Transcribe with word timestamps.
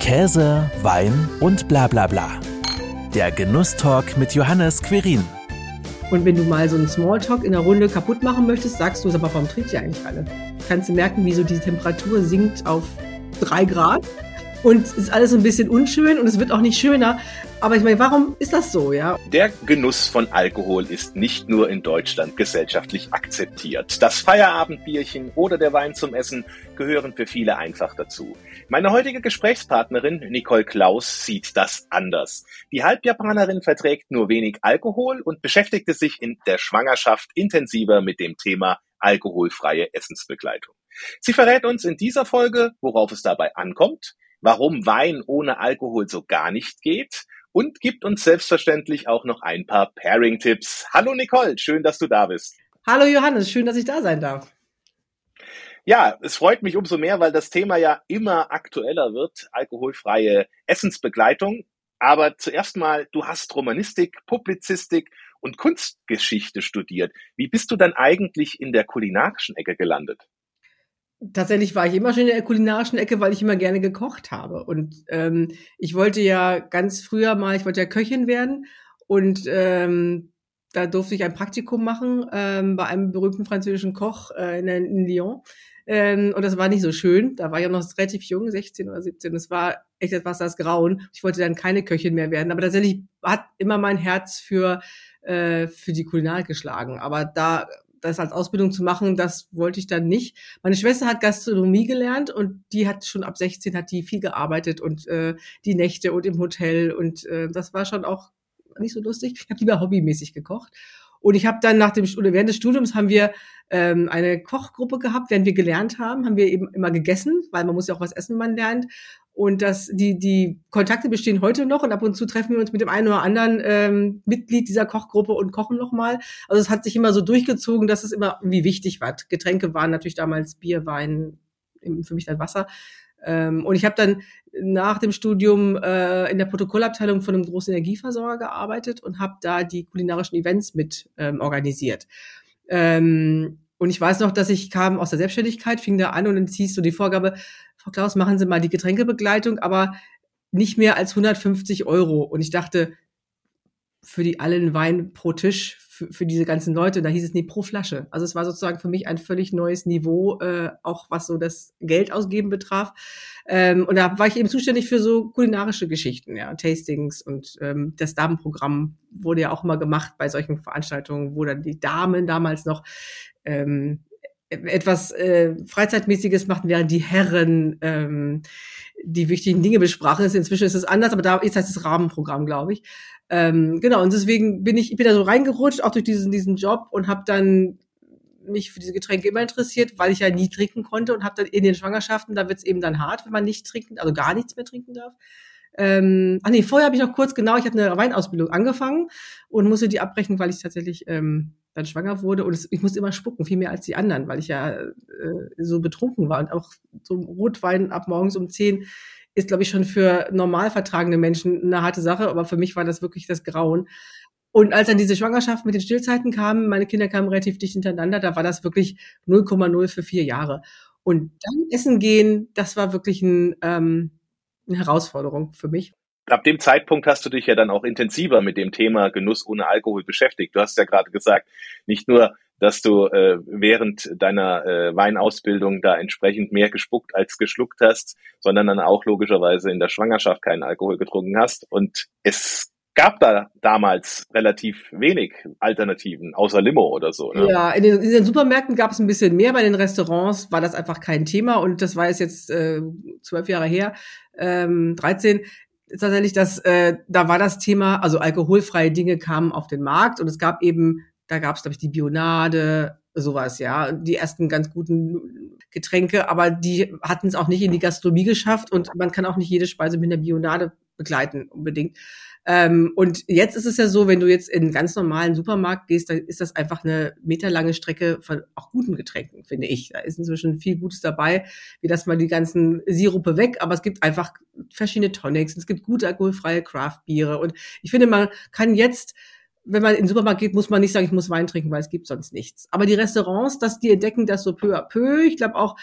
Käse, 0.00 0.68
Wein 0.82 1.28
und 1.40 1.68
bla 1.68 1.86
bla 1.86 2.06
bla. 2.06 2.30
Der 3.14 3.30
Genusstalk 3.30 4.16
mit 4.16 4.34
Johannes 4.34 4.82
Querin. 4.82 5.22
Und 6.10 6.24
wenn 6.24 6.34
du 6.34 6.42
mal 6.42 6.68
so 6.68 6.76
einen 6.76 6.88
Smalltalk 6.88 7.44
in 7.44 7.52
der 7.52 7.60
Runde 7.60 7.86
kaputt 7.86 8.22
machen 8.22 8.46
möchtest, 8.46 8.78
sagst 8.78 9.04
du 9.04 9.10
es, 9.10 9.14
aber 9.14 9.32
warum 9.32 9.46
trinkt 9.46 9.72
ihr 9.74 9.80
eigentlich 9.80 10.04
alle? 10.06 10.24
Kannst 10.66 10.88
du 10.88 10.94
merken, 10.94 11.24
wie 11.26 11.34
so 11.34 11.44
die 11.44 11.58
Temperatur 11.58 12.22
sinkt 12.22 12.66
auf 12.66 12.84
drei 13.40 13.66
Grad 13.66 14.06
und 14.62 14.84
es 14.84 14.92
ist 14.92 15.12
alles 15.12 15.32
ein 15.32 15.42
bisschen 15.42 15.68
unschön 15.68 16.18
und 16.18 16.26
es 16.26 16.38
wird 16.38 16.52
auch 16.52 16.60
nicht 16.60 16.78
schöner. 16.78 17.18
Aber 17.62 17.76
ich 17.76 17.82
meine, 17.82 17.98
warum 17.98 18.36
ist 18.38 18.52
das 18.52 18.72
so, 18.72 18.92
ja? 18.92 19.18
Der 19.32 19.50
Genuss 19.66 20.08
von 20.08 20.32
Alkohol 20.32 20.86
ist 20.86 21.14
nicht 21.14 21.48
nur 21.48 21.68
in 21.68 21.82
Deutschland 21.82 22.36
gesellschaftlich 22.36 23.12
akzeptiert. 23.12 24.00
Das 24.00 24.20
Feierabendbierchen 24.20 25.32
oder 25.34 25.58
der 25.58 25.72
Wein 25.72 25.94
zum 25.94 26.14
Essen 26.14 26.44
gehören 26.76 27.12
für 27.14 27.26
viele 27.26 27.58
einfach 27.58 27.94
dazu. 27.94 28.36
Meine 28.68 28.92
heutige 28.92 29.20
Gesprächspartnerin 29.20 30.20
Nicole 30.30 30.64
Klaus 30.64 31.26
sieht 31.26 31.56
das 31.56 31.86
anders. 31.90 32.44
Die 32.72 32.82
Halbjapanerin 32.82 33.60
verträgt 33.62 34.10
nur 34.10 34.28
wenig 34.28 34.58
Alkohol 34.62 35.20
und 35.20 35.42
beschäftigte 35.42 35.92
sich 35.92 36.16
in 36.20 36.38
der 36.46 36.56
Schwangerschaft 36.56 37.30
intensiver 37.34 38.00
mit 38.00 38.20
dem 38.20 38.36
Thema 38.36 38.78
alkoholfreie 38.98 39.92
Essensbegleitung. 39.92 40.74
Sie 41.20 41.32
verrät 41.32 41.64
uns 41.64 41.84
in 41.84 41.96
dieser 41.96 42.24
Folge, 42.24 42.72
worauf 42.80 43.12
es 43.12 43.22
dabei 43.22 43.54
ankommt, 43.54 44.14
warum 44.40 44.86
Wein 44.86 45.22
ohne 45.26 45.58
Alkohol 45.58 46.08
so 46.08 46.22
gar 46.22 46.50
nicht 46.50 46.82
geht 46.82 47.24
und 47.52 47.80
gibt 47.80 48.04
uns 48.04 48.24
selbstverständlich 48.24 49.08
auch 49.08 49.24
noch 49.24 49.42
ein 49.42 49.66
paar 49.66 49.92
Pairing-Tipps. 49.94 50.86
Hallo 50.92 51.14
Nicole, 51.14 51.58
schön, 51.58 51.82
dass 51.82 51.98
du 51.98 52.06
da 52.06 52.26
bist. 52.26 52.56
Hallo 52.86 53.04
Johannes, 53.04 53.50
schön, 53.50 53.66
dass 53.66 53.76
ich 53.76 53.84
da 53.84 54.02
sein 54.02 54.20
darf. 54.20 54.52
Ja, 55.84 56.18
es 56.22 56.36
freut 56.36 56.62
mich 56.62 56.76
umso 56.76 56.98
mehr, 56.98 57.20
weil 57.20 57.32
das 57.32 57.50
Thema 57.50 57.76
ja 57.76 58.02
immer 58.06 58.52
aktueller 58.52 59.12
wird, 59.12 59.48
alkoholfreie 59.52 60.46
Essensbegleitung. 60.66 61.64
Aber 61.98 62.36
zuerst 62.38 62.76
mal, 62.76 63.08
du 63.12 63.26
hast 63.26 63.54
Romanistik, 63.54 64.18
Publizistik 64.26 65.10
und 65.40 65.56
Kunstgeschichte 65.56 66.62
studiert. 66.62 67.12
Wie 67.36 67.48
bist 67.48 67.70
du 67.70 67.76
dann 67.76 67.92
eigentlich 67.92 68.60
in 68.60 68.72
der 68.72 68.84
kulinarischen 68.84 69.56
Ecke 69.56 69.76
gelandet? 69.76 70.22
Tatsächlich 71.34 71.74
war 71.74 71.86
ich 71.86 71.94
immer 71.94 72.14
schon 72.14 72.22
in 72.22 72.28
der 72.28 72.42
kulinarischen 72.42 72.98
Ecke, 72.98 73.20
weil 73.20 73.32
ich 73.32 73.42
immer 73.42 73.56
gerne 73.56 73.80
gekocht 73.80 74.30
habe. 74.30 74.64
Und 74.64 75.04
ähm, 75.08 75.48
ich 75.76 75.94
wollte 75.94 76.22
ja 76.22 76.58
ganz 76.58 77.02
früher 77.02 77.34
mal, 77.34 77.56
ich 77.56 77.66
wollte 77.66 77.80
ja 77.80 77.86
Köchin 77.86 78.26
werden. 78.26 78.64
Und 79.06 79.42
ähm, 79.46 80.32
da 80.72 80.86
durfte 80.86 81.14
ich 81.14 81.24
ein 81.24 81.34
Praktikum 81.34 81.84
machen 81.84 82.24
ähm, 82.32 82.76
bei 82.76 82.86
einem 82.86 83.12
berühmten 83.12 83.44
französischen 83.44 83.92
Koch 83.92 84.30
äh, 84.30 84.60
in, 84.60 84.68
in 84.68 85.06
Lyon. 85.06 85.42
Ähm, 85.86 86.32
und 86.34 86.42
das 86.44 86.56
war 86.56 86.68
nicht 86.68 86.82
so 86.82 86.92
schön. 86.92 87.36
Da 87.36 87.50
war 87.50 87.60
ich 87.60 87.66
auch 87.66 87.70
noch 87.70 87.84
relativ 87.98 88.22
jung, 88.22 88.50
16 88.50 88.88
oder 88.88 89.02
17. 89.02 89.32
Das 89.32 89.50
war 89.50 89.78
echt 89.98 90.12
etwas 90.12 90.38
das 90.38 90.56
Grauen. 90.56 91.08
Ich 91.12 91.24
wollte 91.24 91.40
dann 91.40 91.54
keine 91.54 91.84
Köchin 91.84 92.14
mehr 92.14 92.30
werden. 92.30 92.52
Aber 92.52 92.60
tatsächlich 92.60 93.02
hat 93.22 93.44
immer 93.58 93.76
mein 93.76 93.96
Herz 93.96 94.38
für, 94.38 94.80
äh, 95.22 95.66
für 95.66 95.92
die 95.92 96.04
Kulinarik 96.04 96.46
geschlagen. 96.46 96.98
Aber 96.98 97.24
da 97.24 97.66
das 98.00 98.18
als 98.18 98.32
Ausbildung 98.32 98.72
zu 98.72 98.82
machen, 98.82 99.16
das 99.16 99.48
wollte 99.52 99.80
ich 99.80 99.86
dann 99.86 100.08
nicht. 100.08 100.36
Meine 100.62 100.76
Schwester 100.76 101.06
hat 101.06 101.20
Gastronomie 101.20 101.86
gelernt 101.86 102.30
und 102.30 102.64
die 102.72 102.88
hat 102.88 103.04
schon 103.04 103.24
ab 103.24 103.36
16 103.36 103.76
hat 103.76 103.90
die 103.90 104.02
viel 104.02 104.20
gearbeitet 104.20 104.80
und 104.80 105.06
äh, 105.08 105.34
die 105.64 105.74
Nächte 105.74 106.12
und 106.12 106.26
im 106.26 106.38
Hotel 106.38 106.92
und 106.92 107.24
äh, 107.26 107.48
das 107.48 107.74
war 107.74 107.84
schon 107.84 108.04
auch 108.04 108.30
nicht 108.78 108.94
so 108.94 109.00
lustig. 109.00 109.34
Ich 109.34 109.50
habe 109.50 109.60
lieber 109.60 109.80
hobbymäßig 109.80 110.32
gekocht. 110.32 110.72
Und 111.20 111.34
ich 111.34 111.46
habe 111.46 111.58
dann 111.60 111.78
nach 111.78 111.90
dem 111.90 112.06
oder 112.16 112.32
während 112.32 112.48
des 112.48 112.56
Studiums 112.56 112.94
haben 112.94 113.08
wir 113.08 113.32
ähm, 113.70 114.08
eine 114.10 114.42
Kochgruppe 114.42 114.98
gehabt, 114.98 115.30
während 115.30 115.46
wir 115.46 115.52
gelernt 115.52 115.98
haben, 115.98 116.26
haben 116.26 116.36
wir 116.36 116.46
eben 116.46 116.68
immer 116.72 116.90
gegessen, 116.90 117.42
weil 117.52 117.64
man 117.64 117.74
muss 117.74 117.86
ja 117.86 117.94
auch 117.94 118.00
was 118.00 118.12
essen, 118.12 118.32
wenn 118.32 118.48
man 118.48 118.56
lernt. 118.56 118.86
Und 119.32 119.62
das, 119.62 119.88
die, 119.92 120.18
die 120.18 120.60
Kontakte 120.70 121.08
bestehen 121.08 121.40
heute 121.40 121.64
noch 121.64 121.82
und 121.82 121.92
ab 121.92 122.02
und 122.02 122.14
zu 122.14 122.26
treffen 122.26 122.52
wir 122.52 122.58
uns 122.58 122.72
mit 122.72 122.80
dem 122.80 122.88
einen 122.88 123.08
oder 123.08 123.22
anderen 123.22 123.60
ähm, 123.64 124.22
Mitglied 124.26 124.68
dieser 124.68 124.86
Kochgruppe 124.86 125.32
und 125.32 125.52
kochen 125.52 125.78
nochmal. 125.78 126.18
Also 126.48 126.60
es 126.60 126.68
hat 126.68 126.84
sich 126.84 126.96
immer 126.96 127.12
so 127.12 127.20
durchgezogen, 127.20 127.86
dass 127.86 128.04
es 128.04 128.12
immer 128.12 128.38
irgendwie 128.42 128.64
wichtig 128.64 129.00
war. 129.00 129.14
Getränke 129.28 129.72
waren 129.72 129.90
natürlich 129.90 130.14
damals 130.16 130.56
Bier, 130.56 130.84
Wein, 130.84 131.38
für 132.02 132.14
mich 132.14 132.26
dann 132.26 132.38
Wasser. 132.38 132.66
Ähm, 133.24 133.64
und 133.66 133.74
ich 133.74 133.84
habe 133.84 133.94
dann 133.96 134.22
nach 134.62 134.98
dem 134.98 135.12
Studium 135.12 135.76
äh, 135.76 136.30
in 136.30 136.38
der 136.38 136.46
Protokollabteilung 136.46 137.22
von 137.22 137.34
einem 137.34 137.44
großen 137.44 137.72
Energieversorger 137.72 138.38
gearbeitet 138.38 139.02
und 139.02 139.18
habe 139.18 139.34
da 139.40 139.62
die 139.62 139.84
kulinarischen 139.84 140.38
Events 140.38 140.74
mit 140.74 141.08
ähm, 141.16 141.40
organisiert. 141.40 142.06
Ähm, 142.68 143.58
und 143.78 143.90
ich 143.90 144.00
weiß 144.00 144.20
noch, 144.20 144.32
dass 144.32 144.50
ich 144.50 144.70
kam 144.70 144.98
aus 144.98 145.10
der 145.10 145.18
Selbstständigkeit, 145.18 145.80
fing 145.80 145.98
da 145.98 146.10
an 146.10 146.26
und 146.26 146.34
dann 146.34 146.48
ziehst 146.48 146.76
du 146.76 146.80
die 146.80 146.92
Vorgabe, 146.92 147.34
Frau 147.76 147.90
Klaus, 147.90 148.14
machen 148.14 148.38
Sie 148.38 148.46
mal 148.46 148.60
die 148.60 148.68
Getränkebegleitung, 148.68 149.58
aber 149.58 149.94
nicht 150.52 150.76
mehr 150.76 150.96
als 150.96 151.12
150 151.12 151.86
Euro. 151.86 152.22
Und 152.22 152.40
ich 152.40 152.50
dachte, 152.50 152.92
für 154.02 154.22
die 154.22 154.40
allen 154.40 154.74
Wein 154.74 155.12
pro 155.12 155.32
Tisch, 155.32 155.78
für, 156.00 156.12
für 156.12 156.26
diese 156.26 156.46
ganzen 156.46 156.74
Leute, 156.74 157.02
da 157.02 157.10
hieß 157.10 157.24
es 157.24 157.34
nie 157.34 157.42
pro 157.42 157.62
Flasche. 157.62 158.06
Also 158.10 158.24
es 158.24 158.34
war 158.34 158.44
sozusagen 158.44 158.78
für 158.78 158.88
mich 158.88 159.06
ein 159.06 159.18
völlig 159.18 159.52
neues 159.52 159.84
Niveau, 159.84 160.38
äh, 160.40 160.70
auch 160.82 161.10
was 161.10 161.26
so 161.26 161.36
das 161.36 161.74
Geld 161.80 162.10
ausgeben 162.10 162.48
betraf. 162.48 162.92
Ähm, 163.46 163.86
und 163.86 163.96
da 163.96 164.18
war 164.18 164.26
ich 164.26 164.36
eben 164.36 164.48
zuständig 164.48 164.88
für 164.88 164.98
so 164.98 165.28
kulinarische 165.28 165.88
Geschichten, 165.88 166.36
ja, 166.36 166.54
Tastings 166.54 167.20
und 167.20 167.56
ähm, 167.60 167.94
das 167.96 168.14
Damenprogramm 168.14 168.96
wurde 169.10 169.42
ja 169.42 169.50
auch 169.50 169.64
immer 169.64 169.76
gemacht 169.76 170.14
bei 170.16 170.28
solchen 170.28 170.62
Veranstaltungen, 170.62 171.34
wo 171.34 171.44
dann 171.44 171.62
die 171.62 171.78
Damen 171.78 172.26
damals 172.26 172.64
noch 172.64 172.82
ähm, 173.44 174.00
etwas 174.48 175.12
äh, 175.12 175.54
Freizeitmäßiges 175.66 176.46
machten, 176.46 176.68
während 176.68 176.90
die 176.90 176.98
Herren 176.98 177.76
ähm, 177.82 178.42
die 179.04 179.28
wichtigen 179.28 179.62
Dinge 179.62 179.78
besprachen. 179.78 180.24
Inzwischen 180.24 180.64
ist 180.64 180.74
es 180.74 180.84
anders, 180.84 181.12
aber 181.12 181.22
da 181.22 181.40
jetzt 181.42 181.56
heißt 181.56 181.70
es 181.70 181.84
Rahmenprogramm, 181.84 182.46
glaube 182.46 182.72
ich. 182.72 182.82
Ähm, 183.32 183.80
genau, 183.80 184.02
und 184.02 184.12
deswegen 184.12 184.64
bin 184.64 184.76
ich, 184.76 184.90
ich 184.90 184.96
bin 184.96 185.06
da 185.06 185.14
so 185.14 185.22
reingerutscht, 185.22 185.82
auch 185.82 185.92
durch 185.92 186.04
diesen, 186.04 186.32
diesen 186.32 186.56
Job 186.56 186.88
und 186.90 187.06
habe 187.06 187.22
dann 187.24 187.78
mich 188.44 188.72
für 188.72 188.80
diese 188.80 188.92
Getränke 188.92 189.28
immer 189.28 189.40
interessiert, 189.40 189.92
weil 189.98 190.10
ich 190.10 190.18
ja 190.18 190.30
nie 190.30 190.48
trinken 190.48 190.82
konnte 190.82 191.14
und 191.14 191.22
habe 191.22 191.36
dann 191.36 191.46
in 191.46 191.62
den 191.62 191.76
Schwangerschaften, 191.76 192.34
da 192.34 192.48
wird 192.48 192.58
es 192.58 192.66
eben 192.66 192.80
dann 192.80 192.98
hart, 192.98 193.24
wenn 193.24 193.32
man 193.32 193.44
nicht 193.44 193.66
trinken, 193.66 193.98
also 193.98 194.12
gar 194.12 194.34
nichts 194.34 194.56
mehr 194.56 194.64
trinken 194.64 194.94
darf. 194.94 195.14
Ähm, 195.78 196.40
ach 196.42 196.50
nee, 196.50 196.62
vorher 196.62 196.86
habe 196.86 196.96
ich 196.96 197.02
noch 197.02 197.14
kurz, 197.14 197.34
genau, 197.34 197.56
ich 197.56 197.64
habe 197.64 197.80
eine 197.80 197.96
Weinausbildung 197.96 198.48
angefangen 198.50 199.08
und 199.48 199.68
musste 199.68 199.88
die 199.88 200.00
abbrechen, 200.00 200.40
weil 200.40 200.50
ich 200.50 200.60
tatsächlich 200.60 201.04
ähm, 201.06 201.54
dann 201.74 201.86
schwanger 201.86 202.22
wurde 202.22 202.44
und 202.44 202.52
es, 202.52 202.66
ich 202.72 202.82
musste 202.82 202.98
immer 202.98 203.12
spucken, 203.12 203.44
viel 203.44 203.56
mehr 203.56 203.70
als 203.70 203.86
die 203.86 203.94
anderen, 203.94 204.26
weil 204.26 204.40
ich 204.40 204.48
ja 204.48 204.70
äh, 204.70 204.90
so 205.58 205.80
betrunken 205.80 206.28
war 206.28 206.40
und 206.40 206.52
auch 206.52 206.72
so 207.02 207.14
Rotwein 207.14 207.92
ab 207.92 208.08
morgens 208.08 208.36
um 208.36 208.48
zehn 208.48 208.86
ist, 209.40 209.48
glaube 209.48 209.64
ich, 209.64 209.70
schon 209.70 209.84
für 209.84 210.28
normal 210.32 210.70
vertragene 210.70 211.18
Menschen 211.18 211.62
eine 211.62 211.82
harte 211.82 212.00
Sache, 212.00 212.28
aber 212.28 212.44
für 212.44 212.56
mich 212.56 212.76
war 212.76 212.84
das 212.84 213.02
wirklich 213.02 213.26
das 213.26 213.42
Grauen. 213.42 213.88
Und 214.52 214.72
als 214.72 214.88
dann 214.88 214.98
diese 214.98 215.16
Schwangerschaft 215.16 215.64
mit 215.64 215.74
den 215.74 215.80
Stillzeiten 215.80 216.32
kam, 216.32 216.66
meine 216.66 216.86
Kinder 216.86 217.08
kamen 217.08 217.28
relativ 217.28 217.58
dicht 217.58 217.74
hintereinander, 217.74 218.20
da 218.20 218.36
war 218.36 218.42
das 218.42 218.64
wirklich 218.64 218.96
0,0 219.26 219.88
für 219.88 220.02
vier 220.02 220.24
Jahre. 220.24 220.62
Und 221.02 221.32
dann 221.42 221.66
essen 221.70 221.98
gehen, 221.98 222.48
das 222.54 222.76
war 222.76 222.92
wirklich 222.92 223.22
ein, 223.22 223.56
ähm, 223.62 224.10
eine 224.68 224.78
Herausforderung 224.78 225.52
für 225.52 225.68
mich. 225.68 225.92
Ab 226.26 226.44
dem 226.44 226.60
Zeitpunkt 226.60 227.06
hast 227.06 227.24
du 227.24 227.30
dich 227.30 227.46
ja 227.46 227.54
dann 227.54 227.70
auch 227.70 227.84
intensiver 227.84 228.40
mit 228.40 228.56
dem 228.56 228.70
Thema 228.70 229.08
Genuss 229.10 229.46
ohne 229.46 229.66
Alkohol 229.66 230.04
beschäftigt. 230.04 230.54
Du 230.54 230.60
hast 230.60 230.78
ja 230.78 230.84
gerade 230.84 231.10
gesagt, 231.10 231.48
nicht 231.86 232.06
nur, 232.06 232.36
dass 232.60 232.82
du 232.82 233.06
äh, 233.06 233.38
während 233.46 234.10
deiner 234.16 234.64
äh, 234.64 234.96
Weinausbildung 234.96 235.82
da 235.82 235.98
entsprechend 235.98 236.52
mehr 236.52 236.70
gespuckt 236.70 237.14
als 237.14 237.36
geschluckt 237.38 237.80
hast, 237.80 238.16
sondern 238.38 238.68
dann 238.68 238.78
auch 238.80 239.04
logischerweise 239.04 239.70
in 239.70 239.80
der 239.80 239.88
Schwangerschaft 239.88 240.42
keinen 240.42 240.62
Alkohol 240.62 240.98
getrunken 240.98 241.38
hast. 241.38 241.66
Und 241.70 242.06
es 242.22 242.70
gab 242.94 243.18
da 243.20 243.48
damals 243.62 244.26
relativ 244.34 244.90
wenig 244.92 245.32
Alternativen, 245.58 246.34
außer 246.34 246.60
Limo 246.60 246.88
oder 246.88 247.12
so. 247.12 247.32
Ne? 247.32 247.48
Ja, 247.48 247.70
in 247.70 247.82
den, 247.82 248.02
in 248.02 248.10
den 248.10 248.24
Supermärkten 248.24 248.76
gab 248.76 248.90
es 248.90 248.98
ein 248.98 249.06
bisschen 249.06 249.36
mehr, 249.36 249.52
bei 249.52 249.62
den 249.62 249.74
Restaurants 249.74 250.52
war 250.52 250.60
das 250.60 250.74
einfach 250.74 251.00
kein 251.00 251.24
Thema 251.24 251.56
und 251.56 251.82
das 251.82 251.96
war 251.96 252.08
jetzt 252.08 252.50
äh, 252.50 252.82
zwölf 253.22 253.48
Jahre 253.48 253.66
her, 253.66 253.94
ähm, 254.36 254.96
13 254.96 255.40
tatsächlich, 255.98 256.32
dass 256.32 256.58
äh, 256.58 256.98
da 257.08 257.28
war 257.28 257.38
das 257.38 257.58
Thema, 257.58 257.96
also 257.96 258.18
alkoholfreie 258.18 258.92
Dinge 258.92 259.18
kamen 259.18 259.52
auf 259.52 259.66
den 259.66 259.82
Markt 259.82 260.20
und 260.20 260.28
es 260.28 260.38
gab 260.38 260.62
eben, 260.62 261.06
da 261.30 261.38
gab 261.38 261.56
es, 261.56 261.62
glaube 261.62 261.72
ich, 261.72 261.78
die 261.78 261.88
Bionade, 261.88 262.98
sowas, 263.14 263.60
ja, 263.60 263.92
die 263.92 264.16
ersten 264.16 264.48
ganz 264.48 264.70
guten 264.70 265.58
Getränke, 265.70 266.28
aber 266.28 266.50
die 266.50 266.92
hatten 267.02 267.28
es 267.28 267.36
auch 267.36 267.46
nicht 267.46 267.62
in 267.62 267.70
die 267.70 267.78
Gastronomie 267.78 268.24
geschafft 268.24 268.72
und 268.72 268.88
man 268.96 269.12
kann 269.12 269.24
auch 269.24 269.36
nicht 269.36 269.48
jede 269.48 269.68
Speise 269.68 269.96
mit 269.98 270.12
einer 270.12 270.20
Bionade 270.20 270.72
begleiten 270.96 271.48
unbedingt. 271.48 271.96
Ähm, 272.46 272.92
und 272.96 273.22
jetzt 273.28 273.56
ist 273.56 273.66
es 273.66 273.76
ja 273.76 273.86
so, 273.86 274.08
wenn 274.08 274.18
du 274.18 274.26
jetzt 274.26 274.48
in 274.48 274.62
einen 274.62 274.72
ganz 274.72 274.96
normalen 274.96 275.36
Supermarkt 275.36 275.86
gehst, 275.86 276.10
dann 276.10 276.18
ist 276.18 276.40
das 276.40 276.56
einfach 276.56 276.82
eine 276.82 277.14
meterlange 277.22 277.74
Strecke 277.74 278.18
von 278.22 278.42
auch 278.56 278.72
guten 278.72 278.96
Getränken, 278.96 279.44
finde 279.44 279.68
ich. 279.68 279.90
Da 279.90 280.00
ist 280.00 280.18
inzwischen 280.18 280.58
viel 280.58 280.78
Gutes 280.78 281.00
dabei, 281.00 281.44
wie 281.80 281.88
das 281.88 282.06
mal 282.06 282.16
die 282.16 282.26
ganzen 282.26 282.82
Sirupe 282.86 283.36
weg, 283.36 283.58
aber 283.60 283.74
es 283.74 283.82
gibt 283.82 284.02
einfach 284.02 284.32
verschiedene 284.72 285.12
Tonics, 285.12 285.56
es 285.56 285.66
gibt 285.66 285.84
gute 285.84 286.08
alkoholfreie 286.08 286.62
Craft-Biere 286.62 287.38
und 287.38 287.52
ich 287.82 287.92
finde, 287.92 288.08
man 288.08 288.28
kann 288.50 288.74
jetzt 288.74 289.14
wenn 289.64 289.82
man 289.82 289.94
in 289.94 290.02
den 290.02 290.08
Supermarkt 290.08 290.40
geht, 290.40 290.54
muss 290.54 290.70
man 290.70 290.80
nicht 290.80 290.92
sagen, 290.92 291.06
ich 291.06 291.12
muss 291.12 291.30
Wein 291.30 291.46
trinken, 291.46 291.70
weil 291.70 291.80
es 291.80 291.90
gibt 291.90 292.06
sonst 292.06 292.32
nichts. 292.32 292.66
Aber 292.70 292.86
die 292.86 292.94
Restaurants, 292.94 293.58
dass 293.58 293.78
die 293.78 293.90
entdecken 293.90 294.26
das 294.26 294.42
so 294.42 294.54
peu 294.54 294.76
à 294.76 294.82
peu. 294.82 295.22
Ich 295.22 295.36
glaube 295.36 295.56
auch, 295.56 295.76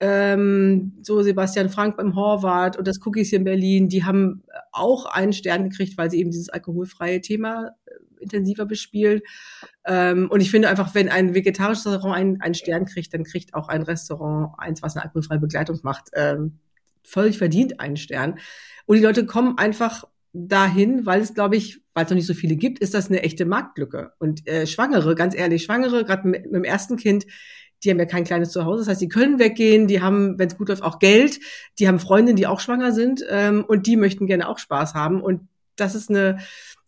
ähm, 0.00 0.92
so 1.02 1.22
Sebastian 1.22 1.68
Frank 1.68 1.96
beim 1.96 2.14
Horvath 2.14 2.76
und 2.76 2.86
das 2.86 3.04
Cookies 3.04 3.30
hier 3.30 3.38
in 3.38 3.44
Berlin, 3.44 3.88
die 3.88 4.04
haben 4.04 4.42
auch 4.72 5.06
einen 5.06 5.32
Stern 5.32 5.68
gekriegt, 5.68 5.96
weil 5.96 6.10
sie 6.10 6.18
eben 6.18 6.30
dieses 6.30 6.48
alkoholfreie 6.48 7.20
Thema 7.20 7.70
äh, 7.86 8.22
intensiver 8.22 8.66
bespielen. 8.66 9.20
Ähm, 9.84 10.28
und 10.30 10.40
ich 10.40 10.50
finde 10.50 10.68
einfach, 10.68 10.94
wenn 10.94 11.08
ein 11.08 11.34
vegetarisches 11.34 11.86
Restaurant 11.86 12.16
einen, 12.16 12.40
einen 12.40 12.54
Stern 12.54 12.86
kriegt, 12.86 13.14
dann 13.14 13.24
kriegt 13.24 13.54
auch 13.54 13.68
ein 13.68 13.82
Restaurant 13.82 14.54
eins, 14.58 14.82
was 14.82 14.96
eine 14.96 15.04
alkoholfreie 15.04 15.38
Begleitung 15.38 15.78
macht, 15.82 16.10
ähm, 16.14 16.58
völlig 17.02 17.38
verdient 17.38 17.80
einen 17.80 17.96
Stern. 17.96 18.38
Und 18.86 18.96
die 18.96 19.02
Leute 19.02 19.26
kommen 19.26 19.58
einfach 19.58 20.04
dahin, 20.34 21.06
weil 21.06 21.20
es, 21.22 21.32
glaube 21.32 21.56
ich, 21.56 21.80
weil 21.94 22.04
es 22.04 22.10
noch 22.10 22.16
nicht 22.16 22.26
so 22.26 22.34
viele 22.34 22.56
gibt, 22.56 22.80
ist 22.80 22.92
das 22.92 23.08
eine 23.08 23.22
echte 23.22 23.46
Marktlücke. 23.46 24.12
Und 24.18 24.46
äh, 24.48 24.66
Schwangere, 24.66 25.14
ganz 25.14 25.34
ehrlich, 25.34 25.62
Schwangere, 25.62 26.04
gerade 26.04 26.28
mit, 26.28 26.44
mit 26.46 26.54
dem 26.54 26.64
ersten 26.64 26.96
Kind, 26.96 27.24
die 27.82 27.90
haben 27.90 27.98
ja 27.98 28.06
kein 28.06 28.24
kleines 28.24 28.50
Zuhause. 28.50 28.80
Das 28.80 28.88
heißt, 28.88 29.00
die 29.00 29.08
können 29.08 29.38
weggehen, 29.38 29.86
die 29.86 30.00
haben, 30.02 30.38
wenn 30.38 30.48
es 30.48 30.56
gut 30.56 30.68
läuft, 30.68 30.82
auch 30.82 30.98
Geld, 30.98 31.38
die 31.78 31.86
haben 31.86 32.00
Freundinnen, 32.00 32.36
die 32.36 32.48
auch 32.48 32.60
schwanger 32.60 32.92
sind 32.92 33.24
ähm, 33.28 33.64
und 33.66 33.86
die 33.86 33.96
möchten 33.96 34.26
gerne 34.26 34.48
auch 34.48 34.58
Spaß 34.58 34.94
haben. 34.94 35.22
Und 35.22 35.48
das 35.76 35.94
ist 35.94 36.10
eine, 36.10 36.38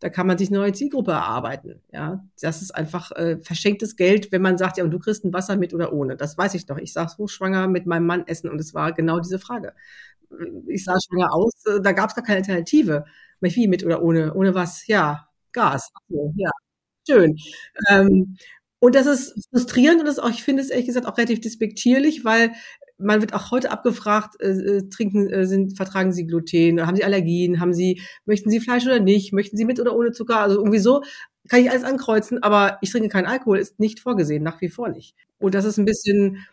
da 0.00 0.08
kann 0.08 0.26
man 0.26 0.38
sich 0.38 0.48
eine 0.48 0.58
neue 0.58 0.72
Zielgruppe 0.72 1.12
erarbeiten. 1.12 1.80
Ja, 1.92 2.24
das 2.40 2.62
ist 2.62 2.74
einfach 2.74 3.12
äh, 3.12 3.38
verschenktes 3.42 3.94
Geld, 3.94 4.32
wenn 4.32 4.42
man 4.42 4.58
sagt, 4.58 4.78
ja, 4.78 4.84
und 4.84 4.90
du 4.90 4.98
kriegst 4.98 5.24
ein 5.24 5.32
Wasser 5.32 5.56
mit 5.56 5.72
oder 5.72 5.92
ohne. 5.92 6.16
Das 6.16 6.36
weiß 6.36 6.54
ich 6.54 6.66
noch. 6.66 6.78
Ich 6.78 6.92
saß 6.92 7.18
hochschwanger 7.18 7.68
mit 7.68 7.86
meinem 7.86 8.06
Mann 8.06 8.26
essen 8.26 8.50
und 8.50 8.60
es 8.60 8.74
war 8.74 8.92
genau 8.92 9.20
diese 9.20 9.38
Frage. 9.38 9.72
Ich 10.66 10.84
sah 10.84 10.96
schwanger 11.00 11.32
aus, 11.32 11.52
äh, 11.66 11.80
da 11.80 11.92
gab 11.92 12.10
es 12.10 12.16
gar 12.16 12.24
keine 12.24 12.38
Alternative. 12.38 13.04
Wie 13.40 13.68
mit 13.68 13.84
oder 13.84 14.02
ohne? 14.02 14.34
Ohne 14.34 14.54
was? 14.54 14.86
Ja, 14.86 15.28
Gas. 15.52 15.90
Okay, 16.10 16.32
ja, 16.36 16.50
schön. 17.08 17.36
Ähm, 17.90 18.36
und 18.80 18.94
das 18.94 19.06
ist 19.06 19.48
frustrierend 19.50 20.00
und 20.00 20.06
das 20.06 20.18
auch, 20.18 20.30
ich 20.30 20.42
finde 20.44 20.62
es 20.62 20.70
ehrlich 20.70 20.86
gesagt 20.86 21.06
auch 21.06 21.18
relativ 21.18 21.40
despektierlich, 21.40 22.24
weil 22.24 22.52
man 22.98 23.20
wird 23.20 23.34
auch 23.34 23.50
heute 23.50 23.70
abgefragt, 23.70 24.40
äh, 24.40 24.48
äh, 24.50 24.88
trinken, 24.90 25.28
äh, 25.30 25.46
sind, 25.46 25.76
vertragen 25.76 26.12
Sie 26.12 26.26
Gluten, 26.26 26.86
haben 26.86 26.96
Sie 26.96 27.04
Allergien, 27.04 27.60
haben 27.60 27.74
Sie, 27.74 28.02
möchten 28.26 28.50
Sie 28.50 28.60
Fleisch 28.60 28.86
oder 28.86 29.00
nicht, 29.00 29.32
möchten 29.32 29.56
Sie 29.56 29.64
mit 29.66 29.80
oder 29.80 29.94
ohne 29.96 30.12
Zucker, 30.12 30.38
also 30.40 30.56
irgendwie 30.58 30.78
so 30.78 31.02
kann 31.48 31.60
ich 31.60 31.70
alles 31.70 31.84
ankreuzen, 31.84 32.42
aber 32.42 32.78
ich 32.82 32.90
trinke 32.90 33.08
keinen 33.08 33.26
Alkohol, 33.26 33.58
ist 33.58 33.78
nicht 33.80 34.00
vorgesehen, 34.00 34.42
nach 34.42 34.60
wie 34.60 34.68
vor 34.68 34.88
nicht. 34.88 35.14
Und 35.38 35.54
das 35.54 35.64
ist 35.64 35.78
ein 35.78 35.84
bisschen, 35.84 36.46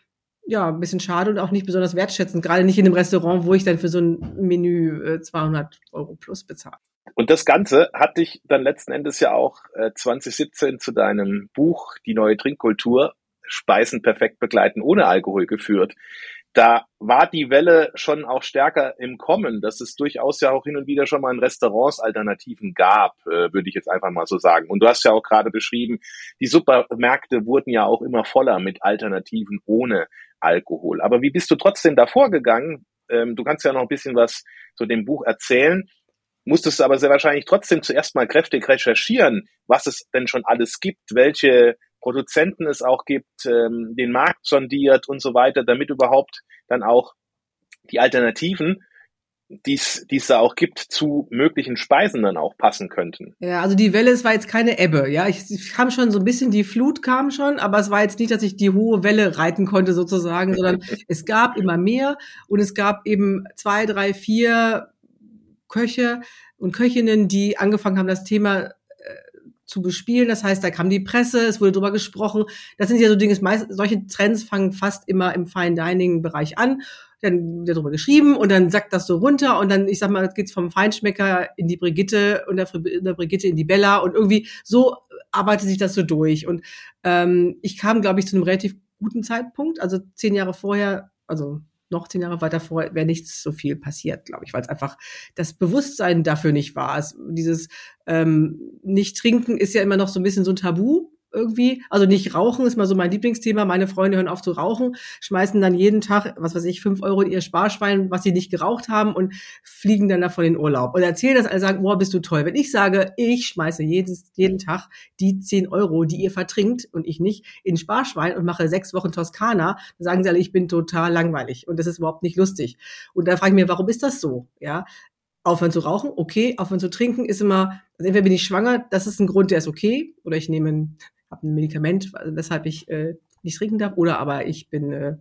ja, 0.46 0.70
ein 0.70 0.80
bisschen 0.80 1.00
schade 1.00 1.32
und 1.32 1.40
auch 1.40 1.52
nicht 1.52 1.66
besonders 1.66 1.96
wertschätzend, 1.96 2.44
gerade 2.44 2.64
nicht 2.64 2.78
in 2.78 2.86
einem 2.86 2.96
Restaurant, 2.96 3.46
wo 3.46 3.54
ich 3.54 3.64
dann 3.64 3.80
für 3.80 3.90
so 3.90 4.00
ein 4.00 4.36
Menü 4.38 5.16
äh, 5.16 5.22
200 5.22 5.80
Euro 5.92 6.16
plus 6.16 6.44
bezahle. 6.44 6.78
Und 7.16 7.30
das 7.30 7.46
Ganze 7.46 7.90
hat 7.94 8.18
dich 8.18 8.42
dann 8.46 8.64
letzten 8.64 8.92
Endes 8.92 9.20
ja 9.20 9.34
auch 9.34 9.62
äh, 9.76 9.92
2017 9.94 10.80
zu 10.80 10.92
deinem 10.92 11.50
Buch 11.54 11.96
Die 12.06 12.14
neue 12.14 12.38
Trinkkultur 12.38 13.14
Speisen 13.46 14.02
perfekt 14.02 14.40
begleiten 14.40 14.82
ohne 14.82 15.06
Alkohol 15.06 15.46
geführt. 15.46 15.94
Da 16.54 16.86
war 17.00 17.28
die 17.28 17.50
Welle 17.50 17.92
schon 17.96 18.26
auch 18.26 18.44
stärker 18.44 18.94
im 19.00 19.18
Kommen, 19.18 19.60
dass 19.60 19.82
es 19.82 19.96
durchaus 19.96 20.40
ja 20.40 20.52
auch 20.52 20.66
hin 20.66 20.78
und 20.78 20.86
wieder 20.86 21.08
schon 21.08 21.22
mal 21.22 21.34
in 21.34 21.40
Restaurants 21.40 22.00
Alternativen 22.00 22.74
gab, 22.76 23.16
äh, 23.26 23.52
würde 23.52 23.68
ich 23.68 23.74
jetzt 23.74 23.90
einfach 23.90 24.12
mal 24.12 24.28
so 24.28 24.38
sagen. 24.38 24.70
Und 24.70 24.80
du 24.80 24.88
hast 24.88 25.04
ja 25.04 25.12
auch 25.12 25.24
gerade 25.24 25.50
beschrieben, 25.50 26.00
die 26.40 26.46
Supermärkte 26.46 27.46
wurden 27.48 27.72
ja 27.72 27.86
auch 27.86 28.04
immer 28.04 28.24
voller 28.24 28.60
mit 28.60 28.84
Alternativen 28.84 29.62
ohne 29.66 30.08
Alkohol. 30.40 31.02
Aber 31.02 31.22
wie 31.22 31.32
bist 31.32 31.50
du 31.50 31.56
trotzdem 31.56 31.96
davor 31.96 32.30
gegangen? 32.30 32.86
Ähm, 33.10 33.36
du 33.36 33.44
kannst 33.44 33.66
ja 33.66 33.74
noch 33.74 33.82
ein 33.82 33.88
bisschen 33.88 34.16
was 34.16 34.44
zu 34.76 34.86
dem 34.86 35.06
Buch 35.06 35.24
erzählen 35.26 35.90
musstest 36.46 36.82
aber 36.82 36.98
sehr 36.98 37.10
wahrscheinlich 37.10 37.46
trotzdem 37.46 37.82
zuerst 37.82 38.16
mal 38.16 38.28
kräftig 38.28 38.68
recherchieren, 38.68 39.48
was 39.68 39.88
es 39.88 40.10
denn 40.14 40.28
schon 40.28 40.44
alles 40.46 40.80
gibt, 40.80 41.02
welche 41.14 41.78
Produzenten 42.04 42.68
es 42.68 42.82
auch 42.82 43.06
gibt, 43.06 43.46
ähm, 43.46 43.96
den 43.98 44.12
Markt 44.12 44.46
sondiert 44.46 45.08
und 45.08 45.22
so 45.22 45.34
weiter, 45.34 45.64
damit 45.64 45.90
überhaupt 45.90 46.42
dann 46.68 46.84
auch 46.84 47.14
die 47.90 48.00
Alternativen, 48.00 48.84
die 49.48 49.76
es 49.76 50.28
da 50.28 50.40
auch 50.40 50.56
gibt, 50.56 50.80
zu 50.80 51.28
möglichen 51.30 51.78
Speisen 51.78 52.24
dann 52.24 52.38
auch 52.38 52.58
passen 52.58 52.90
könnten. 52.90 53.36
Ja, 53.40 53.62
also 53.62 53.76
die 53.76 53.94
Welle, 53.94 54.12
es 54.12 54.24
war 54.24 54.34
jetzt 54.34 54.48
keine 54.48 54.80
Ebbe, 54.80 55.10
ja. 55.10 55.28
Ich, 55.28 55.50
ich 55.50 55.72
kam 55.74 55.92
schon 55.92 56.12
so 56.12 56.20
ein 56.20 56.26
bisschen, 56.26 56.52
die 56.52 56.64
Flut 56.64 57.02
kam 57.02 57.32
schon, 57.32 57.60
aber 57.60 57.80
es 57.80 57.90
war 57.90 58.02
jetzt 58.02 58.20
nicht, 58.20 58.32
dass 58.32 58.44
ich 58.44 58.58
die 58.58 58.72
hohe 58.72 59.04
Welle 59.04 59.38
reiten 59.38 59.66
konnte 59.66 59.94
sozusagen, 59.94 60.56
sondern 60.56 60.82
es 61.08 61.26
gab 61.26 61.58
immer 61.58 61.78
mehr 61.78 62.18
und 62.48 62.60
es 62.60 62.74
gab 62.74 63.06
eben 63.06 63.46
zwei, 63.56 63.86
drei, 63.86 64.14
vier 64.14 64.90
Köche 65.68 66.22
und 66.58 66.74
Köchinnen, 66.74 67.28
die 67.28 67.58
angefangen 67.58 67.98
haben, 67.98 68.08
das 68.08 68.24
Thema 68.24 68.72
zu 69.66 69.82
bespielen. 69.82 70.28
Das 70.28 70.44
heißt, 70.44 70.64
da 70.64 70.70
kam 70.70 70.90
die 70.90 71.00
Presse, 71.00 71.46
es 71.46 71.62
wurde 71.62 71.72
drüber 71.72 71.92
gesprochen. 71.92 72.46
Das 72.78 72.90
sind 72.90 73.00
ja 73.00 73.10
so 73.10 73.16
Dinge, 73.16 73.38
meist, 73.42 73.68
solche 73.70 74.06
Trends 74.08 74.44
fangen 74.44 74.72
fast 74.72 75.08
immer 75.08 75.34
im 75.34 75.46
Fine 75.46 75.76
Dining 75.76 76.22
Bereich 76.22 76.58
an. 76.58 76.82
Dann 77.22 77.66
wird 77.66 77.78
darüber 77.78 77.92
geschrieben 77.92 78.36
und 78.36 78.52
dann 78.52 78.70
sackt 78.70 78.92
das 78.92 79.08
so 79.08 79.18
runter 79.18 79.60
und 79.60 79.72
dann, 79.72 79.88
ich 79.88 80.00
sag 80.00 80.10
mal, 80.10 80.28
geht's 80.28 80.52
vom 80.52 80.72
Feinschmecker 80.72 81.50
in 81.56 81.68
die 81.68 81.78
Brigitte 81.78 82.44
und 82.50 82.58
der, 82.58 82.68
der 82.74 83.14
Brigitte 83.14 83.48
in 83.48 83.56
die 83.56 83.64
Bella 83.64 83.98
und 83.98 84.14
irgendwie 84.14 84.48
so 84.64 84.98
arbeitet 85.32 85.68
sich 85.70 85.78
das 85.78 85.94
so 85.94 86.04
durch. 86.04 86.48
Und 86.48 86.64
ähm, 87.04 87.58
ich 87.62 87.78
kam, 87.78 88.02
glaube 88.02 88.20
ich, 88.20 88.28
zu 88.28 88.36
einem 88.36 88.44
relativ 88.44 88.76
guten 89.00 89.24
Zeitpunkt. 89.24 89.82
Also 89.82 90.00
zehn 90.16 90.36
Jahre 90.36 90.54
vorher, 90.54 91.12
also 91.28 91.62
noch 91.94 92.10
zehn 92.10 92.22
Jahre 92.22 92.42
weiter 92.42 92.60
vor 92.60 92.84
wäre 92.94 93.06
nichts 93.06 93.42
so 93.42 93.52
viel 93.52 93.78
passiert, 93.78 94.26
glaube 94.26 94.44
ich, 94.46 94.54
weil 94.54 94.62
es 94.62 94.70
einfach 94.70 94.98
das 95.36 95.54
Bewusstsein 95.54 96.24
dafür 96.24 96.52
nicht 96.52 96.76
war. 96.76 96.98
Es, 96.98 97.16
dieses 97.30 97.70
ähm, 98.06 98.60
Nicht-Trinken 98.84 99.58
ist 99.58 99.74
ja 99.74 99.82
immer 99.82 99.98
noch 99.98 100.10
so 100.10 100.20
ein 100.20 100.24
bisschen 100.24 100.44
so 100.44 100.52
ein 100.52 100.58
Tabu 100.58 101.13
irgendwie. 101.34 101.84
Also 101.90 102.06
nicht 102.06 102.34
rauchen 102.34 102.66
ist 102.66 102.78
mal 102.78 102.86
so 102.86 102.96
mein 102.96 103.12
Lieblingsthema. 103.12 103.66
Meine 103.66 103.88
Freunde 103.88 104.18
hören 104.18 104.28
auf 104.28 104.42
zu 104.42 104.52
rauchen, 104.52 104.96
schmeißen 105.22 105.60
dann 105.62 105.74
jeden 105.74 106.02
Tag, 106.02 106.36
was 106.38 106.56
weiß 106.56 106.66
ich, 106.66 106.82
fünf 106.82 107.02
Euro 107.02 107.22
in 107.22 107.32
ihr 107.32 107.42
Sparschwein, 107.42 108.12
was 108.12 108.24
sie 108.24 108.32
nicht 108.32 108.52
geraucht 108.52 108.90
haben 108.90 109.14
und 109.14 109.34
fliegen 109.64 110.08
dann 110.08 110.22
davon 110.22 110.46
in 110.46 110.58
Urlaub. 110.58 110.96
Und 110.96 111.02
erzählen 111.02 111.36
das, 111.36 111.46
alle 111.46 111.60
sagen, 111.60 111.84
boah, 111.84 111.98
bist 111.98 112.14
du 112.14 112.20
toll. 112.20 112.46
Wenn 112.46 112.56
ich 112.56 112.72
sage, 112.72 113.14
ich 113.18 113.48
schmeiße 113.48 113.84
jedes, 113.84 114.32
jeden 114.36 114.60
Tag 114.60 114.90
die 115.20 115.40
zehn 115.40 115.68
Euro, 115.68 116.06
die 116.06 116.18
ihr 116.18 116.32
vertrinkt 116.32 116.88
und 116.92 117.08
ich 117.08 117.20
nicht, 117.20 117.46
in 117.64 117.78
Sparschwein 117.78 118.38
und 118.38 118.46
mache 118.46 118.68
sechs 118.68 118.94
Wochen 118.94 119.12
Toskana, 119.12 119.78
dann 119.98 120.04
sagen 120.04 120.24
sie 120.24 120.30
alle, 120.30 120.40
ich 120.40 120.52
bin 120.52 120.68
total 120.68 121.12
langweilig 121.12 121.68
und 121.68 121.78
das 121.78 121.88
ist 121.88 121.98
überhaupt 121.98 122.24
nicht 122.24 122.38
lustig. 122.38 122.78
Und 123.14 123.28
da 123.28 123.38
frage 123.38 123.52
ich 123.52 123.56
mir, 123.56 123.68
warum 123.68 123.90
ist 123.90 124.04
das 124.04 124.22
so? 124.22 124.48
Ja, 124.60 124.86
aufhören 125.44 125.72
zu 125.72 125.80
rauchen, 125.80 126.12
okay, 126.16 126.56
aufhören 126.58 126.80
zu 126.80 126.90
trinken 126.90 127.26
ist 127.26 127.42
immer, 127.42 127.82
also 127.98 128.08
entweder 128.08 128.24
bin 128.24 128.34
ich 128.34 128.44
schwanger, 128.44 128.86
das 128.90 129.08
ist 129.08 129.20
ein 129.20 129.28
Grund, 129.28 129.52
der 129.52 129.58
ist 129.58 129.68
okay, 129.68 130.16
oder 130.24 130.38
ich 130.38 130.50
nehme 130.50 130.90
habe 131.34 131.48
ein 131.48 131.56
Medikament, 131.56 132.12
weshalb 132.26 132.66
ich 132.66 132.88
äh, 132.90 133.16
nicht 133.42 133.58
trinken 133.58 133.78
darf, 133.78 133.98
oder 133.98 134.20
aber 134.20 134.48
ich 134.48 134.70
bin 134.70 134.92
äh, 134.92 135.18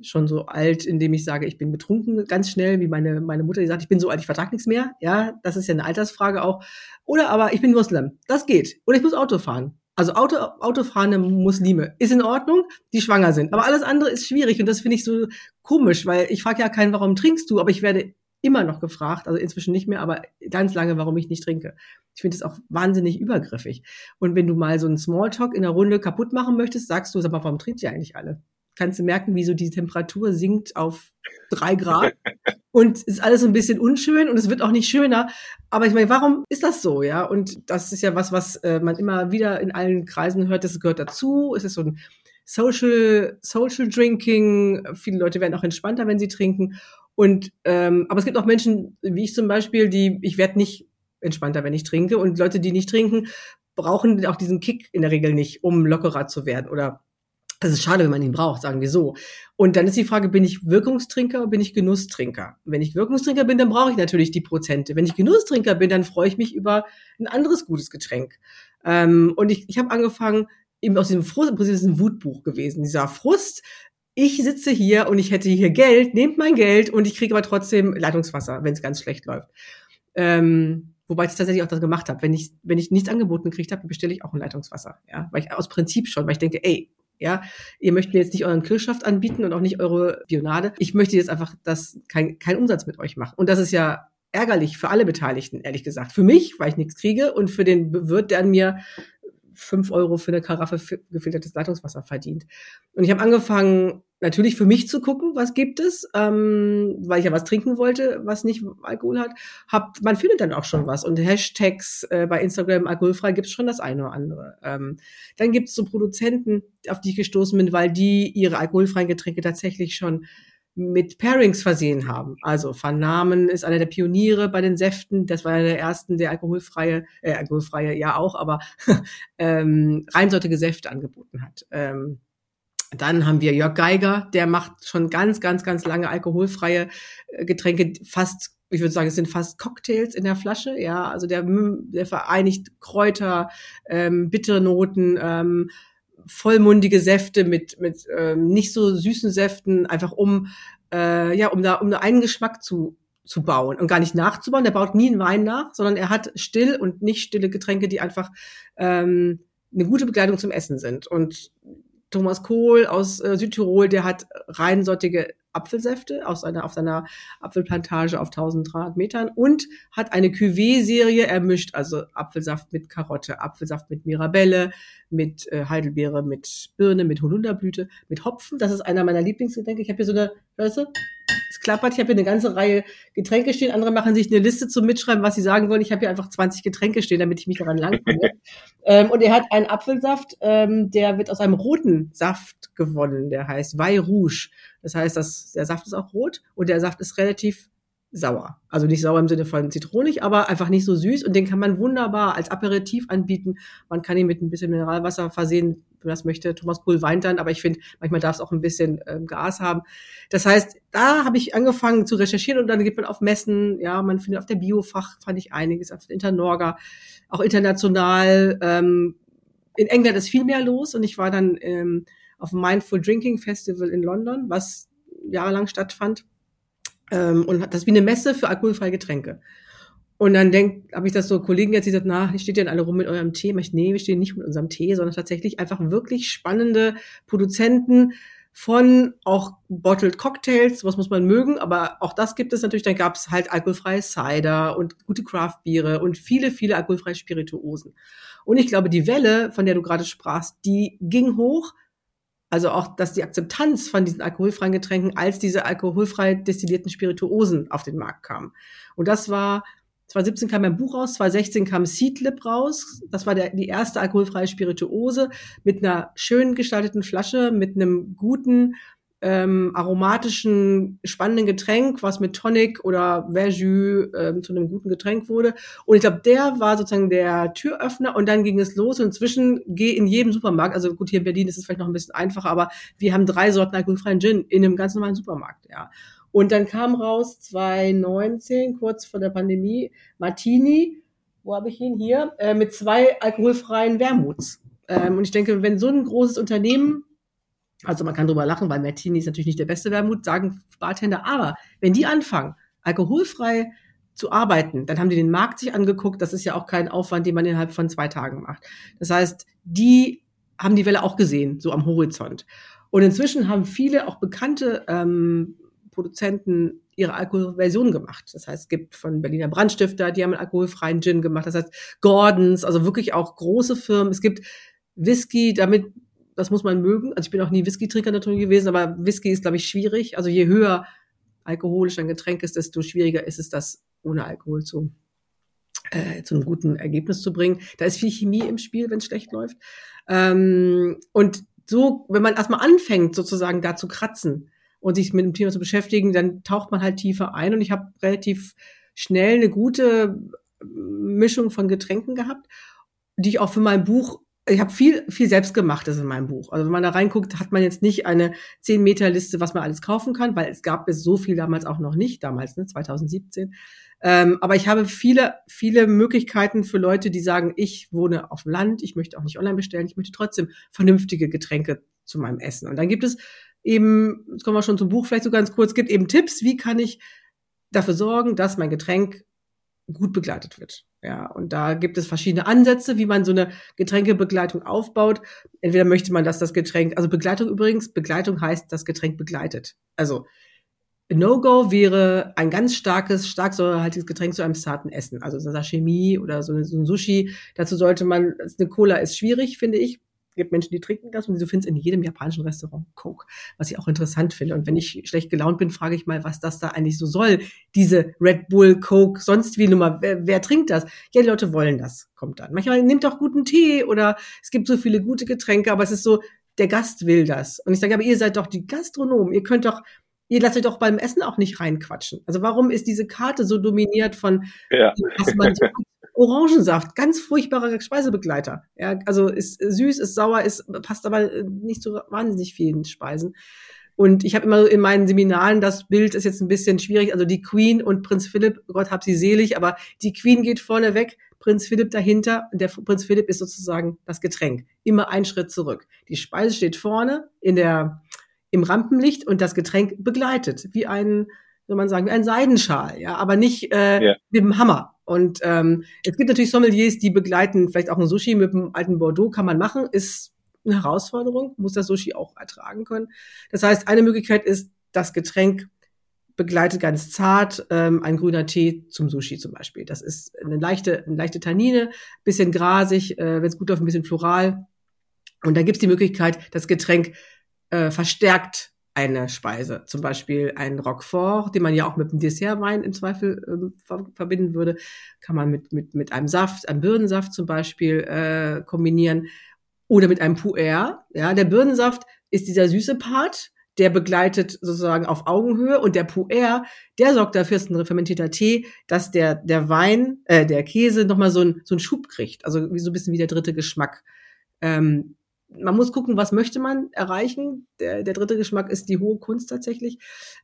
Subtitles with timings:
[0.00, 3.60] schon so alt, indem ich sage, ich bin betrunken ganz schnell, wie meine, meine Mutter,
[3.60, 4.92] die sagt, ich bin so alt, ich vertrage nichts mehr.
[5.00, 6.64] Ja, das ist ja eine Altersfrage auch.
[7.04, 8.18] Oder aber ich bin Muslim.
[8.26, 8.80] Das geht.
[8.86, 9.78] Oder ich muss Auto fahren.
[9.94, 13.52] Also Auto, autofahrende Muslime ist in Ordnung, die schwanger sind.
[13.52, 15.26] Aber alles andere ist schwierig und das finde ich so
[15.60, 19.28] komisch, weil ich frage ja keinen, warum trinkst du, aber ich werde immer noch gefragt,
[19.28, 21.76] also inzwischen nicht mehr, aber ganz lange, warum ich nicht trinke.
[22.14, 23.82] Ich finde es auch wahnsinnig übergriffig.
[24.18, 27.20] Und wenn du mal so einen Smalltalk in der Runde kaputt machen möchtest, sagst du,
[27.20, 28.42] sag mal, warum trinkt ihr eigentlich alle?
[28.74, 31.12] Kannst du merken, wie so die Temperatur sinkt auf
[31.50, 32.14] drei Grad
[32.70, 35.28] und ist alles so ein bisschen unschön und es wird auch nicht schöner.
[35.70, 37.22] Aber ich meine, warum ist das so, ja?
[37.24, 40.80] Und das ist ja was, was äh, man immer wieder in allen Kreisen hört, das
[40.80, 41.54] gehört dazu.
[41.54, 41.98] Es ist so ein
[42.44, 44.86] Social, Social Drinking.
[44.94, 46.80] Viele Leute werden auch entspannter, wenn sie trinken.
[47.14, 50.88] Und ähm, aber es gibt auch Menschen, wie ich zum Beispiel, die ich werde nicht
[51.22, 52.18] entspannter, wenn ich trinke.
[52.18, 53.28] Und Leute, die nicht trinken,
[53.74, 56.70] brauchen auch diesen Kick in der Regel nicht, um lockerer zu werden.
[56.70, 57.00] Oder
[57.60, 59.14] es ist schade, wenn man ihn braucht, sagen wir so.
[59.56, 62.56] Und dann ist die Frage, bin ich Wirkungstrinker oder bin ich Genusstrinker?
[62.64, 64.96] Wenn ich Wirkungstrinker bin, dann brauche ich natürlich die Prozente.
[64.96, 66.84] Wenn ich Genusstrinker bin, dann freue ich mich über
[67.18, 68.38] ein anderes gutes Getränk.
[68.84, 70.48] Ähm, und ich, ich habe angefangen,
[70.80, 73.62] eben aus diesem Frust, das ist ein Wutbuch gewesen, dieser Frust,
[74.14, 77.42] ich sitze hier und ich hätte hier Geld, nehmt mein Geld und ich kriege aber
[77.42, 79.48] trotzdem Leitungswasser, wenn es ganz schlecht läuft.
[80.14, 82.20] Ähm, wobei ich tatsächlich auch das gemacht habe.
[82.22, 84.98] Wenn ich, wenn ich nichts angeboten gekriegt habe, bestelle ich auch ein Leitungswasser.
[85.08, 87.42] Ja, weil ich aus Prinzip schon, weil ich denke, ey, Ja,
[87.78, 90.72] ihr möchtet mir jetzt nicht euren Kirschsaft anbieten und auch nicht eure Bionade.
[90.78, 93.38] Ich möchte jetzt einfach, dass kein, kein Umsatz mit euch macht.
[93.38, 96.10] Und das ist ja ärgerlich für alle Beteiligten, ehrlich gesagt.
[96.10, 98.78] Für mich, weil ich nichts kriege und für den Wirt, der an mir
[99.54, 102.44] fünf Euro für eine Karaffe gefiltertes Leitungswasser verdient.
[102.94, 107.24] Und ich habe angefangen, natürlich für mich zu gucken, was gibt es, ähm, weil ich
[107.24, 109.32] ja was trinken wollte, was nicht Alkohol hat.
[109.68, 111.04] Hab, man findet dann auch schon was.
[111.04, 114.58] Und Hashtags äh, bei Instagram alkoholfrei gibt's schon das eine oder andere.
[114.62, 114.98] Ähm,
[115.36, 119.96] dann gibt's so Produzenten, auf die ich gestoßen bin, weil die ihre alkoholfreien Getränke tatsächlich
[119.96, 120.24] schon
[120.74, 122.36] mit Pairings versehen haben.
[122.42, 125.26] Also Van Namen ist einer der Pioniere bei den Säften.
[125.26, 128.60] Das war einer der ersten, der alkoholfreie, äh, alkoholfreie ja auch, aber
[129.38, 131.66] ähm, reinsortige Säfte angeboten hat.
[131.70, 132.20] Ähm,
[132.96, 136.88] dann haben wir Jörg Geiger, der macht schon ganz, ganz, ganz lange alkoholfreie
[137.28, 141.26] äh, Getränke, fast, ich würde sagen, es sind fast Cocktails in der Flasche, ja, also
[141.26, 143.50] der, der vereinigt Kräuter,
[143.88, 145.70] ähm, bittere Noten, ähm,
[146.26, 150.48] vollmundige Säfte mit, mit ähm, nicht so süßen Säften, einfach um,
[150.92, 154.64] äh, ja, um da, um da einen Geschmack zu, zu bauen und gar nicht nachzubauen.
[154.64, 158.00] Der baut nie einen Wein nach, sondern er hat still und nicht stille Getränke, die
[158.00, 158.30] einfach
[158.76, 159.40] ähm,
[159.74, 161.06] eine gute Begleitung zum Essen sind.
[161.06, 161.50] Und
[162.12, 167.06] Thomas Kohl aus äh, Südtirol, der hat reinsottige Apfelsäfte aus seiner, auf seiner
[167.40, 174.06] Apfelplantage auf 1300 Metern und hat eine Cuvée-Serie ermischt, also Apfelsaft mit Karotte, Apfelsaft mit
[174.06, 174.72] Mirabelle,
[175.10, 178.58] mit äh, Heidelbeere, mit Birne, mit Holunderblüte, mit Hopfen.
[178.58, 179.82] Das ist einer meiner Lieblingsgetränke.
[179.82, 180.86] Ich habe hier so eine, weißt du,
[181.62, 181.94] klappert.
[181.94, 183.72] Ich habe hier eine ganze Reihe Getränke stehen.
[183.72, 185.80] Andere machen sich eine Liste zum Mitschreiben, was sie sagen wollen.
[185.80, 188.30] Ich habe hier einfach 20 Getränke stehen, damit ich mich daran langkomme.
[188.84, 193.30] ähm, und er hat einen Apfelsaft, ähm, der wird aus einem roten Saft gewonnen.
[193.30, 194.50] Der heißt Vai Rouge.
[194.82, 197.70] Das heißt, dass der Saft ist auch rot und der Saft ist relativ
[198.12, 198.60] sauer.
[198.68, 201.58] Also nicht sauer im Sinne von zitronig, aber einfach nicht so süß und den kann
[201.58, 203.56] man wunderbar als Aperitif anbieten.
[203.88, 206.54] Man kann ihn mit ein bisschen Mineralwasser versehen, wenn man das möchte.
[206.54, 209.60] Thomas Kohl weint dann, aber ich finde, manchmal darf es auch ein bisschen ähm, Gas
[209.60, 209.82] haben.
[210.30, 214.02] Das heißt, da habe ich angefangen zu recherchieren und dann geht man auf Messen, ja,
[214.02, 216.78] man findet auf der Biofach, fand ich einiges, auf der Internorga,
[217.28, 218.58] auch international.
[218.62, 219.16] Ähm,
[219.76, 222.04] in England ist viel mehr los und ich war dann ähm,
[222.38, 224.88] auf dem Mindful Drinking Festival in London, was
[225.30, 226.24] jahrelang stattfand
[227.12, 229.40] ähm, und das ist wie eine Messe für alkoholfreie Getränke.
[230.18, 232.82] Und dann denk, habe ich das so Kollegen jetzt, die gesagt, na, steht denn alle
[232.82, 233.54] rum mit eurem Tee?
[233.58, 236.94] Ich, nee, wir stehen nicht mit unserem Tee, sondern tatsächlich einfach wirklich spannende
[237.26, 238.12] Produzenten
[238.52, 242.82] von auch Bottled Cocktails, was muss man mögen, aber auch das gibt es natürlich.
[242.82, 247.94] Dann gab es halt alkoholfreie Cider und gute Craft-Biere und viele, viele alkoholfreie Spirituosen.
[248.44, 251.72] Und ich glaube, die Welle, von der du gerade sprachst, die ging hoch,
[252.50, 257.82] also auch, dass die Akzeptanz von diesen alkoholfreien Getränken als diese alkoholfrei destillierten Spirituosen auf
[257.82, 258.52] den Markt kam.
[258.94, 259.64] Und das war
[260.12, 263.02] 2017 kam mein Buch raus, 2016 kam Seedlip raus.
[263.10, 265.30] Das war der, die erste alkoholfreie Spirituose
[265.64, 268.74] mit einer schön gestalteten Flasche, mit einem guten
[269.22, 275.54] ähm, aromatischen, spannenden Getränk, was mit Tonic oder Verjus ähm, zu einem guten Getränk wurde.
[275.86, 278.98] Und ich glaube, der war sozusagen der Türöffner und dann ging es los.
[278.98, 281.86] Und inzwischen gehe in jedem Supermarkt, also gut, hier in Berlin ist es vielleicht noch
[281.86, 285.66] ein bisschen einfacher, aber wir haben drei Sorten alkoholfreien Gin in einem ganz normalen Supermarkt,
[285.70, 285.90] ja.
[286.32, 291.02] Und dann kam raus 2019, kurz vor der Pandemie, Martini,
[291.44, 294.60] wo habe ich ihn hier, äh, mit zwei alkoholfreien Wermuts.
[294.88, 297.04] Ähm, und ich denke, wenn so ein großes Unternehmen
[297.84, 301.26] also man kann drüber lachen, weil Martini ist natürlich nicht der beste Wermut, sagen Bartender.
[301.26, 303.72] Aber wenn die anfangen, alkoholfrei
[304.14, 306.20] zu arbeiten, dann haben die den Markt sich angeguckt.
[306.22, 308.64] Das ist ja auch kein Aufwand, den man innerhalb von zwei Tagen macht.
[308.98, 310.22] Das heißt, die
[310.58, 312.46] haben die Welle auch gesehen, so am Horizont.
[312.90, 315.56] Und inzwischen haben viele auch bekannte ähm,
[315.92, 318.30] Produzenten ihre Alkoholversion gemacht.
[318.32, 321.46] Das heißt, es gibt von Berliner Brandstifter, die haben einen alkoholfreien Gin gemacht.
[321.46, 324.10] Das heißt, Gordons, also wirklich auch große Firmen.
[324.10, 324.44] Es gibt
[324.96, 325.92] Whisky, damit
[326.34, 327.12] das muss man mögen.
[327.12, 330.16] Also ich bin auch nie Whisky-Trinker natürlich gewesen, aber Whisky ist, glaube ich, schwierig.
[330.16, 330.86] Also je höher
[331.44, 334.90] alkoholisch ein Getränk ist, desto schwieriger ist es, das ohne Alkohol zu,
[335.90, 337.60] äh, zu einem guten Ergebnis zu bringen.
[337.76, 339.56] Da ist viel Chemie im Spiel, wenn es schlecht läuft.
[340.08, 344.48] Ähm, und so, wenn man erstmal anfängt, sozusagen da zu kratzen
[344.82, 347.54] und sich mit dem Thema zu beschäftigen, dann taucht man halt tiefer ein.
[347.54, 348.54] Und ich habe relativ
[348.94, 350.18] schnell eine gute
[350.62, 352.46] Mischung von Getränken gehabt,
[353.16, 356.50] die ich auch für mein Buch ich habe viel, viel selbstgemachtes in meinem Buch.
[356.50, 359.62] Also wenn man da reinguckt, hat man jetzt nicht eine 10 Meter Liste, was man
[359.62, 362.66] alles kaufen kann, weil es gab es so viel damals auch noch nicht, damals, ne,
[362.66, 363.54] 2017.
[364.02, 368.50] Ähm, aber ich habe viele, viele Möglichkeiten für Leute, die sagen, ich wohne auf dem
[368.50, 372.68] Land, ich möchte auch nicht online bestellen, ich möchte trotzdem vernünftige Getränke zu meinem Essen.
[372.68, 373.18] Und dann gibt es
[373.64, 376.56] eben, jetzt kommen wir schon zum Buch vielleicht so ganz kurz, gibt eben Tipps, wie
[376.56, 377.00] kann ich
[377.70, 379.24] dafür sorgen, dass mein Getränk
[379.92, 380.84] gut begleitet wird.
[381.02, 385.20] Ja, und da gibt es verschiedene Ansätze, wie man so eine Getränkebegleitung aufbaut.
[385.60, 389.74] Entweder möchte man, dass das Getränk, also Begleitung übrigens, Begleitung heißt, das Getränk begleitet.
[389.96, 390.26] Also
[391.08, 395.22] No-Go wäre ein ganz starkes, stark säurehaltiges Getränk zu einem zarten Essen.
[395.22, 397.34] Also Sashimi oder so, ein Sushi.
[397.56, 400.00] Dazu sollte man, eine Cola ist schwierig, finde ich.
[400.32, 403.26] Es gibt Menschen, die trinken das und du findest in jedem japanischen Restaurant Coke,
[403.58, 404.54] was ich auch interessant finde.
[404.54, 407.40] Und wenn ich schlecht gelaunt bin, frage ich mal, was das da eigentlich so soll.
[407.74, 409.98] Diese Red Bull, Coke, sonst wie Nummer.
[410.00, 410.84] Wer, wer trinkt das?
[411.12, 412.54] Ja, die Leute wollen das, kommt dann.
[412.54, 416.02] Manchmal nimmt auch guten Tee oder es gibt so viele gute Getränke, aber es ist
[416.02, 416.22] so,
[416.56, 417.58] der Gast will das.
[417.58, 419.34] Und ich sage, aber ihr seid doch die Gastronomen.
[419.34, 419.82] Ihr könnt doch
[420.28, 422.22] ihr lasst euch doch beim Essen auch nicht reinquatschen.
[422.24, 424.94] Also warum ist diese Karte so dominiert von, ja.
[425.18, 425.66] was man so
[426.14, 428.64] Orangensaft, ganz furchtbarer Speisebegleiter.
[428.76, 433.34] Ja, also ist süß, ist sauer, ist passt aber nicht zu wahnsinnig vielen Speisen.
[433.94, 437.24] Und ich habe immer in meinen Seminaren, das Bild ist jetzt ein bisschen schwierig, also
[437.24, 441.18] die Queen und Prinz Philipp, Gott hab sie selig, aber die Queen geht vorne weg,
[441.38, 444.64] Prinz Philipp dahinter der Prinz Philipp ist sozusagen das Getränk.
[444.84, 445.86] Immer einen Schritt zurück.
[446.08, 448.00] Die Speise steht vorne in der,
[448.50, 451.26] im Rampenlicht und das Getränk begleitet, wie ein,
[451.66, 454.16] soll man sagen, wie ein Seidenschal, ja, aber nicht äh, ja.
[454.30, 454.91] mit dem Hammer.
[455.04, 458.98] Und ähm, es gibt natürlich Sommeliers, die begleiten vielleicht auch ein Sushi mit einem alten
[458.98, 460.32] Bordeaux, kann man machen, ist
[460.64, 463.08] eine Herausforderung, muss das Sushi auch ertragen können.
[463.50, 465.68] Das heißt, eine Möglichkeit ist, das Getränk
[466.36, 469.84] begleitet ganz zart ähm, ein grüner Tee zum Sushi zum Beispiel.
[469.84, 471.90] Das ist eine leichte, eine leichte Tannine,
[472.24, 474.66] bisschen grasig, äh, wenn es gut läuft, ein bisschen floral.
[475.44, 477.14] Und dann gibt es die Möglichkeit, das Getränk
[477.70, 479.84] äh, verstärkt eine Speise.
[479.86, 484.06] Zum Beispiel ein Roquefort, den man ja auch mit einem Dessertwein im Zweifel ähm, ver
[484.14, 484.76] verbinden würde,
[485.20, 489.28] kann man mit, mit, mit einem Saft, einem Birnensaft zum Beispiel äh, kombinieren
[489.88, 491.04] oder mit einem Puer.
[491.14, 496.64] Ja, der Birnensaft ist dieser süße Part, der begleitet sozusagen auf Augenhöhe und der Puer,
[496.98, 501.30] der sorgt dafür, ist ein fermentierter Tee, dass der, der Wein, äh, der Käse nochmal
[501.30, 502.44] so, ein, so einen Schub kriegt.
[502.44, 504.02] Also wie so ein bisschen wie der dritte Geschmack.
[504.60, 505.16] Ähm,
[505.58, 507.66] man muss gucken, was möchte man erreichen.
[507.80, 509.98] Der, der dritte Geschmack ist die hohe Kunst tatsächlich.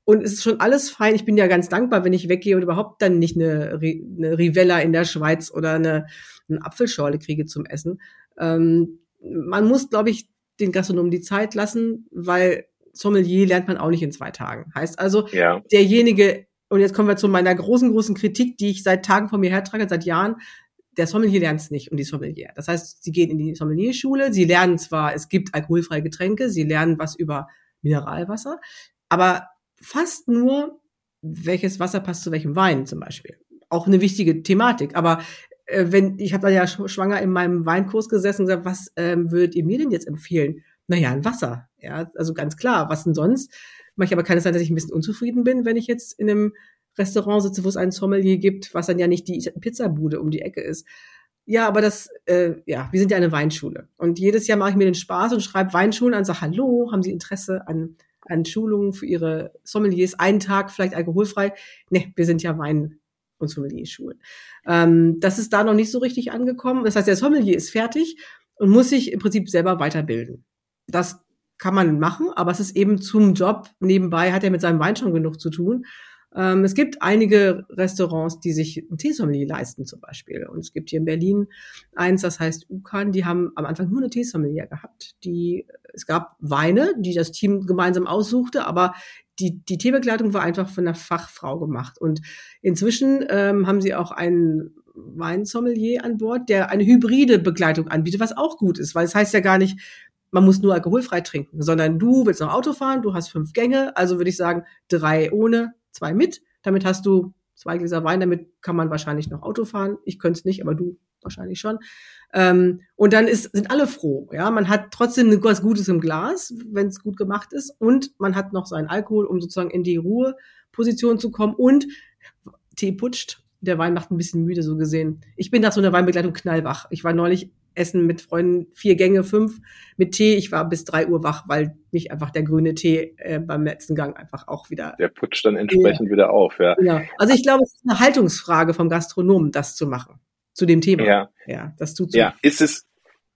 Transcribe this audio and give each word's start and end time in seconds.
Und 0.04 0.22
es 0.22 0.34
ist 0.34 0.42
schon 0.42 0.60
alles 0.60 0.90
fein. 0.90 1.14
Ich 1.14 1.24
bin 1.24 1.36
ja 1.36 1.46
ganz 1.46 1.68
dankbar, 1.68 2.04
wenn 2.04 2.12
ich 2.12 2.28
weggehe 2.28 2.56
und 2.56 2.62
überhaupt 2.62 3.02
dann 3.02 3.18
nicht 3.18 3.36
eine, 3.36 3.78
eine 3.80 4.38
Rivella 4.38 4.80
in 4.80 4.92
der 4.92 5.04
Schweiz 5.04 5.50
oder 5.52 5.74
eine, 5.74 6.06
eine 6.48 6.64
Apfelschorle 6.64 7.18
kriege 7.18 7.46
zum 7.46 7.66
Essen. 7.66 8.00
Ähm, 8.38 9.00
man 9.20 9.66
muss, 9.66 9.90
glaube 9.90 10.10
ich, 10.10 10.28
den 10.60 10.72
Gastronomen 10.72 11.10
die 11.10 11.20
Zeit 11.20 11.54
lassen, 11.54 12.06
weil 12.10 12.66
Sommelier 12.92 13.46
lernt 13.46 13.68
man 13.68 13.78
auch 13.78 13.90
nicht 13.90 14.02
in 14.02 14.12
zwei 14.12 14.30
Tagen. 14.30 14.72
Heißt 14.74 14.98
also, 14.98 15.28
ja. 15.28 15.60
derjenige, 15.70 16.46
und 16.68 16.80
jetzt 16.80 16.94
kommen 16.94 17.08
wir 17.08 17.16
zu 17.16 17.28
meiner 17.28 17.54
großen, 17.54 17.90
großen 17.90 18.14
Kritik, 18.14 18.58
die 18.58 18.70
ich 18.70 18.82
seit 18.82 19.04
Tagen 19.04 19.28
von 19.28 19.40
mir 19.40 19.50
hertrage, 19.50 19.86
seit 19.88 20.04
Jahren, 20.04 20.36
der 20.98 21.06
Sommelier 21.06 21.40
lernt 21.40 21.60
es 21.60 21.70
nicht 21.70 21.90
und 21.90 21.96
die 21.96 22.04
Sommelier. 22.04 22.50
Das 22.56 22.68
heißt, 22.68 23.02
sie 23.02 23.12
gehen 23.12 23.30
in 23.30 23.38
die 23.38 23.54
Sommelierschule, 23.54 24.32
sie 24.32 24.44
lernen 24.44 24.78
zwar, 24.78 25.14
es 25.14 25.28
gibt 25.28 25.54
alkoholfreie 25.54 26.02
Getränke, 26.02 26.50
sie 26.50 26.64
lernen 26.64 26.98
was 26.98 27.14
über 27.14 27.48
Mineralwasser, 27.82 28.58
aber 29.08 29.46
fast 29.80 30.28
nur, 30.28 30.80
welches 31.22 31.80
Wasser 31.80 32.00
passt 32.00 32.24
zu 32.24 32.32
welchem 32.32 32.56
Wein 32.56 32.86
zum 32.86 33.00
Beispiel. 33.00 33.36
Auch 33.68 33.86
eine 33.86 34.00
wichtige 34.00 34.42
Thematik. 34.42 34.96
Aber 34.96 35.20
äh, 35.66 35.86
wenn 35.88 36.18
ich 36.18 36.32
habe 36.32 36.42
da 36.42 36.48
ja 36.48 36.66
schwanger 36.66 37.20
in 37.20 37.30
meinem 37.30 37.66
Weinkurs 37.66 38.08
gesessen 38.08 38.42
und 38.42 38.46
gesagt, 38.48 38.64
was 38.64 38.92
ähm, 38.96 39.30
würdet 39.30 39.54
ihr 39.54 39.64
mir 39.64 39.78
denn 39.78 39.90
jetzt 39.90 40.06
empfehlen? 40.06 40.64
Naja, 40.86 41.12
ein 41.12 41.24
Wasser. 41.24 41.68
Ja, 41.78 42.10
also 42.16 42.34
ganz 42.34 42.56
klar. 42.56 42.88
Was 42.88 43.04
denn 43.04 43.14
sonst? 43.14 43.52
Ich 44.00 44.12
aber 44.12 44.22
keine 44.22 44.40
Zeit, 44.40 44.54
dass 44.54 44.62
ich 44.62 44.70
ein 44.70 44.76
bisschen 44.76 44.92
unzufrieden 44.92 45.42
bin, 45.42 45.64
wenn 45.64 45.76
ich 45.76 45.88
jetzt 45.88 46.18
in 46.18 46.30
einem 46.30 46.52
Restaurant 46.98 47.42
sitze, 47.42 47.64
wo 47.64 47.68
es 47.68 47.76
einen 47.76 47.90
Sommelier 47.90 48.38
gibt, 48.38 48.74
was 48.74 48.86
dann 48.86 48.98
ja 48.98 49.06
nicht 49.06 49.28
die 49.28 49.50
Pizzabude 49.60 50.20
um 50.20 50.30
die 50.30 50.42
Ecke 50.42 50.60
ist. 50.60 50.86
Ja, 51.44 51.66
aber 51.66 51.80
das, 51.80 52.10
äh, 52.26 52.56
ja, 52.66 52.88
wir 52.92 53.00
sind 53.00 53.10
ja 53.10 53.16
eine 53.16 53.32
Weinschule. 53.32 53.88
Und 53.96 54.18
jedes 54.18 54.46
Jahr 54.46 54.58
mache 54.58 54.70
ich 54.70 54.76
mir 54.76 54.84
den 54.84 54.94
Spaß 54.94 55.32
und 55.32 55.42
schreibe 55.42 55.72
Weinschulen 55.72 56.14
an, 56.14 56.24
sage, 56.24 56.42
hallo, 56.42 56.90
haben 56.92 57.02
Sie 57.02 57.10
Interesse 57.10 57.66
an, 57.66 57.96
an 58.20 58.44
Schulungen 58.44 58.92
für 58.92 59.06
Ihre 59.06 59.52
Sommeliers? 59.64 60.18
Einen 60.18 60.40
Tag 60.40 60.70
vielleicht 60.70 60.94
alkoholfrei? 60.94 61.54
Ne, 61.88 62.12
wir 62.16 62.26
sind 62.26 62.42
ja 62.42 62.58
Wein- 62.58 63.00
und 63.38 63.48
Sommelierschulen. 63.48 64.20
Ähm, 64.66 65.20
das 65.20 65.38
ist 65.38 65.52
da 65.52 65.64
noch 65.64 65.74
nicht 65.74 65.90
so 65.90 65.98
richtig 66.00 66.32
angekommen. 66.32 66.84
Das 66.84 66.96
heißt, 66.96 67.08
der 67.08 67.16
Sommelier 67.16 67.56
ist 67.56 67.70
fertig 67.70 68.18
und 68.56 68.70
muss 68.70 68.90
sich 68.90 69.12
im 69.12 69.20
Prinzip 69.20 69.48
selber 69.48 69.80
weiterbilden. 69.80 70.44
Das 70.86 71.20
kann 71.56 71.74
man 71.74 71.98
machen, 71.98 72.30
aber 72.34 72.50
es 72.50 72.60
ist 72.60 72.76
eben 72.76 73.00
zum 73.00 73.34
Job 73.34 73.68
nebenbei, 73.80 74.32
hat 74.32 74.44
er 74.44 74.50
mit 74.50 74.60
seinem 74.60 74.78
Wein 74.78 74.96
schon 74.96 75.12
genug 75.12 75.40
zu 75.40 75.50
tun. 75.50 75.86
Ähm, 76.34 76.64
es 76.64 76.74
gibt 76.74 77.02
einige 77.02 77.66
Restaurants, 77.70 78.40
die 78.40 78.52
sich 78.52 78.84
ein 78.90 78.98
Teesommelier 78.98 79.46
leisten 79.46 79.86
zum 79.86 80.00
Beispiel. 80.00 80.46
Und 80.46 80.60
es 80.60 80.72
gibt 80.72 80.90
hier 80.90 80.98
in 80.98 81.04
Berlin 81.04 81.48
eins, 81.94 82.22
das 82.22 82.38
heißt 82.38 82.66
Ukan, 82.68 83.12
die 83.12 83.24
haben 83.24 83.52
am 83.56 83.64
Anfang 83.64 83.88
nur 83.88 84.00
eine 84.00 84.10
Teesommelier 84.10 84.66
gehabt. 84.66 85.14
Die, 85.24 85.66
es 85.92 86.06
gab 86.06 86.36
Weine, 86.38 86.94
die 86.98 87.14
das 87.14 87.32
Team 87.32 87.66
gemeinsam 87.66 88.06
aussuchte, 88.06 88.66
aber 88.66 88.94
die, 89.38 89.60
die 89.64 89.78
Teebegleitung 89.78 90.34
war 90.34 90.42
einfach 90.42 90.68
von 90.68 90.86
einer 90.86 90.94
Fachfrau 90.94 91.58
gemacht. 91.58 91.98
Und 91.98 92.20
inzwischen 92.60 93.24
ähm, 93.28 93.66
haben 93.66 93.80
sie 93.80 93.94
auch 93.94 94.10
einen 94.10 94.74
Weinsommelier 94.94 96.04
an 96.04 96.18
Bord, 96.18 96.48
der 96.48 96.70
eine 96.70 96.84
hybride 96.84 97.38
Begleitung 97.38 97.88
anbietet, 97.88 98.20
was 98.20 98.36
auch 98.36 98.58
gut 98.58 98.78
ist, 98.78 98.94
weil 98.94 99.04
es 99.04 99.14
heißt 99.14 99.32
ja 99.32 99.40
gar 99.40 99.58
nicht, 99.58 99.78
man 100.30 100.44
muss 100.44 100.60
nur 100.60 100.74
alkoholfrei 100.74 101.20
trinken, 101.20 101.62
sondern 101.62 101.98
du 101.98 102.26
willst 102.26 102.40
noch 102.40 102.52
Auto 102.52 102.72
fahren, 102.72 103.02
du 103.02 103.14
hast 103.14 103.28
fünf 103.28 103.52
Gänge, 103.52 103.96
also 103.96 104.18
würde 104.18 104.30
ich 104.30 104.36
sagen, 104.36 104.64
drei 104.88 105.32
ohne, 105.32 105.74
zwei 105.98 106.14
mit. 106.14 106.40
Damit 106.62 106.84
hast 106.84 107.04
du 107.06 107.34
zwei 107.54 107.76
Gläser 107.76 108.04
Wein, 108.04 108.20
damit 108.20 108.50
kann 108.62 108.76
man 108.76 108.90
wahrscheinlich 108.90 109.28
noch 109.28 109.42
Auto 109.42 109.64
fahren. 109.64 109.98
Ich 110.04 110.18
könnte 110.18 110.38
es 110.38 110.44
nicht, 110.44 110.62
aber 110.62 110.74
du 110.74 110.96
wahrscheinlich 111.22 111.58
schon. 111.58 111.78
Ähm, 112.32 112.82
und 112.94 113.12
dann 113.12 113.26
ist, 113.26 113.52
sind 113.52 113.70
alle 113.70 113.86
froh. 113.86 114.28
Ja, 114.32 114.50
man 114.50 114.68
hat 114.68 114.92
trotzdem 114.92 115.42
was 115.42 115.62
Gutes 115.62 115.88
im 115.88 116.00
Glas, 116.00 116.54
wenn 116.70 116.86
es 116.86 117.02
gut 117.02 117.16
gemacht 117.16 117.52
ist, 117.52 117.74
und 117.78 118.12
man 118.18 118.36
hat 118.36 118.52
noch 118.52 118.66
seinen 118.66 118.86
Alkohol, 118.86 119.26
um 119.26 119.40
sozusagen 119.40 119.70
in 119.70 119.82
die 119.82 119.96
Ruheposition 119.96 121.18
zu 121.18 121.30
kommen. 121.30 121.54
Und 121.54 121.86
Tee 122.76 122.92
putscht. 122.92 123.42
Der 123.60 123.76
Wein 123.76 123.92
macht 123.92 124.12
ein 124.12 124.16
bisschen 124.16 124.44
müde, 124.44 124.62
so 124.62 124.76
gesehen. 124.76 125.20
Ich 125.34 125.50
bin 125.50 125.62
nach 125.62 125.72
so 125.72 125.80
einer 125.80 125.92
Weinbegleitung 125.92 126.32
knallwach. 126.32 126.86
Ich 126.90 127.02
war 127.02 127.12
neulich 127.12 127.50
Essen 127.74 128.06
mit 128.06 128.20
Freunden, 128.20 128.66
vier 128.74 128.96
Gänge, 128.96 129.24
fünf 129.24 129.58
mit 129.96 130.12
Tee. 130.12 130.34
Ich 130.34 130.52
war 130.52 130.68
bis 130.68 130.84
drei 130.84 131.06
Uhr 131.06 131.22
wach, 131.22 131.44
weil 131.48 131.76
mich 131.90 132.10
einfach 132.10 132.30
der 132.30 132.42
grüne 132.42 132.74
Tee 132.74 133.14
äh, 133.18 133.38
beim 133.38 133.64
letzten 133.64 133.94
Gang 133.94 134.16
einfach 134.18 134.48
auch 134.48 134.70
wieder. 134.70 134.94
Der 134.98 135.08
putscht 135.08 135.44
dann 135.44 135.56
entsprechend 135.56 136.08
ja. 136.08 136.12
wieder 136.12 136.30
auf, 136.30 136.58
ja. 136.58 136.76
ja. 136.80 137.02
Also 137.18 137.34
ich 137.34 137.42
glaube, 137.42 137.64
es 137.64 137.74
ist 137.74 137.84
eine 137.88 138.00
Haltungsfrage 138.00 138.74
vom 138.74 138.88
Gastronomen, 138.88 139.52
das 139.52 139.76
zu 139.76 139.86
machen. 139.86 140.20
Zu 140.52 140.66
dem 140.66 140.80
Thema. 140.80 141.04
Ja. 141.04 141.28
Ja, 141.46 141.72
das 141.78 141.94
tut 141.94 142.14
Ja, 142.14 142.34
ist 142.42 142.60
es, 142.60 142.86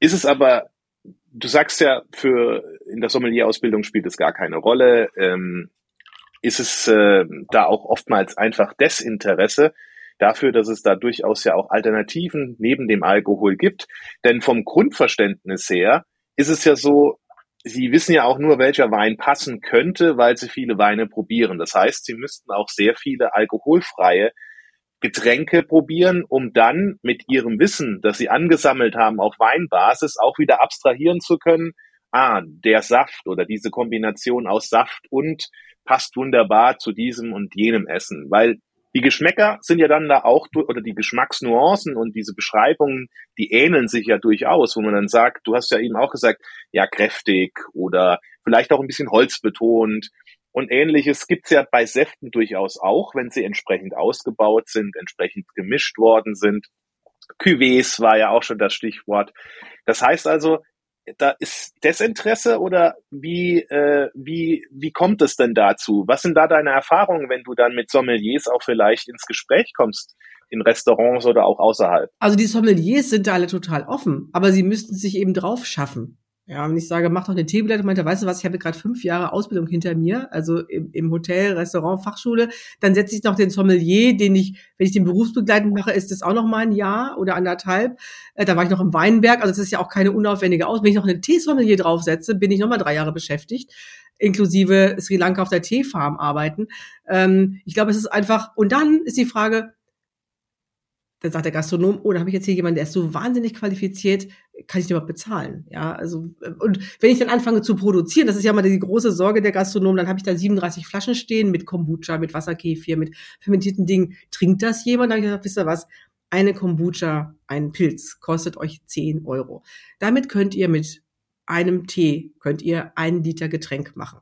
ist 0.00 0.12
es 0.12 0.26
aber, 0.26 0.70
du 1.32 1.46
sagst 1.48 1.80
ja, 1.80 2.02
für 2.12 2.64
in 2.86 3.00
der 3.00 3.10
Sommelier-Ausbildung 3.10 3.84
spielt 3.84 4.06
es 4.06 4.16
gar 4.16 4.32
keine 4.32 4.56
Rolle. 4.56 5.08
Ähm, 5.16 5.70
ist 6.42 6.58
es 6.58 6.88
äh, 6.88 7.24
da 7.50 7.66
auch 7.66 7.84
oftmals 7.84 8.36
einfach 8.36 8.74
Desinteresse? 8.74 9.72
Dafür, 10.18 10.52
dass 10.52 10.68
es 10.68 10.82
da 10.82 10.94
durchaus 10.94 11.44
ja 11.44 11.54
auch 11.54 11.70
Alternativen 11.70 12.56
neben 12.58 12.88
dem 12.88 13.02
Alkohol 13.02 13.56
gibt. 13.56 13.86
Denn 14.24 14.40
vom 14.40 14.64
Grundverständnis 14.64 15.68
her 15.68 16.04
ist 16.36 16.48
es 16.48 16.64
ja 16.64 16.76
so, 16.76 17.18
Sie 17.64 17.92
wissen 17.92 18.12
ja 18.12 18.24
auch 18.24 18.38
nur, 18.38 18.58
welcher 18.58 18.90
Wein 18.90 19.16
passen 19.16 19.60
könnte, 19.60 20.16
weil 20.16 20.36
Sie 20.36 20.48
viele 20.48 20.78
Weine 20.78 21.06
probieren. 21.06 21.58
Das 21.58 21.74
heißt, 21.74 22.04
Sie 22.04 22.14
müssten 22.14 22.50
auch 22.50 22.68
sehr 22.68 22.96
viele 22.96 23.34
alkoholfreie 23.34 24.32
Getränke 25.02 25.64
probieren, 25.64 26.24
um 26.26 26.52
dann 26.52 26.98
mit 27.02 27.24
ihrem 27.28 27.58
Wissen, 27.58 28.00
das 28.02 28.18
sie 28.18 28.30
angesammelt 28.30 28.94
haben 28.94 29.20
auf 29.20 29.34
Weinbasis, 29.38 30.16
auch 30.16 30.38
wieder 30.38 30.62
abstrahieren 30.62 31.20
zu 31.20 31.38
können. 31.38 31.72
Ah, 32.12 32.40
der 32.44 32.82
Saft 32.82 33.26
oder 33.26 33.44
diese 33.44 33.70
Kombination 33.70 34.46
aus 34.46 34.68
Saft 34.68 35.06
und 35.10 35.48
passt 35.84 36.16
wunderbar 36.16 36.78
zu 36.78 36.92
diesem 36.92 37.32
und 37.32 37.52
jenem 37.56 37.86
Essen, 37.86 38.26
weil 38.30 38.58
die 38.94 39.00
Geschmäcker 39.00 39.58
sind 39.62 39.78
ja 39.78 39.88
dann 39.88 40.08
da 40.08 40.20
auch, 40.22 40.48
oder 40.54 40.82
die 40.82 40.94
Geschmacksnuancen 40.94 41.96
und 41.96 42.14
diese 42.14 42.34
Beschreibungen, 42.34 43.08
die 43.38 43.50
ähneln 43.50 43.88
sich 43.88 44.06
ja 44.06 44.18
durchaus, 44.18 44.76
wo 44.76 44.82
man 44.82 44.94
dann 44.94 45.08
sagt, 45.08 45.46
du 45.46 45.54
hast 45.54 45.70
ja 45.70 45.78
eben 45.78 45.96
auch 45.96 46.10
gesagt, 46.10 46.42
ja, 46.72 46.86
kräftig 46.86 47.58
oder 47.72 48.20
vielleicht 48.44 48.72
auch 48.72 48.80
ein 48.80 48.86
bisschen 48.86 49.10
holzbetont 49.10 50.10
und 50.52 50.70
ähnliches 50.70 51.26
gibt's 51.26 51.50
ja 51.50 51.66
bei 51.70 51.86
Säften 51.86 52.30
durchaus 52.30 52.78
auch, 52.78 53.14
wenn 53.14 53.30
sie 53.30 53.44
entsprechend 53.44 53.96
ausgebaut 53.96 54.68
sind, 54.68 54.96
entsprechend 54.96 55.46
gemischt 55.54 55.96
worden 55.98 56.34
sind. 56.34 56.66
Cuvées 57.38 58.00
war 58.00 58.18
ja 58.18 58.30
auch 58.30 58.42
schon 58.42 58.58
das 58.58 58.74
Stichwort. 58.74 59.32
Das 59.86 60.02
heißt 60.02 60.26
also, 60.26 60.58
da 61.18 61.34
ist 61.38 61.74
Desinteresse 61.82 62.60
oder 62.60 62.94
wie, 63.10 63.60
äh, 63.60 64.10
wie, 64.14 64.66
wie 64.70 64.92
kommt 64.92 65.22
es 65.22 65.36
denn 65.36 65.54
dazu? 65.54 66.04
Was 66.06 66.22
sind 66.22 66.34
da 66.34 66.46
deine 66.46 66.70
Erfahrungen, 66.70 67.28
wenn 67.28 67.42
du 67.42 67.54
dann 67.54 67.74
mit 67.74 67.90
Sommeliers 67.90 68.46
auch 68.48 68.62
vielleicht 68.62 69.08
ins 69.08 69.26
Gespräch 69.26 69.72
kommst? 69.76 70.16
in 70.52 70.60
Restaurants 70.60 71.24
oder 71.24 71.46
auch 71.46 71.58
außerhalb. 71.58 72.10
Also 72.18 72.36
die 72.36 72.44
Sommeliers 72.44 73.08
sind 73.08 73.26
da 73.26 73.32
alle 73.32 73.46
total 73.46 73.84
offen, 73.84 74.28
aber 74.32 74.52
sie 74.52 74.62
müssten 74.62 74.94
sich 74.94 75.16
eben 75.16 75.32
drauf 75.32 75.64
schaffen. 75.64 76.18
Ja, 76.46 76.64
und 76.64 76.76
ich 76.76 76.88
sage, 76.88 77.08
mach 77.08 77.24
doch 77.24 77.32
eine 77.32 77.46
Teeblätter, 77.46 77.84
meinte, 77.84 78.04
weißt 78.04 78.24
du 78.24 78.26
was, 78.26 78.40
ich 78.40 78.44
habe 78.44 78.58
gerade 78.58 78.76
fünf 78.76 79.04
Jahre 79.04 79.32
Ausbildung 79.32 79.68
hinter 79.68 79.94
mir, 79.94 80.32
also 80.32 80.58
im, 80.58 80.90
im 80.92 81.10
Hotel, 81.12 81.52
Restaurant, 81.52 82.02
Fachschule, 82.02 82.48
dann 82.80 82.96
setze 82.96 83.14
ich 83.14 83.22
noch 83.22 83.36
den 83.36 83.48
Sommelier, 83.48 84.16
den 84.16 84.34
ich, 84.34 84.58
wenn 84.76 84.88
ich 84.88 84.92
den 84.92 85.04
berufsbegleitend 85.04 85.72
mache, 85.72 85.92
ist 85.92 86.10
das 86.10 86.22
auch 86.22 86.34
noch 86.34 86.44
mal 86.44 86.58
ein 86.58 86.72
Jahr 86.72 87.16
oder 87.18 87.36
anderthalb. 87.36 87.96
Äh, 88.34 88.44
da 88.44 88.56
war 88.56 88.64
ich 88.64 88.70
noch 88.70 88.80
im 88.80 88.92
Weinberg, 88.92 89.40
also 89.40 89.52
das 89.52 89.58
ist 89.58 89.70
ja 89.70 89.78
auch 89.78 89.88
keine 89.88 90.10
unaufwendige 90.10 90.66
Aus. 90.66 90.82
Wenn 90.82 90.90
ich 90.90 90.96
noch 90.96 91.06
einen 91.06 91.22
Teesommelier 91.22 91.76
draufsetze, 91.76 92.34
bin 92.34 92.50
ich 92.50 92.58
noch 92.58 92.68
mal 92.68 92.78
drei 92.78 92.94
Jahre 92.96 93.12
beschäftigt, 93.12 93.72
inklusive 94.18 94.96
Sri 94.98 95.18
Lanka 95.18 95.42
auf 95.42 95.48
der 95.48 95.62
Teefarm 95.62 96.16
arbeiten. 96.16 96.66
Ähm, 97.08 97.60
ich 97.64 97.74
glaube, 97.74 97.92
es 97.92 97.96
ist 97.96 98.06
einfach, 98.06 98.50
und 98.56 98.72
dann 98.72 99.02
ist 99.04 99.16
die 99.16 99.26
Frage, 99.26 99.74
dann 101.22 101.30
sagt 101.30 101.44
der 101.44 101.52
Gastronom, 101.52 102.00
oh, 102.02 102.12
da 102.12 102.18
habe 102.18 102.30
ich 102.30 102.34
jetzt 102.34 102.46
hier 102.46 102.54
jemanden, 102.54 102.74
der 102.74 102.84
ist 102.84 102.92
so 102.92 103.14
wahnsinnig 103.14 103.54
qualifiziert, 103.54 104.26
kann 104.66 104.80
ich 104.80 104.88
den 104.88 104.96
überhaupt 104.96 105.06
bezahlen? 105.06 105.66
Ja, 105.70 105.92
also 105.92 106.28
und 106.58 106.80
wenn 107.00 107.10
ich 107.10 107.18
dann 107.20 107.28
anfange 107.28 107.62
zu 107.62 107.76
produzieren, 107.76 108.26
das 108.26 108.36
ist 108.36 108.44
ja 108.44 108.52
mal 108.52 108.62
die 108.62 108.78
große 108.78 109.12
Sorge 109.12 109.40
der 109.40 109.52
Gastronomen, 109.52 109.98
dann 109.98 110.08
habe 110.08 110.18
ich 110.18 110.24
da 110.24 110.36
37 110.36 110.86
Flaschen 110.86 111.14
stehen 111.14 111.50
mit 111.52 111.64
Kombucha, 111.64 112.18
mit 112.18 112.34
Wasserkefir, 112.34 112.96
mit 112.96 113.14
fermentierten 113.40 113.86
Dingen. 113.86 114.16
Trinkt 114.32 114.62
das 114.62 114.84
jemand? 114.84 115.12
Dann 115.12 115.18
habe 115.18 115.20
ich 115.20 115.30
gesagt, 115.30 115.44
wisst 115.44 115.58
ihr 115.58 115.66
was? 115.66 115.86
Eine 116.30 116.54
Kombucha, 116.54 117.34
ein 117.46 117.72
Pilz, 117.72 118.18
kostet 118.18 118.56
euch 118.56 118.80
10 118.86 119.24
Euro. 119.24 119.62
Damit 120.00 120.28
könnt 120.28 120.54
ihr 120.54 120.68
mit 120.68 121.02
einem 121.46 121.86
Tee, 121.86 122.32
könnt 122.40 122.62
ihr 122.62 122.92
einen 122.96 123.22
Liter 123.22 123.48
Getränk 123.48 123.94
machen. 123.94 124.20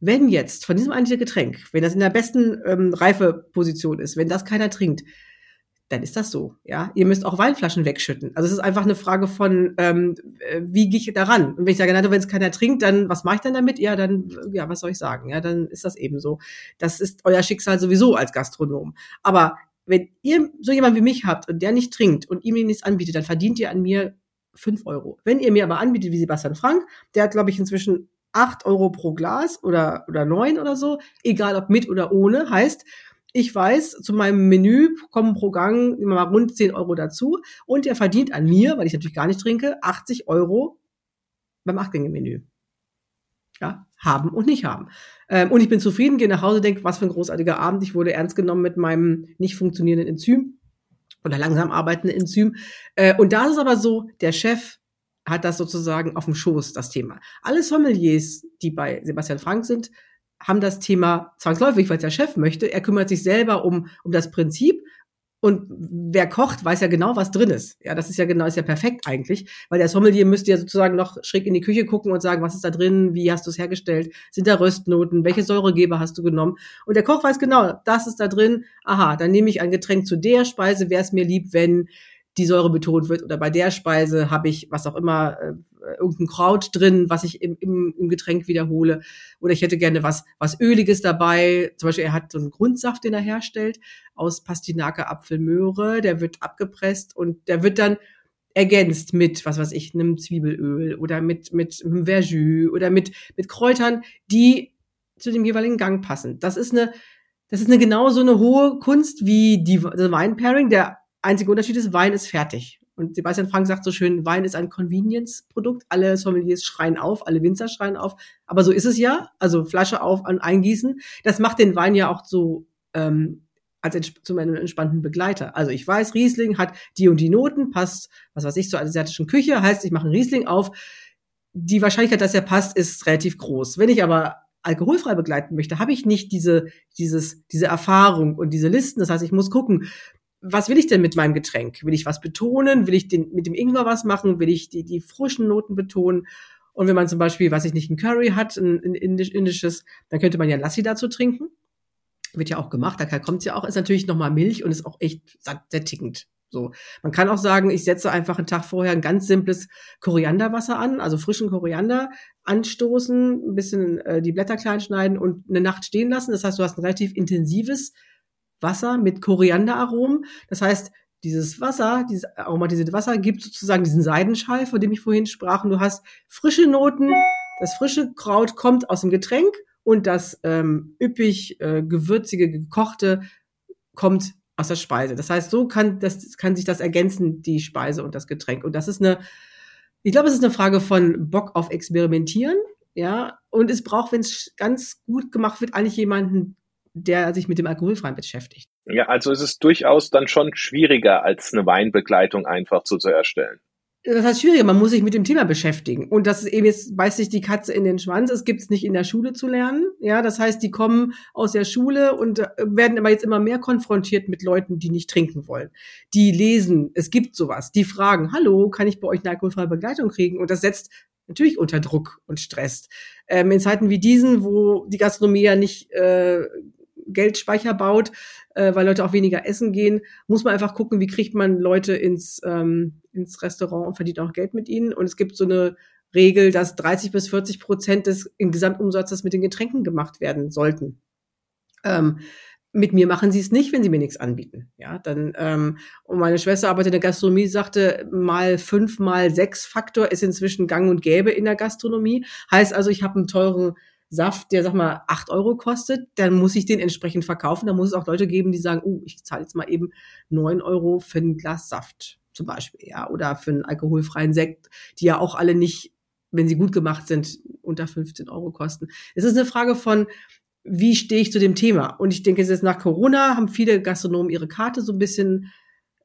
Wenn 0.00 0.28
jetzt 0.28 0.64
von 0.64 0.76
diesem 0.76 0.92
einen 0.92 1.06
Liter 1.06 1.16
Getränk, 1.18 1.58
wenn 1.72 1.82
das 1.82 1.94
in 1.94 2.00
der 2.00 2.10
besten 2.10 2.60
ähm, 2.64 2.94
Reifeposition 2.94 4.00
ist, 4.00 4.16
wenn 4.16 4.28
das 4.28 4.44
keiner 4.44 4.70
trinkt, 4.70 5.02
dann 5.88 6.02
ist 6.02 6.16
das 6.16 6.30
so. 6.30 6.54
Ja, 6.64 6.92
ihr 6.94 7.06
müsst 7.06 7.24
auch 7.24 7.38
Weinflaschen 7.38 7.84
wegschütten. 7.84 8.32
Also 8.36 8.46
es 8.46 8.52
ist 8.52 8.58
einfach 8.58 8.82
eine 8.82 8.94
Frage 8.94 9.26
von, 9.26 9.74
ähm, 9.78 10.14
äh, 10.40 10.60
wie 10.64 10.88
gehe 10.88 11.00
ich 11.00 11.12
daran? 11.14 11.54
Und 11.54 11.58
wenn 11.58 11.68
ich 11.68 11.78
sage, 11.78 11.92
na, 11.92 12.02
wenn 12.10 12.20
es 12.20 12.28
keiner 12.28 12.50
trinkt, 12.50 12.82
dann 12.82 13.08
was 13.08 13.24
mache 13.24 13.36
ich 13.36 13.40
dann 13.40 13.54
damit? 13.54 13.78
Ja, 13.78 13.96
dann, 13.96 14.30
ja, 14.52 14.68
was 14.68 14.80
soll 14.80 14.90
ich 14.90 14.98
sagen? 14.98 15.30
Ja, 15.30 15.40
dann 15.40 15.66
ist 15.68 15.84
das 15.84 15.96
eben 15.96 16.20
so. 16.20 16.38
Das 16.78 17.00
ist 17.00 17.20
euer 17.24 17.42
Schicksal 17.42 17.78
sowieso 17.78 18.14
als 18.14 18.32
Gastronom. 18.32 18.94
Aber 19.22 19.56
wenn 19.86 20.08
ihr 20.22 20.50
so 20.60 20.72
jemand 20.72 20.94
wie 20.96 21.00
mich 21.00 21.24
habt 21.24 21.48
und 21.48 21.60
der 21.62 21.72
nicht 21.72 21.94
trinkt 21.94 22.28
und 22.28 22.44
ihm 22.44 22.54
nichts 22.66 22.82
anbietet, 22.82 23.14
dann 23.14 23.22
verdient 23.22 23.58
ihr 23.58 23.70
an 23.70 23.80
mir 23.80 24.14
fünf 24.54 24.86
Euro. 24.86 25.18
Wenn 25.24 25.40
ihr 25.40 25.52
mir 25.52 25.64
aber 25.64 25.78
anbietet 25.78 26.12
wie 26.12 26.18
Sebastian 26.18 26.54
Frank, 26.54 26.84
der 27.14 27.24
hat, 27.24 27.30
glaube 27.30 27.50
ich, 27.50 27.58
inzwischen 27.58 28.10
acht 28.32 28.66
Euro 28.66 28.90
pro 28.90 29.14
Glas 29.14 29.62
oder, 29.62 30.04
oder 30.08 30.24
neun 30.24 30.58
oder 30.58 30.76
so, 30.76 30.98
egal 31.24 31.56
ob 31.56 31.70
mit 31.70 31.88
oder 31.88 32.12
ohne, 32.12 32.50
heißt, 32.50 32.84
ich 33.32 33.54
weiß, 33.54 33.92
zu 34.02 34.12
meinem 34.12 34.48
Menü 34.48 34.88
kommen 35.10 35.34
pro 35.34 35.50
Gang 35.50 35.98
immer 35.98 36.14
mal 36.14 36.22
rund 36.24 36.56
10 36.56 36.74
Euro 36.74 36.94
dazu 36.94 37.38
und 37.66 37.86
er 37.86 37.94
verdient 37.94 38.32
an 38.32 38.44
mir, 38.44 38.78
weil 38.78 38.86
ich 38.86 38.92
natürlich 38.92 39.14
gar 39.14 39.26
nicht 39.26 39.40
trinke, 39.40 39.76
80 39.82 40.28
Euro 40.28 40.78
beim 41.64 41.78
Achtgänge-Menü. 41.78 42.42
Ja, 43.60 43.86
haben 43.96 44.30
und 44.30 44.46
nicht 44.46 44.64
haben. 44.64 44.88
Ähm, 45.28 45.50
und 45.50 45.60
ich 45.60 45.68
bin 45.68 45.80
zufrieden, 45.80 46.16
gehe 46.16 46.28
nach 46.28 46.42
Hause, 46.42 46.60
denke, 46.60 46.84
was 46.84 46.98
für 46.98 47.06
ein 47.06 47.10
großartiger 47.10 47.58
Abend. 47.58 47.82
Ich 47.82 47.94
wurde 47.94 48.12
ernst 48.12 48.36
genommen 48.36 48.62
mit 48.62 48.76
meinem 48.76 49.34
nicht 49.38 49.56
funktionierenden 49.56 50.08
Enzym 50.08 50.60
oder 51.24 51.38
langsam 51.38 51.72
arbeitenden 51.72 52.20
Enzym. 52.20 52.54
Äh, 52.94 53.16
und 53.16 53.32
da 53.32 53.46
ist 53.46 53.52
es 53.52 53.58
aber 53.58 53.76
so, 53.76 54.08
der 54.20 54.30
Chef 54.32 54.78
hat 55.26 55.44
das 55.44 55.58
sozusagen 55.58 56.16
auf 56.16 56.24
dem 56.24 56.34
Schoß, 56.34 56.72
das 56.72 56.90
Thema. 56.90 57.20
Alle 57.42 57.62
Sommeliers, 57.62 58.46
die 58.62 58.70
bei 58.70 59.02
Sebastian 59.04 59.40
Frank 59.40 59.66
sind, 59.66 59.90
haben 60.40 60.60
das 60.60 60.78
Thema 60.78 61.34
zwangsläufig, 61.38 61.88
weil 61.88 61.96
es 61.96 62.02
der 62.02 62.10
Chef 62.10 62.36
möchte. 62.36 62.72
Er 62.72 62.80
kümmert 62.80 63.08
sich 63.08 63.22
selber 63.22 63.64
um, 63.64 63.88
um 64.04 64.12
das 64.12 64.30
Prinzip. 64.30 64.82
Und 65.40 65.66
wer 65.70 66.28
kocht, 66.28 66.64
weiß 66.64 66.80
ja 66.80 66.88
genau, 66.88 67.14
was 67.14 67.30
drin 67.30 67.50
ist. 67.50 67.78
Ja, 67.84 67.94
das 67.94 68.10
ist 68.10 68.16
ja 68.16 68.24
genau, 68.24 68.46
ist 68.46 68.56
ja 68.56 68.64
perfekt 68.64 69.06
eigentlich, 69.06 69.48
weil 69.68 69.78
der 69.78 69.88
Sommelier 69.88 70.26
müsste 70.26 70.50
ja 70.50 70.56
sozusagen 70.56 70.96
noch 70.96 71.16
schräg 71.22 71.46
in 71.46 71.54
die 71.54 71.60
Küche 71.60 71.84
gucken 71.84 72.10
und 72.10 72.20
sagen, 72.20 72.42
was 72.42 72.56
ist 72.56 72.64
da 72.64 72.70
drin, 72.70 73.14
wie 73.14 73.30
hast 73.30 73.46
du 73.46 73.50
es 73.50 73.58
hergestellt, 73.58 74.12
sind 74.32 74.48
da 74.48 74.56
Röstnoten, 74.56 75.24
welche 75.24 75.44
Säuregeber 75.44 76.00
hast 76.00 76.18
du 76.18 76.24
genommen? 76.24 76.56
Und 76.86 76.96
der 76.96 77.04
Koch 77.04 77.22
weiß 77.22 77.38
genau, 77.38 77.74
das 77.84 78.08
ist 78.08 78.16
da 78.16 78.26
drin. 78.26 78.64
Aha, 78.84 79.14
dann 79.14 79.30
nehme 79.30 79.48
ich 79.48 79.60
ein 79.60 79.70
Getränk 79.70 80.08
zu 80.08 80.16
der 80.16 80.44
Speise, 80.44 80.90
wäre 80.90 81.02
es 81.02 81.12
mir 81.12 81.24
lieb, 81.24 81.52
wenn 81.52 81.88
die 82.38 82.46
Säure 82.46 82.70
betont 82.70 83.08
wird 83.08 83.22
oder 83.22 83.36
bei 83.36 83.50
der 83.50 83.70
Speise 83.70 84.30
habe 84.30 84.48
ich 84.48 84.68
was 84.70 84.86
auch 84.86 84.94
immer 84.94 85.36
äh, 85.40 85.52
irgendein 85.98 86.26
Kraut 86.28 86.70
drin, 86.72 87.10
was 87.10 87.24
ich 87.24 87.42
im, 87.42 87.56
im, 87.60 87.94
im 87.98 88.08
Getränk 88.08 88.48
wiederhole 88.48 89.00
oder 89.40 89.52
ich 89.52 89.62
hätte 89.62 89.76
gerne 89.76 90.02
was 90.02 90.24
was 90.38 90.60
öliges 90.60 91.02
dabei. 91.02 91.72
Zum 91.76 91.88
Beispiel 91.88 92.04
er 92.04 92.12
hat 92.12 92.32
so 92.32 92.38
einen 92.38 92.50
Grundsaft, 92.50 93.04
den 93.04 93.14
er 93.14 93.20
herstellt 93.20 93.80
aus 94.14 94.44
Pastinake, 94.44 95.08
Apfel, 95.08 95.38
Möhre, 95.38 96.00
der 96.00 96.20
wird 96.20 96.36
abgepresst 96.40 97.16
und 97.16 97.48
der 97.48 97.62
wird 97.62 97.78
dann 97.78 97.96
ergänzt 98.54 99.12
mit 99.12 99.44
was 99.44 99.58
weiß 99.58 99.72
ich 99.72 99.94
einem 99.94 100.16
Zwiebelöl 100.18 100.94
oder 100.94 101.20
mit 101.20 101.52
mit 101.52 101.82
einem 101.84 102.06
Verjus 102.06 102.72
oder 102.72 102.90
mit 102.90 103.12
mit 103.36 103.48
Kräutern, 103.48 104.02
die 104.30 104.72
zu 105.18 105.32
dem 105.32 105.44
jeweiligen 105.44 105.76
Gang 105.76 106.04
passen. 106.04 106.38
Das 106.38 106.56
ist 106.56 106.72
eine 106.72 106.92
das 107.50 107.60
ist 107.60 107.66
eine 107.66 107.78
genauso 107.78 108.20
eine 108.20 108.38
hohe 108.38 108.78
Kunst 108.78 109.26
wie 109.26 109.64
die 109.64 109.80
das 109.80 110.10
Wine 110.10 110.36
Pairing. 110.36 110.68
Der 110.70 110.98
Einziger 111.28 111.50
Unterschied 111.50 111.76
ist, 111.76 111.92
Wein 111.92 112.14
ist 112.14 112.26
fertig. 112.26 112.80
Und 112.96 113.14
Sebastian 113.14 113.50
Frank 113.50 113.66
sagt 113.66 113.84
so 113.84 113.92
schön, 113.92 114.24
Wein 114.24 114.46
ist 114.46 114.56
ein 114.56 114.70
Convenience-Produkt. 114.70 115.84
Alle 115.90 116.16
Sommeliers 116.16 116.64
schreien 116.64 116.96
auf, 116.96 117.26
alle 117.26 117.42
Winzer 117.42 117.68
schreien 117.68 117.98
auf. 117.98 118.16
Aber 118.46 118.64
so 118.64 118.72
ist 118.72 118.86
es 118.86 118.96
ja. 118.96 119.28
Also 119.38 119.66
Flasche 119.66 120.00
auf 120.00 120.26
und 120.26 120.38
eingießen. 120.38 121.00
Das 121.24 121.38
macht 121.38 121.58
den 121.58 121.76
Wein 121.76 121.94
ja 121.94 122.08
auch 122.08 122.24
so 122.24 122.66
ähm, 122.94 123.42
als 123.82 124.12
zu 124.22 124.34
meinem 124.34 124.54
entspannten 124.54 125.02
Begleiter. 125.02 125.54
Also 125.54 125.70
ich 125.70 125.86
weiß, 125.86 126.14
Riesling 126.14 126.56
hat 126.56 126.72
die 126.96 127.08
und 127.08 127.20
die 127.20 127.28
Noten, 127.28 127.70
passt, 127.70 128.08
was 128.32 128.44
weiß 128.44 128.56
ich, 128.56 128.70
zur 128.70 128.80
asiatischen 128.80 129.26
Küche. 129.26 129.60
Heißt, 129.60 129.84
ich 129.84 129.92
mache 129.92 130.06
einen 130.06 130.14
Riesling 130.14 130.46
auf. 130.46 130.70
Die 131.52 131.82
Wahrscheinlichkeit, 131.82 132.22
dass 132.22 132.34
er 132.34 132.40
passt, 132.40 132.74
ist 132.74 133.06
relativ 133.06 133.36
groß. 133.36 133.76
Wenn 133.76 133.90
ich 133.90 134.02
aber 134.02 134.36
alkoholfrei 134.62 135.14
begleiten 135.14 135.54
möchte, 135.54 135.78
habe 135.78 135.92
ich 135.92 136.04
nicht 136.04 136.32
diese, 136.32 136.66
dieses, 136.98 137.46
diese 137.48 137.66
Erfahrung 137.66 138.34
und 138.34 138.50
diese 138.50 138.68
Listen. 138.68 139.00
Das 139.00 139.10
heißt, 139.10 139.22
ich 139.22 139.32
muss 139.32 139.50
gucken, 139.50 139.88
was 140.40 140.68
will 140.68 140.78
ich 140.78 140.86
denn 140.86 141.00
mit 141.00 141.16
meinem 141.16 141.34
Getränk? 141.34 141.84
Will 141.84 141.94
ich 141.94 142.06
was 142.06 142.20
betonen? 142.20 142.86
Will 142.86 142.94
ich 142.94 143.08
den, 143.08 143.32
mit 143.32 143.46
dem 143.46 143.54
Ingwer 143.54 143.84
was 143.84 144.04
machen? 144.04 144.38
Will 144.38 144.48
ich 144.48 144.68
die, 144.68 144.84
die 144.84 145.00
frischen 145.00 145.48
Noten 145.48 145.74
betonen? 145.74 146.26
Und 146.72 146.86
wenn 146.86 146.94
man 146.94 147.08
zum 147.08 147.18
Beispiel, 147.18 147.50
was 147.50 147.64
ich 147.64 147.74
nicht, 147.74 147.90
ein 147.90 147.96
Curry 147.96 148.28
hat, 148.28 148.56
ein, 148.56 148.80
ein 148.84 148.94
indisches, 148.94 149.84
dann 150.10 150.20
könnte 150.20 150.38
man 150.38 150.48
ja 150.48 150.56
Lassi 150.56 150.82
dazu 150.82 151.08
trinken. 151.08 151.48
Wird 152.34 152.50
ja 152.50 152.58
auch 152.58 152.70
gemacht, 152.70 153.00
daher 153.00 153.20
kommt 153.20 153.44
ja 153.44 153.56
auch, 153.56 153.64
ist 153.64 153.74
natürlich 153.74 154.06
nochmal 154.06 154.30
Milch 154.30 154.62
und 154.62 154.70
ist 154.70 154.86
auch 154.86 154.96
echt 155.00 155.22
sättigend. 155.70 156.28
So. 156.50 156.72
Man 157.02 157.12
kann 157.12 157.28
auch 157.28 157.38
sagen, 157.38 157.70
ich 157.70 157.84
setze 157.84 158.10
einfach 158.10 158.38
einen 158.38 158.46
Tag 158.46 158.64
vorher 158.64 158.92
ein 158.92 159.00
ganz 159.00 159.26
simples 159.26 159.68
Korianderwasser 160.00 160.78
an, 160.78 161.00
also 161.00 161.18
frischen 161.18 161.50
Koriander 161.50 162.10
anstoßen, 162.44 163.42
ein 163.48 163.54
bisschen 163.54 163.98
äh, 163.98 164.22
die 164.22 164.32
Blätter 164.32 164.56
klein 164.56 164.80
schneiden 164.80 165.18
und 165.18 165.44
eine 165.48 165.60
Nacht 165.60 165.84
stehen 165.84 166.10
lassen. 166.10 166.30
Das 166.30 166.44
heißt, 166.44 166.58
du 166.58 166.62
hast 166.62 166.78
ein 166.78 166.82
relativ 166.82 167.14
intensives 167.14 167.92
Wasser 168.60 168.98
mit 168.98 169.22
Korianderaromen. 169.22 170.24
Das 170.48 170.62
heißt, 170.62 170.90
dieses 171.24 171.60
Wasser, 171.60 172.06
dieses 172.08 172.24
aromatisierte 172.36 172.92
Wasser 172.92 173.18
gibt 173.18 173.42
sozusagen 173.42 173.84
diesen 173.84 174.02
Seidenschall, 174.02 174.66
von 174.66 174.80
dem 174.80 174.92
ich 174.92 175.00
vorhin 175.00 175.26
sprach. 175.26 175.64
Und 175.64 175.70
du 175.70 175.80
hast 175.80 176.04
frische 176.28 176.66
Noten. 176.66 177.12
Das 177.60 177.74
frische 177.74 178.12
Kraut 178.14 178.54
kommt 178.54 178.88
aus 178.88 179.00
dem 179.00 179.10
Getränk 179.10 179.52
und 179.82 180.06
das 180.06 180.38
ähm, 180.44 180.96
üppig 181.02 181.60
äh, 181.60 181.82
gewürzige, 181.82 182.50
gekochte 182.50 183.22
kommt 183.94 184.34
aus 184.56 184.68
der 184.68 184.76
Speise. 184.76 185.14
Das 185.14 185.30
heißt, 185.30 185.50
so 185.50 185.66
kann, 185.66 185.98
das, 185.98 186.36
kann 186.36 186.54
sich 186.54 186.64
das 186.64 186.80
ergänzen, 186.80 187.42
die 187.42 187.60
Speise 187.60 188.04
und 188.04 188.14
das 188.14 188.26
Getränk. 188.26 188.64
Und 188.64 188.74
das 188.74 188.86
ist 188.86 189.00
eine, 189.00 189.18
ich 190.02 190.12
glaube, 190.12 190.28
es 190.28 190.34
ist 190.34 190.44
eine 190.44 190.52
Frage 190.52 190.80
von 190.80 191.30
Bock 191.30 191.52
auf 191.54 191.70
Experimentieren. 191.70 192.56
Ja, 192.94 193.38
und 193.50 193.70
es 193.70 193.82
braucht, 193.82 194.12
wenn 194.12 194.20
es 194.20 194.52
ganz 194.56 195.02
gut 195.04 195.30
gemacht 195.30 195.60
wird, 195.60 195.74
eigentlich 195.74 195.96
jemanden, 195.96 196.56
der 196.94 197.34
sich 197.34 197.48
mit 197.48 197.58
dem 197.58 197.66
Alkoholfreien 197.66 198.14
beschäftigt. 198.14 198.68
Ja, 198.86 199.06
also 199.06 199.30
es 199.32 199.40
ist 199.40 199.62
durchaus 199.62 200.10
dann 200.10 200.28
schon 200.28 200.50
schwieriger, 200.54 201.24
als 201.24 201.52
eine 201.52 201.66
Weinbegleitung 201.66 202.46
einfach 202.46 202.82
so 202.84 202.96
zu 202.96 203.08
erstellen. 203.08 203.60
Das 204.04 204.24
heißt 204.24 204.40
schwieriger, 204.40 204.64
man 204.64 204.78
muss 204.78 204.92
sich 204.92 205.02
mit 205.02 205.12
dem 205.12 205.24
Thema 205.24 205.44
beschäftigen. 205.44 206.08
Und 206.08 206.26
das 206.26 206.44
ist 206.44 206.52
eben 206.52 206.64
jetzt, 206.64 206.96
beißt 206.96 207.16
sich 207.16 207.28
die 207.28 207.40
Katze 207.40 207.74
in 207.74 207.84
den 207.84 207.98
Schwanz, 207.98 208.30
es 208.30 208.44
gibt 208.44 208.60
es 208.60 208.70
nicht 208.70 208.84
in 208.84 208.94
der 208.94 209.04
Schule 209.04 209.32
zu 209.32 209.48
lernen. 209.48 209.90
Ja, 209.98 210.22
das 210.22 210.38
heißt, 210.38 210.62
die 210.62 210.70
kommen 210.70 211.14
aus 211.34 211.52
der 211.52 211.64
Schule 211.64 212.16
und 212.16 212.38
äh, 212.38 212.48
werden 212.64 212.96
aber 212.96 213.10
jetzt 213.10 213.24
immer 213.24 213.40
mehr 213.40 213.58
konfrontiert 213.58 214.28
mit 214.28 214.42
Leuten, 214.42 214.78
die 214.78 214.90
nicht 214.90 215.10
trinken 215.10 215.48
wollen. 215.48 215.70
Die 216.14 216.30
lesen, 216.30 216.90
es 216.94 217.10
gibt 217.10 217.34
sowas, 217.34 217.72
die 217.72 217.84
fragen, 217.84 218.32
hallo, 218.32 218.70
kann 218.70 218.86
ich 218.86 219.00
bei 219.00 219.08
euch 219.08 219.20
eine 219.20 219.30
alkoholfreie 219.30 219.66
Begleitung 219.66 220.08
kriegen? 220.08 220.38
Und 220.38 220.50
das 220.50 220.60
setzt 220.60 220.90
natürlich 221.26 221.58
unter 221.58 221.80
Druck 221.80 222.20
und 222.26 222.40
Stress. 222.40 222.88
Ähm, 223.26 223.50
in 223.50 223.60
Zeiten 223.60 223.90
wie 223.90 223.98
diesen, 223.98 224.44
wo 224.44 224.86
die 224.88 224.98
Gastronomie 224.98 225.42
ja 225.42 225.56
nicht 225.56 225.90
äh, 225.92 226.46
Geldspeicher 227.08 227.74
baut, 227.74 228.12
äh, 228.54 228.74
weil 228.74 228.86
Leute 228.86 229.04
auch 229.04 229.12
weniger 229.12 229.46
essen 229.46 229.72
gehen, 229.72 230.00
muss 230.26 230.44
man 230.44 230.52
einfach 230.52 230.74
gucken, 230.74 231.00
wie 231.00 231.06
kriegt 231.06 231.34
man 231.34 231.58
Leute 231.58 231.94
ins, 231.94 232.40
ähm, 232.44 233.00
ins 233.12 233.42
Restaurant 233.42 233.86
und 233.86 233.96
verdient 233.96 234.20
auch 234.20 234.32
Geld 234.32 234.54
mit 234.54 234.68
ihnen. 234.68 234.92
Und 234.92 235.06
es 235.06 235.16
gibt 235.16 235.36
so 235.36 235.44
eine 235.44 235.76
Regel, 236.14 236.50
dass 236.52 236.76
30 236.76 237.10
bis 237.10 237.28
40 237.28 237.60
Prozent 237.60 238.06
des 238.06 238.32
Gesamtumsatzes 238.38 239.24
mit 239.24 239.32
den 239.32 239.42
Getränken 239.42 239.84
gemacht 239.84 240.20
werden 240.20 240.50
sollten. 240.50 241.00
Ähm, 241.84 242.20
mit 242.72 242.92
mir 242.92 243.06
machen 243.06 243.32
sie 243.32 243.40
es 243.40 243.50
nicht, 243.50 243.72
wenn 243.72 243.82
sie 243.82 243.88
mir 243.88 243.98
nichts 243.98 244.18
anbieten. 244.18 244.70
Ja, 244.76 244.98
dann 244.98 245.32
ähm, 245.36 245.78
und 246.04 246.18
meine 246.18 246.38
Schwester 246.38 246.68
arbeitet 246.68 246.88
in 246.88 247.00
der 247.00 247.08
Gastronomie, 247.08 247.46
sagte 247.46 248.06
mal 248.12 248.58
fünf 248.58 248.98
mal 248.98 249.34
sechs 249.34 249.64
Faktor 249.64 250.12
ist 250.12 250.22
inzwischen 250.22 250.66
Gang 250.66 250.90
und 250.90 251.02
Gäbe 251.02 251.30
in 251.30 251.44
der 251.44 251.56
Gastronomie. 251.56 252.26
Heißt 252.50 252.74
also, 252.74 252.90
ich 252.90 253.02
habe 253.02 253.16
einen 253.16 253.26
teuren 253.26 253.74
Saft, 254.10 254.52
der 254.52 254.62
sag 254.62 254.74
mal 254.74 255.02
acht 255.06 255.30
Euro 255.30 255.56
kostet, 255.56 256.08
dann 256.14 256.34
muss 256.34 256.56
ich 256.56 256.64
den 256.64 256.80
entsprechend 256.80 257.24
verkaufen. 257.24 257.66
Da 257.66 257.74
muss 257.74 257.88
es 257.88 257.94
auch 257.94 258.06
Leute 258.06 258.26
geben, 258.26 258.52
die 258.52 258.58
sagen, 258.58 258.80
oh, 258.84 259.02
ich 259.04 259.22
zahle 259.24 259.42
jetzt 259.42 259.54
mal 259.54 259.70
eben 259.70 259.90
neun 260.30 260.62
Euro 260.62 260.98
für 260.98 261.18
ein 261.18 261.36
Glas 261.36 261.68
Saft 261.68 262.18
zum 262.32 262.46
Beispiel, 262.46 262.88
ja, 262.88 263.10
oder 263.10 263.36
für 263.36 263.50
einen 263.50 263.64
alkoholfreien 263.64 264.32
Sekt, 264.32 264.68
die 264.98 265.06
ja 265.06 265.18
auch 265.18 265.34
alle 265.34 265.54
nicht, 265.54 265.92
wenn 266.30 266.48
sie 266.48 266.56
gut 266.56 266.72
gemacht 266.72 267.08
sind, 267.08 267.38
unter 267.62 267.86
15 267.86 268.28
Euro 268.28 268.52
kosten. 268.52 268.88
Es 269.14 269.24
ist 269.24 269.36
eine 269.36 269.44
Frage 269.44 269.74
von, 269.74 270.06
wie 270.62 270.94
stehe 270.94 271.20
ich 271.20 271.32
zu 271.32 271.38
dem 271.38 271.54
Thema? 271.54 271.88
Und 271.88 272.12
ich 272.12 272.22
denke, 272.22 272.42
jetzt 272.42 272.62
nach 272.62 272.78
Corona 272.78 273.36
haben 273.36 273.48
viele 273.48 273.82
Gastronomen 273.82 274.30
ihre 274.30 274.48
Karte 274.48 274.82
so 274.82 274.92
ein 274.92 274.98
bisschen 274.98 275.52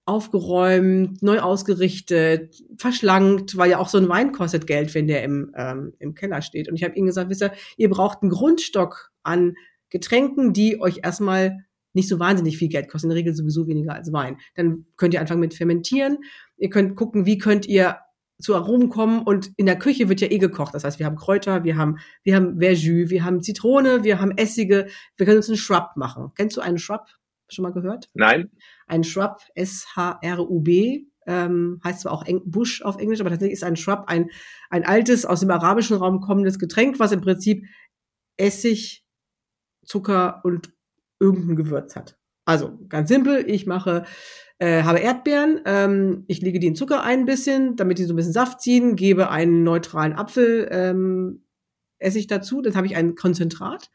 aufgeräumt, 0.05 1.23
neu 1.23 1.39
ausgerichtet, 1.39 2.61
verschlankt, 2.77 3.55
weil 3.57 3.71
ja 3.71 3.79
auch 3.79 3.87
so 3.87 3.97
ein 3.97 4.09
Wein 4.09 4.31
kostet 4.33 4.67
Geld, 4.67 4.93
wenn 4.95 5.07
der 5.07 5.23
im, 5.23 5.51
ähm, 5.55 5.93
im 5.99 6.13
Keller 6.13 6.41
steht. 6.41 6.67
Und 6.69 6.75
ich 6.75 6.83
habe 6.83 6.95
ihnen 6.95 7.07
gesagt, 7.07 7.29
wisst 7.29 7.41
ihr, 7.41 7.53
ihr 7.77 7.89
braucht 7.89 8.21
einen 8.21 8.31
Grundstock 8.31 9.11
an 9.23 9.55
Getränken, 9.89 10.53
die 10.53 10.81
euch 10.81 10.99
erstmal 11.03 11.65
nicht 11.93 12.09
so 12.09 12.19
wahnsinnig 12.19 12.57
viel 12.57 12.69
Geld 12.69 12.89
kosten, 12.89 13.07
in 13.07 13.09
der 13.11 13.17
Regel 13.17 13.35
sowieso 13.35 13.67
weniger 13.67 13.93
als 13.93 14.11
Wein. 14.11 14.37
Dann 14.55 14.85
könnt 14.97 15.13
ihr 15.13 15.21
anfangen 15.21 15.39
mit 15.39 15.53
Fermentieren. 15.53 16.17
Ihr 16.57 16.69
könnt 16.69 16.95
gucken, 16.95 17.25
wie 17.25 17.37
könnt 17.37 17.67
ihr 17.67 17.99
zu 18.39 18.55
Aromen 18.55 18.89
kommen 18.89 19.21
und 19.21 19.51
in 19.55 19.65
der 19.65 19.77
Küche 19.77 20.09
wird 20.09 20.19
ja 20.19 20.29
eh 20.29 20.39
gekocht. 20.39 20.73
Das 20.73 20.83
heißt, 20.83 20.99
wir 20.99 21.05
haben 21.05 21.15
Kräuter, 21.15 21.63
wir 21.63 21.77
haben, 21.77 21.99
wir 22.23 22.35
haben 22.35 22.59
Verjus, 22.59 23.09
wir 23.09 23.23
haben 23.23 23.41
Zitrone, 23.41 24.03
wir 24.03 24.19
haben 24.19 24.31
Essige. 24.31 24.87
Wir 25.15 25.25
können 25.25 25.37
uns 25.37 25.47
einen 25.47 25.57
Shrub 25.57 25.91
machen. 25.95 26.31
Kennst 26.35 26.57
du 26.57 26.61
einen 26.61 26.77
Shrub? 26.77 27.05
Schon 27.47 27.63
mal 27.63 27.71
gehört? 27.71 28.09
Nein. 28.13 28.49
Ein 28.87 29.03
Shrub, 29.03 29.37
S-H-R-U-B, 29.55 31.05
ähm, 31.25 31.79
heißt 31.83 32.01
zwar 32.01 32.11
auch 32.11 32.25
Eng 32.25 32.41
Busch 32.45 32.81
auf 32.81 32.97
Englisch, 32.97 33.19
aber 33.19 33.29
tatsächlich 33.29 33.53
ist 33.53 33.63
ein 33.63 33.75
Shrub 33.75 34.05
ein, 34.07 34.29
ein 34.69 34.85
altes, 34.85 35.25
aus 35.25 35.39
dem 35.39 35.51
arabischen 35.51 35.97
Raum 35.97 36.21
kommendes 36.21 36.59
Getränk, 36.59 36.99
was 36.99 37.11
im 37.11 37.21
Prinzip 37.21 37.65
Essig, 38.37 39.05
Zucker 39.85 40.41
und 40.43 40.73
irgendein 41.19 41.55
Gewürz 41.55 41.95
hat. 41.95 42.17
Also 42.45 42.77
ganz 42.89 43.09
simpel, 43.09 43.49
ich 43.49 43.65
mache, 43.65 44.03
äh, 44.59 44.83
habe 44.83 44.99
Erdbeeren, 44.99 45.61
ähm, 45.65 46.25
ich 46.27 46.41
lege 46.41 46.59
die 46.59 46.67
in 46.67 46.75
Zucker 46.75 47.03
ein 47.03 47.25
bisschen, 47.25 47.75
damit 47.75 47.99
die 47.99 48.03
so 48.03 48.13
ein 48.13 48.17
bisschen 48.17 48.33
Saft 48.33 48.61
ziehen, 48.61 48.95
gebe 48.95 49.29
einen 49.29 49.63
neutralen 49.63 50.13
Apfel 50.13 50.67
ähm, 50.71 51.45
Essig 51.99 52.27
dazu, 52.27 52.61
dann 52.61 52.75
habe 52.75 52.85
ich 52.85 52.97
ein 52.97 53.15
Konzentrat, 53.15 53.91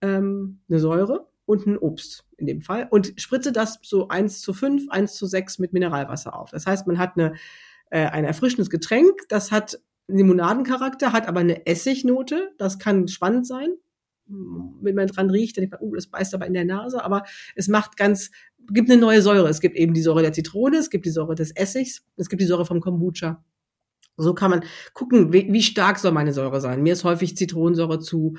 ähm, 0.00 0.60
eine 0.68 0.78
Säure 0.78 1.31
und 1.44 1.66
ein 1.66 1.78
Obst 1.78 2.24
in 2.36 2.46
dem 2.46 2.62
Fall 2.62 2.86
und 2.90 3.12
spritze 3.16 3.52
das 3.52 3.78
so 3.82 4.08
eins 4.08 4.40
zu 4.40 4.52
fünf, 4.52 4.88
eins 4.90 5.14
zu 5.14 5.26
sechs 5.26 5.58
mit 5.58 5.72
Mineralwasser 5.72 6.38
auf. 6.38 6.50
Das 6.50 6.66
heißt, 6.66 6.86
man 6.86 6.98
hat 6.98 7.16
eine, 7.16 7.34
äh, 7.90 8.06
ein 8.06 8.24
erfrischendes 8.24 8.70
Getränk, 8.70 9.12
das 9.28 9.50
hat 9.50 9.80
Limonadencharakter, 10.08 11.12
hat 11.12 11.28
aber 11.28 11.40
eine 11.40 11.66
Essignote, 11.66 12.50
das 12.58 12.78
kann 12.78 13.08
spannend 13.08 13.46
sein, 13.46 13.70
wenn 14.26 14.94
man 14.94 15.08
dran 15.08 15.30
riecht, 15.30 15.56
dann 15.56 15.62
denkt 15.62 15.80
man, 15.80 15.88
oh, 15.88 15.94
das 15.94 16.06
beißt 16.06 16.34
aber 16.34 16.46
in 16.46 16.54
der 16.54 16.64
Nase, 16.64 17.04
aber 17.04 17.24
es 17.54 17.68
macht 17.68 17.96
ganz, 17.96 18.30
gibt 18.70 18.90
eine 18.90 19.00
neue 19.00 19.22
Säure. 19.22 19.48
Es 19.48 19.60
gibt 19.60 19.76
eben 19.76 19.94
die 19.94 20.02
Säure 20.02 20.22
der 20.22 20.32
Zitrone, 20.32 20.78
es 20.78 20.90
gibt 20.90 21.04
die 21.06 21.10
Säure 21.10 21.34
des 21.34 21.50
Essigs, 21.50 22.04
es 22.16 22.28
gibt 22.28 22.40
die 22.40 22.46
Säure 22.46 22.64
vom 22.64 22.80
Kombucha. 22.80 23.44
So 24.16 24.34
kann 24.34 24.50
man 24.50 24.64
gucken, 24.92 25.32
wie, 25.32 25.52
wie 25.52 25.62
stark 25.62 25.98
soll 25.98 26.12
meine 26.12 26.32
Säure 26.32 26.60
sein. 26.60 26.82
Mir 26.82 26.92
ist 26.92 27.04
häufig 27.04 27.36
Zitronensäure 27.36 27.98
zu 27.98 28.36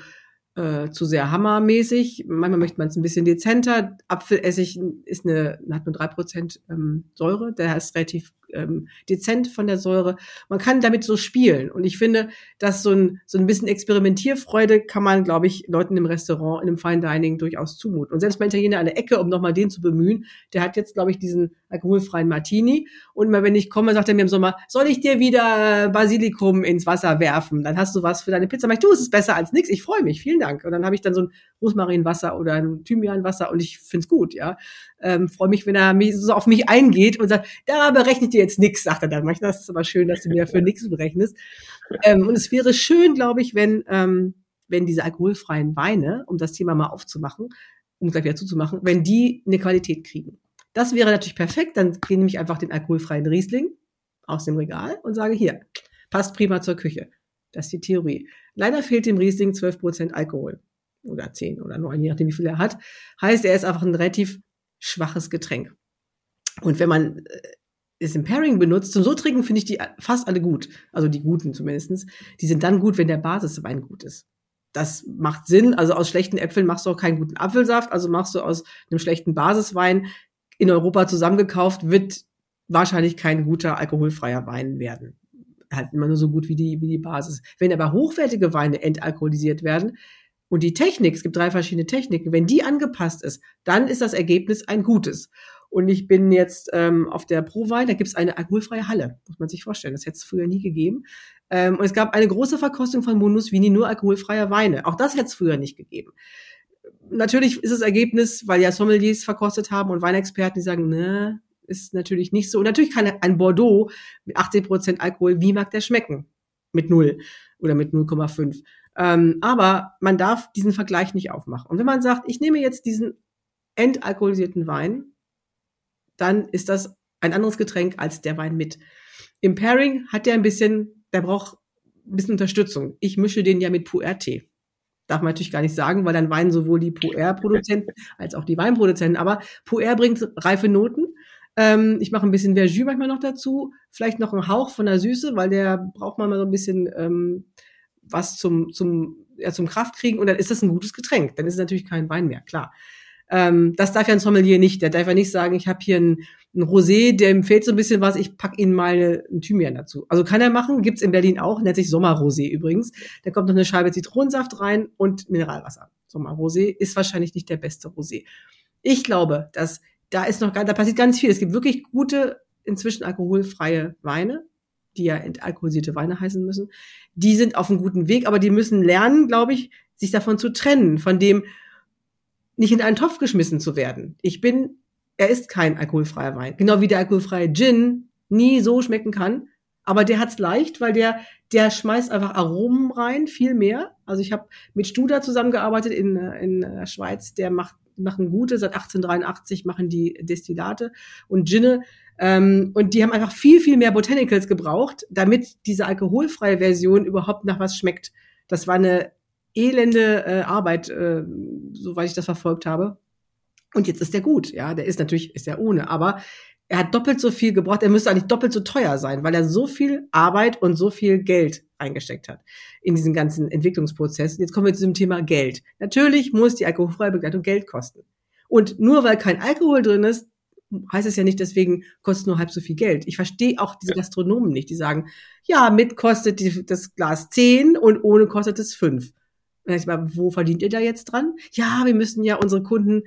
äh, 0.56 0.90
zu 0.90 1.04
sehr 1.04 1.30
hammermäßig. 1.30 2.26
Manchmal 2.28 2.60
möchte 2.60 2.78
man 2.78 2.88
es 2.88 2.96
ein 2.96 3.02
bisschen 3.02 3.24
dezenter. 3.24 3.96
Apfelessig 4.08 4.78
ist 5.04 5.26
eine, 5.26 5.58
hat 5.70 5.86
nur 5.86 5.92
drei 5.92 6.06
Prozent 6.06 6.60
ähm, 6.70 7.04
Säure. 7.14 7.52
Der 7.52 7.76
ist 7.76 7.94
relativ 7.94 8.32
ähm, 8.52 8.88
dezent 9.08 9.48
von 9.48 9.66
der 9.66 9.78
Säure. 9.78 10.16
Man 10.48 10.58
kann 10.58 10.80
damit 10.80 11.04
so 11.04 11.16
spielen. 11.16 11.70
Und 11.70 11.84
ich 11.84 11.98
finde, 11.98 12.28
dass 12.58 12.82
so 12.82 12.92
ein, 12.92 13.20
so 13.26 13.38
ein 13.38 13.46
bisschen 13.46 13.68
Experimentierfreude 13.68 14.80
kann 14.80 15.02
man, 15.02 15.24
glaube 15.24 15.46
ich, 15.46 15.64
Leuten 15.68 15.96
im 15.96 16.06
Restaurant, 16.06 16.62
in 16.62 16.68
einem 16.68 16.78
Fine 16.78 17.00
Dining 17.00 17.38
durchaus 17.38 17.76
zumuten. 17.76 18.14
Und 18.14 18.20
selbst 18.20 18.38
mein 18.38 18.48
Italiener 18.48 18.78
an 18.78 18.86
der 18.86 18.98
Ecke, 18.98 19.18
um 19.18 19.28
nochmal 19.28 19.52
den 19.52 19.70
zu 19.70 19.80
bemühen, 19.80 20.26
der 20.52 20.62
hat 20.62 20.76
jetzt, 20.76 20.94
glaube 20.94 21.10
ich, 21.10 21.18
diesen 21.18 21.56
alkoholfreien 21.74 22.28
Martini. 22.28 22.88
Und 23.12 23.26
immer 23.26 23.42
wenn 23.42 23.54
ich 23.54 23.68
komme, 23.68 23.92
sagt 23.92 24.08
er 24.08 24.14
mir 24.14 24.22
im 24.22 24.28
Sommer, 24.28 24.56
soll 24.68 24.86
ich 24.86 25.00
dir 25.00 25.18
wieder 25.18 25.90
Basilikum 25.90 26.64
ins 26.64 26.86
Wasser 26.86 27.20
werfen? 27.20 27.62
Dann 27.62 27.76
hast 27.76 27.94
du 27.94 28.02
was 28.02 28.22
für 28.22 28.30
deine 28.30 28.48
Pizza. 28.48 28.66
Aber 28.66 28.74
ich, 28.74 28.80
du, 28.80 28.92
es 28.92 29.00
ist 29.00 29.10
besser 29.10 29.36
als 29.36 29.52
nichts. 29.52 29.68
Ich 29.68 29.82
freue 29.82 30.02
mich. 30.02 30.22
Vielen 30.22 30.40
Dank. 30.40 30.64
Und 30.64 30.72
dann 30.72 30.84
habe 30.84 30.94
ich 30.94 31.02
dann 31.02 31.14
so 31.14 31.22
ein 31.22 31.32
Rosmarinwasser 31.60 32.38
oder 32.38 32.54
ein 32.54 32.84
Thymianwasser 32.84 33.50
und 33.50 33.60
ich 33.60 33.78
find's 33.78 34.08
gut, 34.08 34.34
ja. 34.34 34.56
Ähm, 35.00 35.28
freue 35.28 35.48
mich, 35.48 35.66
wenn 35.66 35.74
er 35.74 35.94
mich, 35.94 36.16
so 36.16 36.32
auf 36.32 36.46
mich 36.46 36.68
eingeht 36.68 37.18
und 37.20 37.28
sagt, 37.28 37.46
da 37.66 37.90
berechnet 37.90 38.32
ihr 38.34 38.40
jetzt 38.40 38.58
nix, 38.58 38.82
sagt 38.82 39.02
er 39.02 39.08
dann. 39.08 39.24
Manchmal 39.24 39.50
ist 39.50 39.60
es 39.62 39.70
aber 39.70 39.84
schön, 39.84 40.08
dass 40.08 40.22
du 40.22 40.28
mir 40.28 40.44
dafür 40.44 40.62
nichts 40.62 40.88
berechnest. 40.88 41.36
Ähm, 42.02 42.26
und 42.26 42.36
es 42.36 42.50
wäre 42.52 42.72
schön, 42.72 43.14
glaube 43.14 43.42
ich, 43.42 43.54
wenn, 43.54 43.84
ähm, 43.88 44.34
wenn 44.68 44.86
diese 44.86 45.04
alkoholfreien 45.04 45.76
Weine, 45.76 46.24
um 46.26 46.38
das 46.38 46.52
Thema 46.52 46.74
mal 46.74 46.86
aufzumachen, 46.86 47.48
um 47.98 48.10
gleich 48.10 48.24
wieder 48.24 48.36
zuzumachen, 48.36 48.80
wenn 48.82 49.02
die 49.02 49.42
eine 49.46 49.58
Qualität 49.58 50.04
kriegen. 50.04 50.38
Das 50.74 50.94
wäre 50.94 51.10
natürlich 51.10 51.36
perfekt. 51.36 51.76
Dann 51.76 51.98
nehme 52.08 52.26
ich 52.26 52.38
einfach 52.38 52.58
den 52.58 52.72
alkoholfreien 52.72 53.26
Riesling 53.26 53.70
aus 54.26 54.44
dem 54.44 54.56
Regal 54.56 54.98
und 55.02 55.14
sage 55.14 55.34
hier, 55.34 55.60
passt 56.10 56.36
prima 56.36 56.60
zur 56.60 56.76
Küche. 56.76 57.10
Das 57.52 57.66
ist 57.66 57.72
die 57.72 57.80
Theorie. 57.80 58.28
Leider 58.54 58.82
fehlt 58.82 59.06
dem 59.06 59.16
Riesling 59.16 59.52
12% 59.52 60.12
Alkohol. 60.12 60.60
Oder 61.02 61.32
10 61.32 61.60
oder 61.60 61.78
9, 61.78 62.02
je 62.02 62.08
nachdem, 62.08 62.28
wie 62.28 62.32
viel 62.32 62.46
er 62.46 62.58
hat. 62.58 62.78
Heißt, 63.20 63.44
er 63.44 63.54
ist 63.54 63.64
einfach 63.64 63.82
ein 63.82 63.94
relativ 63.94 64.40
schwaches 64.78 65.30
Getränk. 65.30 65.74
Und 66.62 66.78
wenn 66.78 66.88
man 66.88 67.18
äh, 67.18 67.40
es 67.98 68.14
im 68.14 68.24
Pairing 68.24 68.58
benutzt, 68.58 68.92
zum 68.92 69.02
so 69.02 69.14
trinken 69.14 69.44
finde 69.44 69.58
ich 69.58 69.64
die 69.64 69.78
fast 69.98 70.26
alle 70.28 70.40
gut. 70.40 70.68
Also 70.92 71.08
die 71.08 71.22
guten 71.22 71.54
zumindestens. 71.54 72.06
Die 72.40 72.46
sind 72.46 72.62
dann 72.62 72.80
gut, 72.80 72.98
wenn 72.98 73.08
der 73.08 73.18
Basiswein 73.18 73.82
gut 73.82 74.02
ist. 74.02 74.26
Das 74.72 75.06
macht 75.06 75.46
Sinn. 75.46 75.74
Also 75.74 75.94
aus 75.94 76.08
schlechten 76.08 76.36
Äpfeln 76.36 76.66
machst 76.66 76.86
du 76.86 76.90
auch 76.90 76.96
keinen 76.96 77.18
guten 77.18 77.36
Apfelsaft. 77.36 77.92
Also 77.92 78.08
machst 78.08 78.34
du 78.34 78.40
aus 78.40 78.64
einem 78.90 78.98
schlechten 78.98 79.34
Basiswein 79.34 80.06
in 80.58 80.70
Europa 80.70 81.06
zusammengekauft, 81.06 81.88
wird 81.88 82.22
wahrscheinlich 82.68 83.16
kein 83.16 83.44
guter 83.44 83.78
alkoholfreier 83.78 84.46
Wein 84.46 84.78
werden. 84.78 85.18
Halt 85.72 85.88
immer 85.92 86.06
nur 86.06 86.16
so 86.16 86.30
gut 86.30 86.48
wie 86.48 86.56
die, 86.56 86.80
wie 86.80 86.88
die 86.88 86.98
Basis. 86.98 87.42
Wenn 87.58 87.72
aber 87.72 87.92
hochwertige 87.92 88.52
Weine 88.52 88.82
entalkoholisiert 88.82 89.62
werden, 89.62 89.98
und 90.48 90.62
die 90.62 90.74
Technik, 90.74 91.14
es 91.16 91.22
gibt 91.22 91.36
drei 91.36 91.50
verschiedene 91.50 91.86
Techniken, 91.86 92.32
wenn 92.32 92.46
die 92.46 92.62
angepasst 92.62 93.24
ist, 93.24 93.42
dann 93.64 93.88
ist 93.88 94.00
das 94.00 94.12
Ergebnis 94.12 94.68
ein 94.68 94.82
gutes. 94.82 95.30
Und 95.68 95.88
ich 95.88 96.06
bin 96.06 96.30
jetzt 96.30 96.70
ähm, 96.72 97.08
auf 97.08 97.26
der 97.26 97.42
Prowein, 97.42 97.88
da 97.88 97.94
gibt 97.94 98.06
es 98.06 98.14
eine 98.14 98.38
alkoholfreie 98.38 98.86
Halle, 98.86 99.18
muss 99.26 99.40
man 99.40 99.48
sich 99.48 99.64
vorstellen. 99.64 99.94
Das 99.94 100.06
hätte 100.06 100.18
es 100.18 100.22
früher 100.22 100.46
nie 100.46 100.62
gegeben. 100.62 101.06
Ähm, 101.50 101.76
und 101.76 101.84
es 101.84 101.92
gab 101.92 102.14
eine 102.14 102.28
große 102.28 102.58
Verkostung 102.58 103.02
von 103.02 103.18
Mundus 103.18 103.50
Vini, 103.50 103.70
nur 103.70 103.88
alkoholfreier 103.88 104.50
Weine. 104.50 104.86
Auch 104.86 104.94
das 104.94 105.14
hätte 105.14 105.24
es 105.24 105.34
früher 105.34 105.56
nicht 105.56 105.76
gegeben. 105.76 106.12
Natürlich 107.10 107.62
ist 107.62 107.70
das 107.70 107.80
Ergebnis, 107.80 108.46
weil 108.46 108.60
ja 108.60 108.72
Sommeliers 108.72 109.24
verkostet 109.24 109.70
haben 109.70 109.90
und 109.90 110.02
Weinexperten, 110.02 110.60
die 110.60 110.64
sagen, 110.64 110.88
ne, 110.88 111.40
ist 111.66 111.94
natürlich 111.94 112.32
nicht 112.32 112.50
so. 112.50 112.58
Und 112.58 112.64
natürlich 112.64 112.92
kann 112.92 113.10
ein 113.20 113.38
Bordeaux 113.38 113.90
mit 114.24 114.36
18 114.36 114.64
Prozent 114.64 115.00
Alkohol, 115.00 115.40
wie 115.40 115.52
mag 115.52 115.70
der 115.70 115.80
schmecken? 115.80 116.26
Mit 116.72 116.90
null 116.90 117.18
oder 117.58 117.74
mit 117.74 117.92
0,5. 117.92 118.62
Ähm, 118.96 119.38
aber 119.40 119.92
man 120.00 120.18
darf 120.18 120.52
diesen 120.52 120.72
Vergleich 120.72 121.14
nicht 121.14 121.30
aufmachen. 121.30 121.70
Und 121.70 121.78
wenn 121.78 121.86
man 121.86 122.02
sagt, 122.02 122.24
ich 122.26 122.40
nehme 122.40 122.58
jetzt 122.60 122.84
diesen 122.84 123.14
entalkoholisierten 123.76 124.66
Wein, 124.66 125.14
dann 126.16 126.48
ist 126.48 126.68
das 126.68 126.96
ein 127.20 127.32
anderes 127.32 127.58
Getränk 127.58 127.94
als 127.98 128.20
der 128.20 128.36
Wein 128.36 128.56
mit. 128.56 128.78
Im 129.40 129.54
Pairing 129.54 130.06
hat 130.08 130.26
der 130.26 130.34
ein 130.34 130.42
bisschen, 130.42 131.04
der 131.12 131.22
braucht 131.22 131.58
ein 132.06 132.16
bisschen 132.16 132.32
Unterstützung. 132.32 132.96
Ich 133.00 133.16
mische 133.16 133.42
den 133.42 133.60
ja 133.60 133.70
mit 133.70 133.84
Puer-Tee. 133.84 134.48
Darf 135.06 135.20
man 135.20 135.30
natürlich 135.30 135.52
gar 135.52 135.62
nicht 135.62 135.74
sagen, 135.74 136.04
weil 136.04 136.12
dann 136.12 136.30
weinen 136.30 136.50
sowohl 136.50 136.80
die 136.80 136.90
Puer-Produzenten 136.90 137.92
als 138.18 138.34
auch 138.34 138.44
die 138.44 138.56
Weinproduzenten. 138.56 139.16
Aber 139.16 139.40
Puer 139.64 139.94
bringt 139.96 140.26
reife 140.36 140.68
Noten. 140.68 141.14
Ähm, 141.56 141.98
ich 142.00 142.10
mache 142.10 142.26
ein 142.26 142.32
bisschen 142.32 142.54
Verjus 142.54 142.84
manchmal 142.84 143.08
noch 143.08 143.20
dazu, 143.20 143.72
vielleicht 143.90 144.18
noch 144.18 144.32
einen 144.32 144.48
Hauch 144.48 144.70
von 144.70 144.86
der 144.86 144.98
Süße, 144.98 145.36
weil 145.36 145.50
der 145.50 145.78
braucht 145.94 146.18
man 146.18 146.28
mal 146.30 146.38
so 146.38 146.44
ein 146.44 146.50
bisschen 146.50 146.90
ähm, 146.96 147.44
was 148.02 148.36
zum 148.36 148.72
zum 148.72 149.16
ja, 149.36 149.50
zum 149.52 149.66
Kraft 149.66 149.96
kriegen 149.96 150.18
und 150.18 150.28
dann 150.28 150.36
ist 150.36 150.50
das 150.50 150.62
ein 150.62 150.68
gutes 150.68 150.92
Getränk. 150.92 151.36
Dann 151.36 151.46
ist 151.46 151.54
es 151.54 151.58
natürlich 151.58 151.84
kein 151.84 152.08
Wein 152.08 152.26
mehr, 152.26 152.40
klar. 152.40 152.72
Ähm, 153.30 153.74
das 153.76 153.92
darf 153.92 154.08
ja 154.08 154.14
ein 154.14 154.20
Sommelier 154.20 154.58
nicht. 154.58 154.82
Der 154.82 154.90
darf 154.90 155.06
ja 155.06 155.14
nicht 155.14 155.30
sagen, 155.30 155.54
ich 155.54 155.66
habe 155.66 155.78
hier 155.82 155.96
ein, 155.96 156.18
ein 156.54 156.62
Rosé, 156.62 157.16
dem 157.16 157.42
fehlt 157.42 157.64
so 157.64 157.72
ein 157.72 157.76
bisschen 157.76 158.00
was, 158.00 158.16
ich 158.16 158.36
pack 158.36 158.58
Ihnen 158.58 158.74
mal 158.74 158.94
eine, 158.94 159.24
einen 159.30 159.40
Thymian 159.40 159.74
dazu. 159.74 160.06
Also 160.08 160.24
kann 160.24 160.40
er 160.40 160.50
machen, 160.50 160.82
gibt's 160.82 161.02
in 161.02 161.10
Berlin 161.10 161.38
auch, 161.38 161.60
nennt 161.60 161.76
sich 161.76 161.88
Sommerrosé 161.88 162.48
übrigens. 162.48 162.92
Da 163.24 163.30
kommt 163.30 163.48
noch 163.48 163.54
eine 163.54 163.64
Scheibe 163.64 163.90
Zitronensaft 163.92 164.60
rein 164.60 164.88
und 164.96 165.30
Mineralwasser. 165.30 165.90
Sommerrosé 166.12 166.74
ist 166.76 166.96
wahrscheinlich 166.96 167.34
nicht 167.34 167.48
der 167.48 167.56
beste 167.56 167.88
Rosé. 167.88 168.24
Ich 168.82 169.02
glaube, 169.02 169.50
dass 169.52 169.80
da 170.10 170.24
ist 170.24 170.40
noch, 170.40 170.52
da 170.52 170.64
passiert 170.72 170.96
ganz 170.96 171.18
viel. 171.18 171.30
Es 171.30 171.38
gibt 171.40 171.52
wirklich 171.52 171.82
gute, 171.84 172.40
inzwischen 172.62 173.04
alkoholfreie 173.04 173.96
Weine, 174.02 174.44
die 174.96 175.04
ja 175.04 175.16
entalkoholisierte 175.16 175.94
Weine 175.94 176.20
heißen 176.20 176.44
müssen. 176.44 176.70
Die 177.14 177.34
sind 177.34 177.56
auf 177.56 177.68
einem 177.68 177.80
guten 177.80 178.06
Weg, 178.06 178.28
aber 178.28 178.38
die 178.38 178.50
müssen 178.50 178.82
lernen, 178.82 179.26
glaube 179.26 179.54
ich, 179.54 179.70
sich 179.96 180.10
davon 180.10 180.38
zu 180.38 180.52
trennen, 180.52 180.98
von 180.98 181.18
dem, 181.18 181.44
nicht 182.56 182.72
in 182.72 182.82
einen 182.82 182.96
Topf 182.96 183.18
geschmissen 183.18 183.60
zu 183.60 183.76
werden. 183.76 184.16
Ich 184.22 184.40
bin, 184.40 184.78
er 185.16 185.28
ist 185.28 185.48
kein 185.48 185.78
alkoholfreier 185.78 186.36
Wein. 186.36 186.56
Genau 186.56 186.80
wie 186.80 186.88
der 186.88 186.98
alkoholfreie 186.98 187.52
Gin 187.52 188.08
nie 188.28 188.60
so 188.60 188.82
schmecken 188.82 189.10
kann. 189.10 189.48
Aber 189.84 190.04
der 190.04 190.18
hat's 190.18 190.38
leicht, 190.38 190.80
weil 190.80 190.92
der, 190.92 191.20
der 191.52 191.70
schmeißt 191.70 192.10
einfach 192.10 192.34
Aromen 192.34 192.90
rein, 192.90 193.26
viel 193.26 193.54
mehr. 193.54 193.96
Also 194.06 194.22
ich 194.22 194.32
habe 194.32 194.48
mit 194.72 194.86
Studer 194.86 195.20
zusammengearbeitet 195.20 195.92
in, 195.92 196.16
in 196.16 196.60
der 196.62 196.86
Schweiz, 196.86 197.34
der 197.34 197.50
macht 197.50 197.76
machen 197.96 198.30
gute, 198.30 198.58
seit 198.58 198.74
1883 198.74 199.64
machen 199.64 199.88
die 199.88 200.18
Destillate 200.20 200.92
und 201.28 201.48
Ginne. 201.48 201.82
Ähm, 202.18 202.70
und 202.74 202.94
die 202.94 203.02
haben 203.02 203.12
einfach 203.12 203.32
viel, 203.32 203.60
viel 203.60 203.76
mehr 203.76 203.90
Botanicals 203.90 204.46
gebraucht, 204.46 205.04
damit 205.10 205.64
diese 205.66 205.86
alkoholfreie 205.86 206.58
Version 206.58 207.04
überhaupt 207.04 207.44
nach 207.44 207.58
was 207.58 207.76
schmeckt. 207.76 208.12
Das 208.48 208.66
war 208.66 208.76
eine 208.76 209.12
elende 209.54 210.24
äh, 210.26 210.40
Arbeit, 210.42 210.88
äh, 210.88 211.24
soweit 211.72 212.08
ich 212.08 212.14
das 212.14 212.24
verfolgt 212.24 212.66
habe. 212.66 212.98
Und 213.74 213.86
jetzt 213.86 214.00
ist 214.00 214.14
der 214.14 214.20
gut, 214.20 214.52
ja. 214.52 214.74
Der 214.74 214.84
ist 214.84 214.98
natürlich, 214.98 215.34
ist 215.34 215.48
er 215.48 215.58
ohne, 215.58 215.88
aber 215.88 216.20
er 216.68 216.78
hat 216.78 216.94
doppelt 216.94 217.20
so 217.20 217.30
viel 217.30 217.52
gebraucht. 217.52 217.82
Er 217.82 217.90
müsste 217.90 218.10
eigentlich 218.10 218.24
doppelt 218.24 218.52
so 218.52 218.60
teuer 218.60 218.98
sein, 218.98 219.22
weil 219.22 219.34
er 219.34 219.44
so 219.44 219.66
viel 219.66 220.08
Arbeit 220.12 220.62
und 220.62 220.76
so 220.76 220.90
viel 220.90 221.18
Geld 221.22 221.64
eingesteckt 221.78 222.28
hat 222.28 222.40
in 222.80 222.94
diesen 222.94 223.12
ganzen 223.12 223.50
Entwicklungsprozess. 223.50 224.38
Jetzt 224.38 224.52
kommen 224.52 224.66
wir 224.66 224.74
zu 224.74 224.84
dem 224.84 224.94
Thema 224.94 225.22
Geld. 225.22 225.62
Natürlich 225.78 226.32
muss 226.32 226.54
die 226.54 226.66
alkoholfreie 226.66 227.12
Begleitung 227.12 227.42
Geld 227.42 227.66
kosten. 227.66 228.00
Und 228.48 228.78
nur 228.80 229.04
weil 229.04 229.18
kein 229.18 229.42
Alkohol 229.42 229.82
drin 229.82 230.04
ist, 230.04 230.28
heißt 230.92 231.06
es 231.06 231.16
ja 231.16 231.24
nicht, 231.24 231.40
deswegen 231.40 231.84
kostet 232.02 232.26
nur 232.26 232.38
halb 232.38 232.50
so 232.50 232.60
viel 232.60 232.76
Geld. 232.76 233.06
Ich 233.06 233.16
verstehe 233.16 233.58
auch 233.58 233.74
diese 233.76 233.92
Gastronomen 233.92 234.50
nicht, 234.50 234.70
die 234.70 234.74
sagen, 234.74 235.08
ja, 235.44 235.70
mit 235.70 235.96
kostet 235.96 236.40
die, 236.40 236.64
das 236.64 236.94
Glas 236.94 237.30
zehn 237.30 237.76
und 237.76 238.02
ohne 238.02 238.26
kostet 238.26 238.58
es 238.58 238.74
fünf. 239.64 239.80
Ich 239.80 239.86
mal, 239.86 240.06
wo 240.14 240.30
verdient 240.30 240.62
ihr 240.62 240.68
da 240.68 240.78
jetzt 240.78 241.04
dran? 241.06 241.34
Ja, 241.52 241.82
wir 241.84 241.94
müssen 241.94 242.24
ja 242.24 242.36
unsere 242.36 242.62
Kunden 242.62 243.02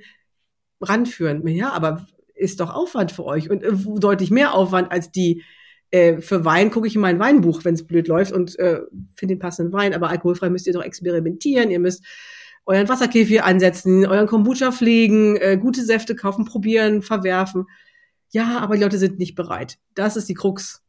ranführen. 0.80 1.46
Ja, 1.48 1.72
aber 1.72 2.06
ist 2.34 2.60
doch 2.60 2.74
Aufwand 2.74 3.12
für 3.12 3.24
euch 3.24 3.50
und 3.50 3.62
äh, 3.62 3.72
deutlich 3.72 4.30
mehr 4.30 4.54
Aufwand 4.54 4.92
als 4.92 5.10
die 5.10 5.42
äh, 5.90 6.20
für 6.20 6.44
Wein 6.44 6.70
gucke 6.70 6.86
ich 6.86 6.94
in 6.94 7.00
mein 7.00 7.18
Weinbuch, 7.18 7.64
wenn 7.64 7.74
es 7.74 7.86
blöd 7.86 8.08
läuft 8.08 8.32
und 8.32 8.58
äh, 8.58 8.82
finde 9.14 9.34
den 9.34 9.38
passenden 9.38 9.72
Wein. 9.72 9.94
Aber 9.94 10.10
alkoholfrei 10.10 10.50
müsst 10.50 10.66
ihr 10.66 10.72
doch 10.72 10.82
experimentieren. 10.82 11.70
Ihr 11.70 11.80
müsst 11.80 12.04
euren 12.66 12.88
Wasserkäfig 12.88 13.42
ansetzen, 13.42 14.06
euren 14.06 14.26
Kombucha 14.26 14.72
pflegen, 14.72 15.36
äh, 15.36 15.56
gute 15.56 15.82
Säfte 15.82 16.14
kaufen, 16.14 16.44
probieren, 16.44 17.02
verwerfen. 17.02 17.66
Ja, 18.30 18.58
aber 18.58 18.76
die 18.76 18.82
Leute 18.82 18.98
sind 18.98 19.18
nicht 19.18 19.34
bereit. 19.34 19.78
Das 19.94 20.16
ist 20.16 20.28
die 20.28 20.34
Krux. 20.34 20.82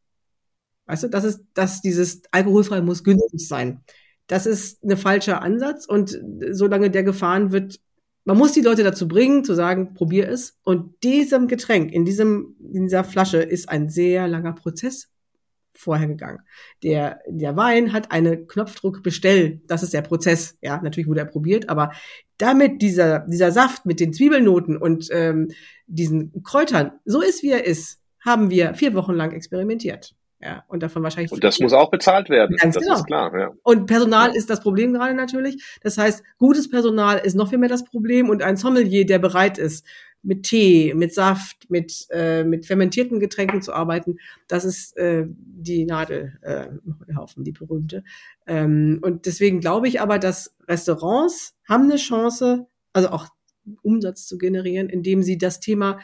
Weißt 0.87 1.03
du, 1.03 1.07
das 1.07 1.23
ist, 1.23 1.41
dass 1.53 1.81
dieses 1.81 2.23
alkoholfrei 2.31 2.81
muss 2.81 3.03
günstig 3.03 3.47
sein. 3.47 3.81
Das 4.29 4.45
ist 4.45 4.83
eine 4.83 4.95
falscher 4.95 5.41
Ansatz 5.41 5.87
und 5.87 6.17
solange 6.51 6.91
der 6.91 7.01
gefahren 7.03 7.51
wird, 7.51 7.79
man 8.25 8.37
muss 8.37 8.51
die 8.51 8.61
Leute 8.61 8.83
dazu 8.83 9.07
bringen, 9.07 9.43
zu 9.43 9.55
sagen, 9.55 9.95
probier 9.95 10.29
es. 10.29 10.59
Und 10.63 11.03
diesem 11.03 11.47
Getränk, 11.47 11.91
in 11.91 12.05
diesem, 12.05 12.55
in 12.59 12.83
dieser 12.83 13.03
Flasche 13.03 13.39
ist 13.39 13.69
ein 13.69 13.89
sehr 13.89 14.27
langer 14.27 14.53
Prozess 14.53 15.09
vorher 15.73 16.07
gegangen. 16.07 16.39
Der, 16.83 17.21
der 17.27 17.55
Wein 17.55 17.91
hat 17.91 18.11
eine 18.11 18.45
Knopfdruck 18.45 19.01
bestell. 19.01 19.61
Das 19.65 19.81
ist 19.81 19.93
der 19.93 20.03
Prozess. 20.03 20.59
Ja, 20.61 20.79
natürlich 20.79 21.07
wurde 21.07 21.21
er 21.21 21.25
probiert, 21.25 21.67
aber 21.67 21.91
damit 22.37 22.83
dieser, 22.83 23.25
dieser 23.27 23.51
Saft 23.51 23.87
mit 23.87 23.99
den 23.99 24.13
Zwiebelnoten 24.13 24.77
und 24.77 25.07
ähm, 25.11 25.47
diesen 25.87 26.43
Kräutern 26.43 26.91
so 27.03 27.21
ist, 27.21 27.41
wie 27.41 27.49
er 27.49 27.65
ist, 27.65 27.99
haben 28.23 28.51
wir 28.51 28.75
vier 28.75 28.93
Wochen 28.93 29.13
lang 29.13 29.31
experimentiert. 29.31 30.13
Ja, 30.41 30.63
und 30.69 30.81
davon 30.81 31.03
wahrscheinlich. 31.03 31.33
Und 31.33 31.43
das 31.43 31.59
muss 31.59 31.73
auch 31.73 31.91
bezahlt 31.91 32.29
werden. 32.29 32.55
Ganz 32.55 32.75
das 32.75 32.83
genau. 32.83 32.95
ist 32.95 33.05
klar, 33.05 33.37
ja. 33.37 33.51
Und 33.63 33.87
Personal 33.87 34.33
ist 34.35 34.49
das 34.49 34.61
Problem 34.61 34.93
gerade 34.93 35.13
natürlich. 35.13 35.61
Das 35.81 35.97
heißt, 35.97 36.23
gutes 36.37 36.69
Personal 36.69 37.17
ist 37.17 37.35
noch 37.35 37.49
viel 37.49 37.57
mehr 37.57 37.67
das 37.67 37.83
Problem 37.83 38.29
und 38.29 38.41
ein 38.41 38.55
Sommelier, 38.55 39.05
der 39.05 39.19
bereit 39.19 39.57
ist, 39.57 39.85
mit 40.21 40.43
Tee, 40.43 40.93
mit 40.93 41.13
Saft, 41.13 41.69
mit, 41.69 42.07
äh, 42.09 42.43
mit 42.43 42.65
fermentierten 42.65 43.19
Getränken 43.19 43.61
zu 43.61 43.73
arbeiten, 43.73 44.17
das 44.47 44.65
ist 44.65 44.97
äh, 44.97 45.25
die 45.27 45.85
Nadel 45.85 46.37
äh, 46.41 46.67
im 47.07 47.17
Haufen, 47.17 47.43
die 47.43 47.51
berühmte. 47.51 48.03
Ähm, 48.45 48.99
und 49.01 49.25
deswegen 49.25 49.59
glaube 49.61 49.87
ich 49.87 50.01
aber, 50.01 50.19
dass 50.19 50.55
Restaurants 50.67 51.55
haben 51.67 51.85
eine 51.85 51.95
Chance, 51.95 52.67
also 52.91 53.09
auch 53.09 53.27
Umsatz 53.81 54.25
zu 54.25 54.37
generieren, 54.37 54.89
indem 54.89 55.23
sie 55.23 55.37
das 55.37 55.59
Thema 55.59 55.99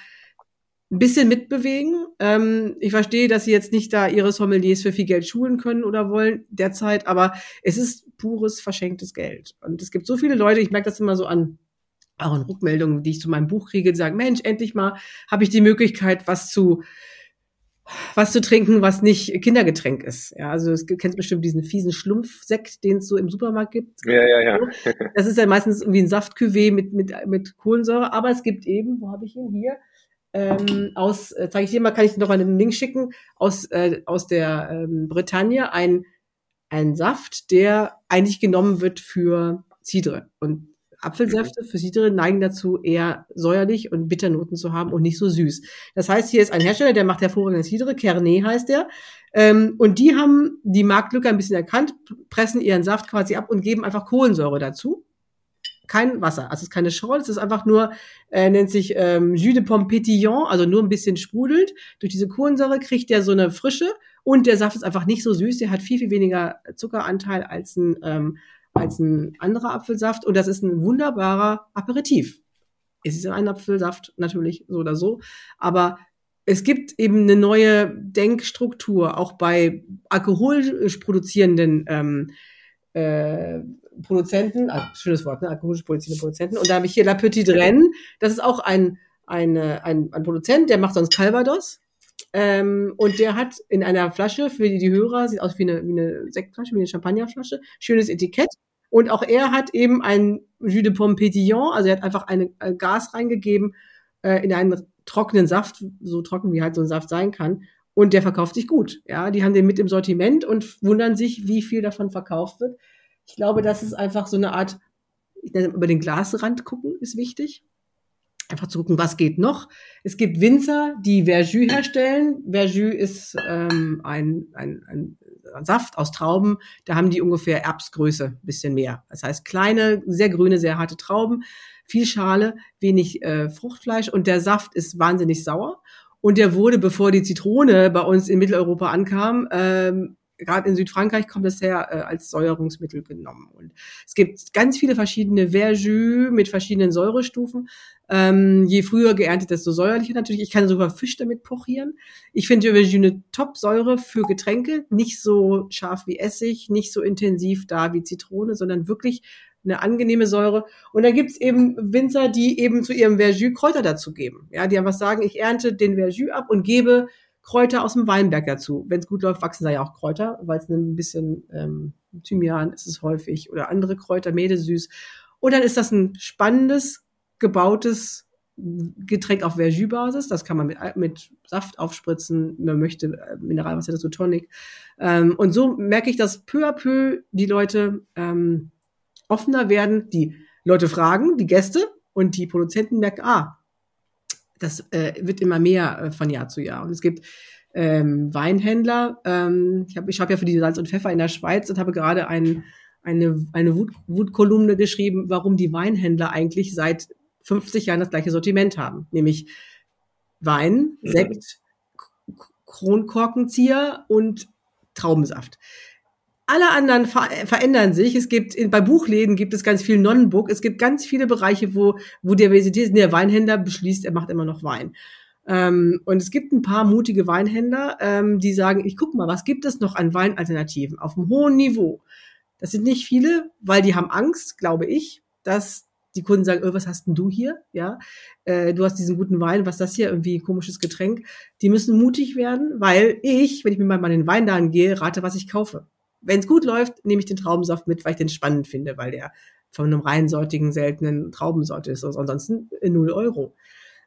ein 0.96 1.00
bisschen 1.00 1.28
mitbewegen. 1.28 2.08
Ähm, 2.20 2.76
ich 2.80 2.92
verstehe, 2.92 3.28
dass 3.28 3.46
sie 3.46 3.52
jetzt 3.52 3.72
nicht 3.72 3.94
da 3.94 4.08
ihre 4.08 4.32
Sommeliers 4.32 4.82
für 4.82 4.92
viel 4.92 5.06
Geld 5.06 5.28
schulen 5.28 5.58
können 5.58 5.84
oder 5.84 6.10
wollen 6.10 6.46
derzeit, 6.50 7.08
aber 7.08 7.34
es 7.64 7.78
ist 7.78 8.06
pures 8.18 8.62
verschenktes 8.62 9.14
Geld. 9.14 9.56
Und 9.62 9.82
es 9.82 9.92
gibt 9.92 10.08
so 10.08 10.18
viele 10.18 10.36
Leute, 10.36 10.62
ich 10.62 10.72
merke 10.72 10.90
das 10.90 11.00
immer 11.00 11.16
so 11.16 11.26
an 11.26 11.60
auch 12.18 12.34
in 12.34 12.44
Rückmeldungen, 12.44 13.04
die 13.04 13.12
ich 13.12 13.20
zu 13.20 13.30
meinem 13.30 13.48
Buch 13.48 13.72
kriege, 13.72 13.92
die 13.92 13.98
sagen, 13.98 14.16
Mensch, 14.16 14.40
endlich 14.44 14.74
mal 14.74 14.98
habe 15.30 15.44
ich 15.44 15.50
die 15.50 15.60
Möglichkeit, 15.60 16.28
was 16.28 16.50
zu 16.50 16.82
was 18.16 18.32
zu 18.32 18.42
trinken, 18.42 18.82
was 18.82 19.04
nicht 19.04 19.44
Kindergetränk 19.44 20.04
ist. 20.04 20.34
Ja, 20.38 20.50
also 20.50 20.74
du 20.74 20.98
kennst 20.98 21.18
bestimmt 21.18 21.46
diesen 21.46 21.64
fiesen 21.64 21.92
Schlumpfsekt, 21.92 22.84
den 22.84 22.98
es 22.98 23.08
so 23.08 23.16
im 23.16 23.30
Supermarkt 23.30 23.74
gibt. 23.74 24.00
Ja, 24.06 24.26
ja, 24.26 24.42
ja. 24.42 24.60
Das 25.14 25.28
ist 25.28 25.38
ja 25.38 25.46
meistens 25.46 25.82
irgendwie 25.82 26.00
ein 26.00 26.08
Saftcuvée 26.08 26.72
mit, 26.72 26.94
mit, 26.94 27.14
mit 27.28 27.58
Kohlensäure, 27.58 28.12
aber 28.12 28.30
es 28.30 28.42
gibt 28.42 28.66
eben, 28.66 29.02
wo 29.02 29.12
habe 29.12 29.26
ich 29.26 29.36
ihn 29.36 29.50
hier? 29.52 29.78
Ähm, 30.36 30.92
aus, 30.96 31.32
äh, 31.32 31.50
zeige 31.50 31.64
ich 31.64 31.72
dir 31.72 31.80
mal, 31.80 31.92
kann 31.92 32.06
ich 32.06 32.18
noch 32.18 32.28
mal 32.28 32.40
einen 32.40 32.60
Link 32.60 32.74
schicken, 32.74 33.12
aus, 33.38 33.66
äh, 33.72 34.02
aus 34.06 34.28
der 34.28 34.70
ähm, 34.70 35.08
Bretagne, 35.08 35.72
ein, 35.72 36.04
ein 36.70 36.96
Saft, 36.96 37.52
der 37.52 38.02
eigentlich 38.10 38.42
genommen 38.42 38.82
wird 38.82 39.00
für 39.00 39.64
Cidre. 39.82 40.30
Und 40.40 40.76
Apfelsäfte 41.00 41.64
für 41.64 41.78
Cidre 41.78 42.12
neigen 42.12 42.42
dazu, 42.42 42.82
eher 42.82 43.28
säuerlich 43.34 43.94
und 43.94 44.10
Bitternoten 44.10 44.58
zu 44.58 44.74
haben 44.74 44.92
und 44.92 45.04
nicht 45.04 45.18
so 45.18 45.30
süß. 45.30 45.62
Das 45.94 46.10
heißt, 46.10 46.32
hier 46.32 46.42
ist 46.42 46.52
ein 46.52 46.62
Hersteller, 46.62 46.94
der 46.94 47.06
macht 47.06 47.22
hervorragende 47.22 47.64
Cidre, 47.64 47.96
Kernet 47.96 48.44
heißt 48.44 48.68
der. 48.68 48.90
Ähm, 49.34 49.76
und 49.78 50.00
die 50.00 50.16
haben 50.16 50.60
die 50.64 50.84
Marktlücke 50.84 51.30
ein 51.30 51.38
bisschen 51.38 51.56
erkannt, 51.56 51.94
pressen 52.30 52.60
ihren 52.60 52.84
Saft 52.84 53.10
quasi 53.10 53.36
ab 53.36 53.50
und 53.50 53.62
geben 53.62 53.86
einfach 53.86 54.06
Kohlensäure 54.06 54.60
dazu 54.60 55.06
kein 55.88 56.22
Wasser. 56.22 56.44
Also 56.44 56.56
es 56.56 56.64
ist 56.64 56.70
keine 56.70 56.92
Schorle, 56.92 57.22
es 57.22 57.30
ist 57.30 57.38
einfach 57.38 57.66
nur, 57.66 57.92
äh, 58.32 58.50
nennt 58.50 58.70
sich 58.70 58.94
ähm, 58.96 59.36
Jus 59.36 59.54
de 59.54 59.64
Pomme 59.64 59.86
Pétillant, 59.86 60.48
also 60.48 60.66
nur 60.66 60.82
ein 60.82 60.90
bisschen 60.90 61.18
sprudelt. 61.18 61.74
Durch 62.00 62.12
diese 62.12 62.28
Kohlensäure 62.28 62.80
kriegt 62.80 63.10
der 63.10 63.22
so 63.22 63.32
eine 63.32 63.52
Frische 63.52 63.88
und 64.24 64.48
der 64.48 64.58
Saft 64.58 64.76
ist 64.76 64.84
einfach 64.84 65.06
nicht 65.06 65.24
so 65.24 65.34
süß, 65.34 65.58
der 65.60 65.70
hat 65.70 65.82
viel, 65.82 66.00
viel 66.00 66.10
weniger 66.10 66.60
Zuckeranteil 66.76 67.44
als 67.44 67.76
ein, 67.78 67.98
ähm, 68.04 68.38
als 68.74 69.00
ein 69.00 69.36
anderer 69.40 69.74
Apfelsaft 69.74 70.26
und 70.26 70.36
das 70.36 70.48
ist 70.48 70.64
ein 70.64 70.82
wunderbarer 70.82 71.68
Aperitif. 71.74 72.42
Es 73.04 73.16
ist 73.16 73.28
ein 73.28 73.48
Apfelsaft 73.48 74.14
natürlich 74.18 74.66
so 74.68 74.78
oder 74.78 74.96
so, 74.96 75.20
aber 75.58 76.00
es 76.46 76.64
gibt 76.64 76.94
eben 76.98 77.24
eine 77.24 77.36
neue 77.36 77.90
Denkstruktur, 77.96 79.18
auch 79.18 79.34
bei 79.34 79.84
alkoholisch 80.10 80.98
produzierenden 80.98 81.86
ähm, 81.88 82.32
äh, 82.94 83.60
Produzenten, 84.02 84.70
ah, 84.70 84.92
schönes 84.96 85.26
Wort, 85.26 85.42
ne? 85.42 85.50
alkoholisch 85.50 85.84
produzierende 85.84 86.20
Produzenten. 86.20 86.58
Und 86.58 86.70
da 86.70 86.76
habe 86.76 86.86
ich 86.86 86.94
hier 86.94 87.06
La 87.06 87.14
Petite 87.14 87.56
Reine. 87.56 87.84
Das 88.20 88.32
ist 88.32 88.44
auch 88.44 88.60
ein, 88.60 88.98
eine, 89.26 89.84
ein, 89.86 90.10
ein 90.12 90.24
Produzent, 90.24 90.70
der 90.70 90.78
macht 90.78 90.94
sonst 90.94 91.16
Calvados. 91.16 91.80
Ähm, 92.34 92.94
und 92.98 93.20
der 93.20 93.36
hat 93.36 93.56
in 93.70 93.84
einer 93.84 94.12
Flasche, 94.12 94.50
für 94.50 94.70
die, 94.70 94.78
die 94.78 94.92
Hörer, 94.92 95.28
sieht 95.28 95.42
aus 95.42 95.58
wie 95.58 95.64
eine, 95.64 95.86
wie 95.86 95.92
eine 95.92 96.32
Sektflasche, 96.32 96.74
wie 96.74 96.80
eine 96.80 96.88
Champagnerflasche, 96.88 97.60
schönes 97.80 98.10
Etikett. 98.10 98.50
Und 98.90 99.10
auch 99.10 99.24
er 99.24 99.52
hat 99.52 99.74
eben 99.74 100.02
ein 100.02 100.42
Jus 100.60 100.84
de 100.84 100.92
Pomme 100.92 101.16
also 101.18 101.90
er 101.90 101.98
hat 101.98 102.04
einfach 102.04 102.28
ein 102.28 102.54
Gas 102.78 103.14
reingegeben 103.14 103.76
äh, 104.22 104.44
in 104.44 104.54
einen 104.54 104.88
trockenen 105.06 105.48
Saft, 105.48 105.84
so 106.02 106.22
trocken 106.22 106.52
wie 106.52 106.62
halt 106.62 106.76
so 106.76 106.82
ein 106.82 106.88
Saft 106.88 107.10
sein 107.10 107.32
kann. 107.32 107.64
Und 107.94 108.14
der 108.14 108.22
verkauft 108.22 108.56
sich 108.56 108.68
gut. 108.68 109.02
Ja, 109.06 109.32
die 109.32 109.44
haben 109.44 109.54
den 109.54 109.66
mit 109.66 109.80
im 109.80 109.88
Sortiment 109.88 110.44
und 110.44 110.82
wundern 110.84 111.16
sich, 111.16 111.48
wie 111.48 111.62
viel 111.62 111.82
davon 111.82 112.12
verkauft 112.12 112.60
wird. 112.60 112.78
Ich 113.26 113.36
glaube, 113.36 113.62
das 113.62 113.84
ist 113.84 113.94
einfach 113.94 114.28
so 114.28 114.38
eine 114.38 114.54
Art 114.54 114.80
über 115.54 115.88
den 115.88 116.00
Glasrand 116.00 116.66
gucken 116.66 116.96
ist 117.00 117.18
wichtig. 117.18 117.64
Einfach 118.50 118.68
zu 118.68 118.80
gucken, 118.80 119.00
was 119.00 119.18
geht 119.18 119.40
noch. 119.40 119.70
Es 120.04 120.18
gibt 120.18 120.40
Winzer, 120.40 120.94
die 121.02 121.26
Verjus 121.26 121.72
herstellen. 121.72 122.44
Verjus 122.50 122.94
ist 122.94 123.36
ähm, 123.48 124.02
ein, 124.04 124.46
ein, 124.54 124.84
ein 124.88 125.66
Saft 125.66 125.98
aus 125.98 126.12
Trauben. 126.12 126.58
Da 126.86 126.96
haben 126.96 127.10
die 127.10 127.22
ungefähr 127.22 127.64
Erbsgröße, 127.64 128.38
bisschen 128.44 128.76
mehr. 128.76 129.04
Das 129.10 129.24
heißt 129.24 129.46
kleine, 129.46 130.04
sehr 130.06 130.30
grüne, 130.30 130.60
sehr 130.60 130.78
harte 130.78 130.96
Trauben, 130.96 131.44
viel 131.86 132.06
Schale, 132.06 132.56
wenig 132.80 133.24
äh, 133.24 133.50
Fruchtfleisch 133.50 134.10
und 134.10 134.28
der 134.28 134.42
Saft 134.42 134.76
ist 134.76 135.00
wahnsinnig 135.00 135.44
sauer. 135.44 135.82
Und 136.22 136.38
der 136.38 136.54
wurde, 136.54 136.78
bevor 136.78 137.12
die 137.12 137.24
Zitrone 137.24 137.90
bei 137.90 138.02
uns 138.02 138.30
in 138.30 138.38
Mitteleuropa 138.38 138.90
ankam, 138.90 139.48
ähm, 139.52 140.18
gerade 140.38 140.70
in 140.70 140.76
Südfrankreich 140.76 141.28
kommt 141.28 141.46
das 141.46 141.62
her 141.62 141.88
äh, 141.92 141.98
als 141.98 142.30
Säuerungsmittel 142.30 143.04
genommen. 143.04 143.50
Und 143.54 143.72
es 144.06 144.14
gibt 144.14 144.54
ganz 144.54 144.78
viele 144.78 144.96
verschiedene 144.96 145.50
Verjus 145.50 146.32
mit 146.32 146.48
verschiedenen 146.48 146.92
Säurestufen. 146.92 147.70
Ähm, 148.10 148.66
je 148.66 148.84
früher 148.84 149.14
geerntet, 149.16 149.50
desto 149.50 149.72
säuerlicher 149.72 150.14
natürlich. 150.14 150.42
Ich 150.42 150.52
kann 150.52 150.68
sogar 150.68 150.90
Fisch 150.90 151.18
damit 151.18 151.44
pochieren. 151.44 151.98
Ich 152.34 152.48
finde 152.48 152.72
Verjus 152.72 152.96
eine 152.96 153.24
Top-Säure 153.32 153.98
für 153.98 154.24
Getränke. 154.24 154.86
Nicht 154.90 155.22
so 155.22 155.68
scharf 155.70 156.06
wie 156.06 156.20
Essig, 156.20 156.70
nicht 156.70 156.94
so 156.94 157.02
intensiv 157.02 157.66
da 157.68 157.94
wie 157.94 158.04
Zitrone, 158.04 158.56
sondern 158.56 158.88
wirklich 158.88 159.24
eine 159.66 159.82
angenehme 159.82 160.28
Säure. 160.28 160.66
Und 160.94 161.04
da 161.04 161.12
gibt's 161.12 161.40
eben 161.40 161.76
Winzer, 161.92 162.30
die 162.30 162.60
eben 162.60 162.84
zu 162.84 162.94
ihrem 162.94 163.18
Verjus 163.18 163.54
Kräuter 163.56 163.82
dazu 163.82 164.14
geben. 164.14 164.48
Ja, 164.52 164.68
die 164.68 164.78
einfach 164.78 164.94
sagen, 164.94 165.24
ich 165.24 165.40
ernte 165.40 165.74
den 165.74 165.96
Verjus 165.96 166.30
ab 166.30 166.50
und 166.50 166.64
gebe 166.64 167.08
Kräuter 167.46 167.84
aus 167.84 167.94
dem 167.94 168.08
Weinberg 168.08 168.48
dazu. 168.48 168.86
Wenn 168.90 169.00
es 169.00 169.08
gut 169.08 169.22
läuft, 169.22 169.42
wachsen 169.42 169.66
da 169.66 169.70
ja 169.70 169.84
auch 169.84 169.94
Kräuter, 169.94 170.40
weil 170.42 170.60
es 170.60 170.68
ein 170.68 170.96
bisschen 170.96 171.44
ähm, 171.52 171.94
Thymian 172.24 172.74
ist 172.74 172.88
es 172.88 173.02
häufig 173.02 173.52
oder 173.52 173.70
andere 173.70 173.96
Kräuter, 173.96 174.32
Mädesüß. 174.32 174.90
Und 175.40 175.54
dann 175.54 175.62
ist 175.62 175.78
das 175.78 175.92
ein 175.92 176.16
spannendes, 176.18 177.06
gebautes 177.38 178.28
Getränk 178.58 179.44
auf 179.44 179.56
Verjus-Basis. 179.56 180.28
Das 180.28 180.44
kann 180.44 180.58
man 180.58 180.68
mit, 180.68 180.78
mit 180.96 181.30
Saft 181.46 181.78
aufspritzen. 181.78 182.56
Man 182.58 182.80
möchte 182.80 183.08
äh, 183.08 183.38
Mineralwasser 183.40 183.92
dazu, 183.92 184.10
Tonic. 184.10 184.50
Ähm, 184.98 185.36
und 185.38 185.52
so 185.52 185.76
merke 185.76 186.10
ich, 186.10 186.18
dass 186.18 186.46
peu 186.46 186.68
à 186.68 186.72
peu 186.72 187.24
die 187.32 187.46
Leute 187.46 188.02
ähm, 188.16 188.72
offener 189.28 189.70
werden. 189.70 190.10
Die 190.10 190.36
Leute 190.64 190.88
fragen, 190.88 191.38
die 191.38 191.46
Gäste 191.46 191.86
und 192.14 192.38
die 192.38 192.48
Produzenten 192.48 193.00
merken, 193.00 193.22
ah, 193.24 193.60
das 194.66 194.84
äh, 194.92 195.14
wird 195.22 195.42
immer 195.42 195.60
mehr 195.60 196.02
äh, 196.02 196.12
von 196.12 196.30
Jahr 196.30 196.50
zu 196.50 196.62
Jahr. 196.62 196.84
Und 196.84 196.90
es 196.90 197.02
gibt 197.02 197.26
ähm, 197.74 198.34
Weinhändler. 198.34 199.22
Ähm, 199.24 199.86
ich 199.88 199.98
habe 199.98 200.10
ich 200.10 200.20
hab 200.20 200.30
ja 200.30 200.38
für 200.38 200.46
die 200.46 200.58
Salz 200.58 200.78
und 200.78 200.90
Pfeffer 200.90 201.12
in 201.12 201.20
der 201.20 201.28
Schweiz 201.28 201.70
und 201.70 201.78
habe 201.78 201.92
gerade 201.92 202.28
ein, 202.28 202.64
eine, 203.04 203.46
eine 203.54 203.76
Wut, 203.76 203.94
Wutkolumne 204.08 204.76
geschrieben, 204.76 205.26
warum 205.28 205.56
die 205.56 205.72
Weinhändler 205.72 206.32
eigentlich 206.32 206.74
seit 206.74 207.08
50 207.44 207.86
Jahren 207.86 208.00
das 208.00 208.10
gleiche 208.10 208.32
Sortiment 208.32 208.78
haben. 208.78 209.08
Nämlich 209.12 209.50
Wein, 210.40 210.98
mhm. 211.02 211.08
Sekt, 211.08 211.60
Kronkorkenzieher 212.66 214.06
und 214.08 214.48
Traubensaft. 214.96 215.60
Alle 216.48 216.70
anderen 216.72 217.08
ver 217.08 217.28
verändern 217.46 217.94
sich. 217.94 218.16
Es 218.16 218.30
gibt 218.30 218.56
bei 218.70 218.82
Buchläden 218.82 219.36
gibt 219.36 219.54
es 219.54 219.64
ganz 219.64 219.82
viel 219.82 219.98
Non-Book. 219.98 220.52
Es 220.52 220.62
gibt 220.62 220.78
ganz 220.78 221.06
viele 221.06 221.26
Bereiche, 221.28 221.74
wo 221.74 221.98
wo 222.22 222.36
Diversität 222.36 222.88
ist. 222.88 222.96
Der 222.96 223.12
Weinhändler 223.12 223.58
beschließt, 223.58 224.06
er 224.06 224.12
macht 224.12 224.30
immer 224.30 224.46
noch 224.46 224.64
Wein. 224.64 224.96
Ähm, 225.48 226.02
und 226.06 226.18
es 226.18 226.32
gibt 226.32 226.54
ein 226.54 226.62
paar 226.62 226.86
mutige 226.86 227.28
Weinhändler, 227.28 227.98
ähm, 228.00 228.40
die 228.40 228.54
sagen: 228.54 228.86
Ich 228.86 228.96
guck 228.98 229.16
mal, 229.16 229.28
was 229.28 229.44
gibt 229.44 229.66
es 229.66 229.80
noch 229.80 229.96
an 229.96 230.14
Weinalternativen 230.14 231.00
auf 231.00 231.18
einem 231.18 231.30
hohen 231.30 231.56
Niveau? 231.56 232.02
Das 232.60 232.72
sind 232.72 232.84
nicht 232.84 233.08
viele, 233.08 233.52
weil 233.62 233.82
die 233.82 233.96
haben 233.96 234.10
Angst, 234.10 234.58
glaube 234.58 234.86
ich, 234.86 235.24
dass 235.44 235.88
die 236.16 236.24
Kunden 236.24 236.46
sagen, 236.46 236.64
oh, 236.66 236.74
was 236.74 236.88
hast 236.88 237.08
denn 237.08 237.16
du 237.16 237.30
hier? 237.30 237.58
Ja, 237.74 238.00
äh, 238.46 238.74
du 238.74 238.86
hast 238.86 238.96
diesen 238.96 239.18
guten 239.18 239.40
Wein, 239.40 239.66
was 239.66 239.76
ist 239.76 239.82
das 239.82 239.96
hier? 239.96 240.10
Irgendwie 240.10 240.38
ein 240.38 240.44
komisches 240.44 240.80
Getränk. 240.80 241.26
Die 241.62 241.70
müssen 241.70 242.00
mutig 242.00 242.36
werden, 242.36 242.76
weil 242.80 243.20
ich, 243.22 243.66
wenn 243.66 243.74
ich 243.74 243.80
meinem 243.80 244.02
Mann 244.02 244.12
in 244.12 244.22
den 244.22 244.28
Weinladen 244.28 244.72
gehe, 244.72 245.00
rate, 245.00 245.24
was 245.24 245.36
ich 245.36 245.50
kaufe. 245.50 245.88
Wenn 246.26 246.40
es 246.40 246.48
gut 246.48 246.66
läuft, 246.66 247.06
nehme 247.06 247.20
ich 247.20 247.26
den 247.26 247.38
Traubensaft 247.38 247.88
mit, 247.88 248.04
weil 248.04 248.12
ich 248.12 248.18
den 248.18 248.30
spannend 248.30 248.68
finde, 248.68 248.98
weil 248.98 249.12
der 249.12 249.32
von 249.72 249.86
einem 249.86 250.02
reinsortigen, 250.02 250.72
seltenen 250.72 251.32
Traubensorte 251.32 251.92
ist. 251.92 252.04
Also 252.04 252.20
ansonsten 252.20 252.70
null 252.82 253.12
Euro. 253.12 253.54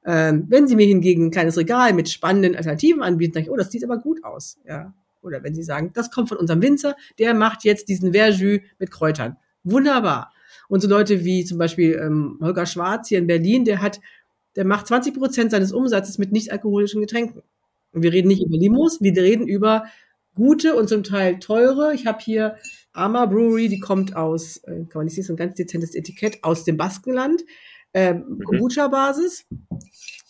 Ähm, 0.04 0.46
wenn 0.48 0.66
Sie 0.66 0.76
mir 0.76 0.86
hingegen 0.86 1.26
ein 1.26 1.30
kleines 1.30 1.56
Regal 1.58 1.92
mit 1.92 2.08
spannenden 2.08 2.56
Alternativen 2.56 3.02
anbieten, 3.02 3.34
sage 3.34 3.44
ich, 3.44 3.50
oh, 3.50 3.56
das 3.56 3.70
sieht 3.70 3.84
aber 3.84 3.98
gut 3.98 4.24
aus. 4.24 4.58
Ja. 4.66 4.94
Oder 5.22 5.42
wenn 5.42 5.54
Sie 5.54 5.62
sagen, 5.62 5.90
das 5.92 6.10
kommt 6.10 6.28
von 6.28 6.38
unserem 6.38 6.62
Winzer, 6.62 6.96
der 7.18 7.34
macht 7.34 7.64
jetzt 7.64 7.88
diesen 7.88 8.12
Verjus 8.12 8.60
mit 8.78 8.90
Kräutern. 8.90 9.36
Wunderbar. 9.64 10.32
Und 10.68 10.80
so 10.80 10.88
Leute 10.88 11.24
wie 11.24 11.44
zum 11.44 11.58
Beispiel 11.58 12.00
ähm, 12.02 12.38
Holger 12.40 12.66
Schwarz 12.66 13.08
hier 13.08 13.18
in 13.18 13.26
Berlin, 13.26 13.64
der 13.64 13.82
hat, 13.82 14.00
der 14.56 14.64
macht 14.64 14.86
20 14.86 15.14
Prozent 15.14 15.50
seines 15.50 15.72
Umsatzes 15.72 16.18
mit 16.18 16.32
nicht 16.32 16.52
alkoholischen 16.52 17.00
Getränken. 17.00 17.42
Und 17.92 18.02
wir 18.02 18.12
reden 18.12 18.28
nicht 18.28 18.42
über 18.42 18.56
Limos, 18.56 19.00
wir 19.00 19.14
reden 19.16 19.46
über 19.46 19.84
gute 20.38 20.74
und 20.74 20.88
zum 20.88 21.04
Teil 21.04 21.38
teure. 21.38 21.92
Ich 21.92 22.06
habe 22.06 22.18
hier 22.20 22.56
Ama 22.92 23.26
Brewery, 23.26 23.68
die 23.68 23.80
kommt 23.80 24.16
aus, 24.16 24.58
äh, 24.64 24.84
kann 24.84 25.00
man 25.00 25.04
nicht 25.04 25.14
sehen, 25.14 25.24
so 25.24 25.34
ein 25.34 25.36
ganz 25.36 25.56
dezentes 25.56 25.94
Etikett, 25.94 26.42
aus 26.42 26.64
dem 26.64 26.76
Baskenland. 26.76 27.42
Ähm, 27.92 28.24
mhm. 28.28 28.44
Kombucha-Basis. 28.44 29.46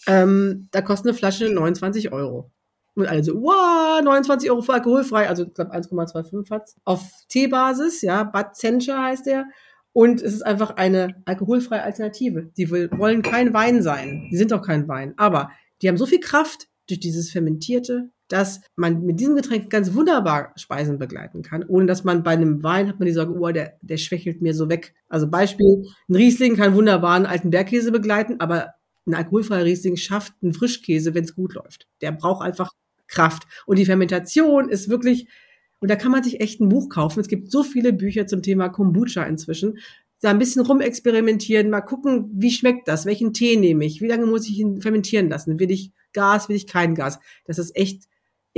Ähm, 0.06 0.68
da 0.70 0.80
kostet 0.80 1.08
eine 1.08 1.18
Flasche 1.18 1.48
29 1.48 2.12
Euro. 2.12 2.50
Und 2.94 3.06
alle 3.06 3.22
so, 3.22 3.34
wow, 3.40 4.02
29 4.02 4.50
Euro 4.50 4.62
für 4.62 4.74
alkoholfrei, 4.74 5.28
also 5.28 5.44
ich 5.44 5.54
glaube 5.54 5.72
1,25 5.72 6.50
hat's. 6.50 6.76
Auf 6.84 7.08
Teebasis, 7.28 8.02
ja, 8.02 8.24
Bad 8.24 8.56
Sencha 8.56 9.04
heißt 9.04 9.26
der. 9.26 9.46
Und 9.92 10.20
es 10.22 10.34
ist 10.34 10.42
einfach 10.42 10.76
eine 10.76 11.22
alkoholfreie 11.24 11.82
Alternative. 11.82 12.50
Die 12.56 12.70
will, 12.70 12.90
wollen 12.92 13.22
kein 13.22 13.52
Wein 13.54 13.82
sein. 13.82 14.28
Die 14.30 14.36
sind 14.36 14.52
auch 14.52 14.62
kein 14.62 14.88
Wein. 14.88 15.14
Aber 15.16 15.50
die 15.82 15.88
haben 15.88 15.96
so 15.96 16.06
viel 16.06 16.20
Kraft 16.20 16.68
durch 16.88 17.00
dieses 17.00 17.30
Fermentierte, 17.30 18.10
dass 18.28 18.60
man 18.76 19.02
mit 19.04 19.20
diesem 19.20 19.34
Getränk 19.34 19.70
ganz 19.70 19.94
wunderbar 19.94 20.52
Speisen 20.56 20.98
begleiten 20.98 21.42
kann, 21.42 21.64
ohne 21.64 21.86
dass 21.86 22.04
man 22.04 22.22
bei 22.22 22.32
einem 22.32 22.62
Wein 22.62 22.88
hat 22.88 22.98
man 22.98 23.06
die 23.06 23.12
Sorge, 23.12 23.32
oh, 23.32 23.50
der, 23.50 23.78
der 23.80 23.96
schwächelt 23.96 24.42
mir 24.42 24.54
so 24.54 24.68
weg. 24.68 24.94
Also 25.08 25.28
Beispiel, 25.28 25.86
ein 26.08 26.14
Riesling 26.14 26.56
kann 26.56 26.74
wunderbar 26.74 27.16
einen 27.16 27.26
alten 27.26 27.50
Bergkäse 27.50 27.90
begleiten, 27.90 28.36
aber 28.38 28.74
ein 29.06 29.14
alkoholfreier 29.14 29.64
Riesling 29.64 29.96
schafft 29.96 30.34
einen 30.42 30.52
Frischkäse, 30.52 31.14
wenn 31.14 31.24
es 31.24 31.34
gut 31.34 31.54
läuft. 31.54 31.88
Der 32.02 32.12
braucht 32.12 32.42
einfach 32.44 32.72
Kraft. 33.06 33.44
Und 33.66 33.78
die 33.78 33.86
Fermentation 33.86 34.68
ist 34.68 34.88
wirklich, 34.88 35.26
und 35.80 35.90
da 35.90 35.96
kann 35.96 36.12
man 36.12 36.22
sich 36.22 36.40
echt 36.40 36.60
ein 36.60 36.68
Buch 36.68 36.88
kaufen. 36.90 37.20
Es 37.20 37.28
gibt 37.28 37.50
so 37.50 37.62
viele 37.62 37.92
Bücher 37.92 38.26
zum 38.26 38.42
Thema 38.42 38.68
Kombucha 38.68 39.24
inzwischen. 39.24 39.78
Da 40.20 40.30
ein 40.30 40.38
bisschen 40.38 40.62
rumexperimentieren, 40.62 41.70
mal 41.70 41.80
gucken, 41.80 42.30
wie 42.34 42.50
schmeckt 42.50 42.88
das, 42.88 43.06
welchen 43.06 43.32
Tee 43.32 43.56
nehme 43.56 43.84
ich, 43.84 44.00
wie 44.00 44.08
lange 44.08 44.26
muss 44.26 44.48
ich 44.48 44.58
ihn 44.58 44.80
fermentieren 44.80 45.28
lassen, 45.28 45.58
will 45.58 45.70
ich 45.70 45.92
Gas, 46.12 46.48
will 46.48 46.56
ich 46.56 46.66
kein 46.66 46.94
Gas. 46.94 47.20
Das 47.44 47.58
ist 47.58 47.76
echt 47.76 48.08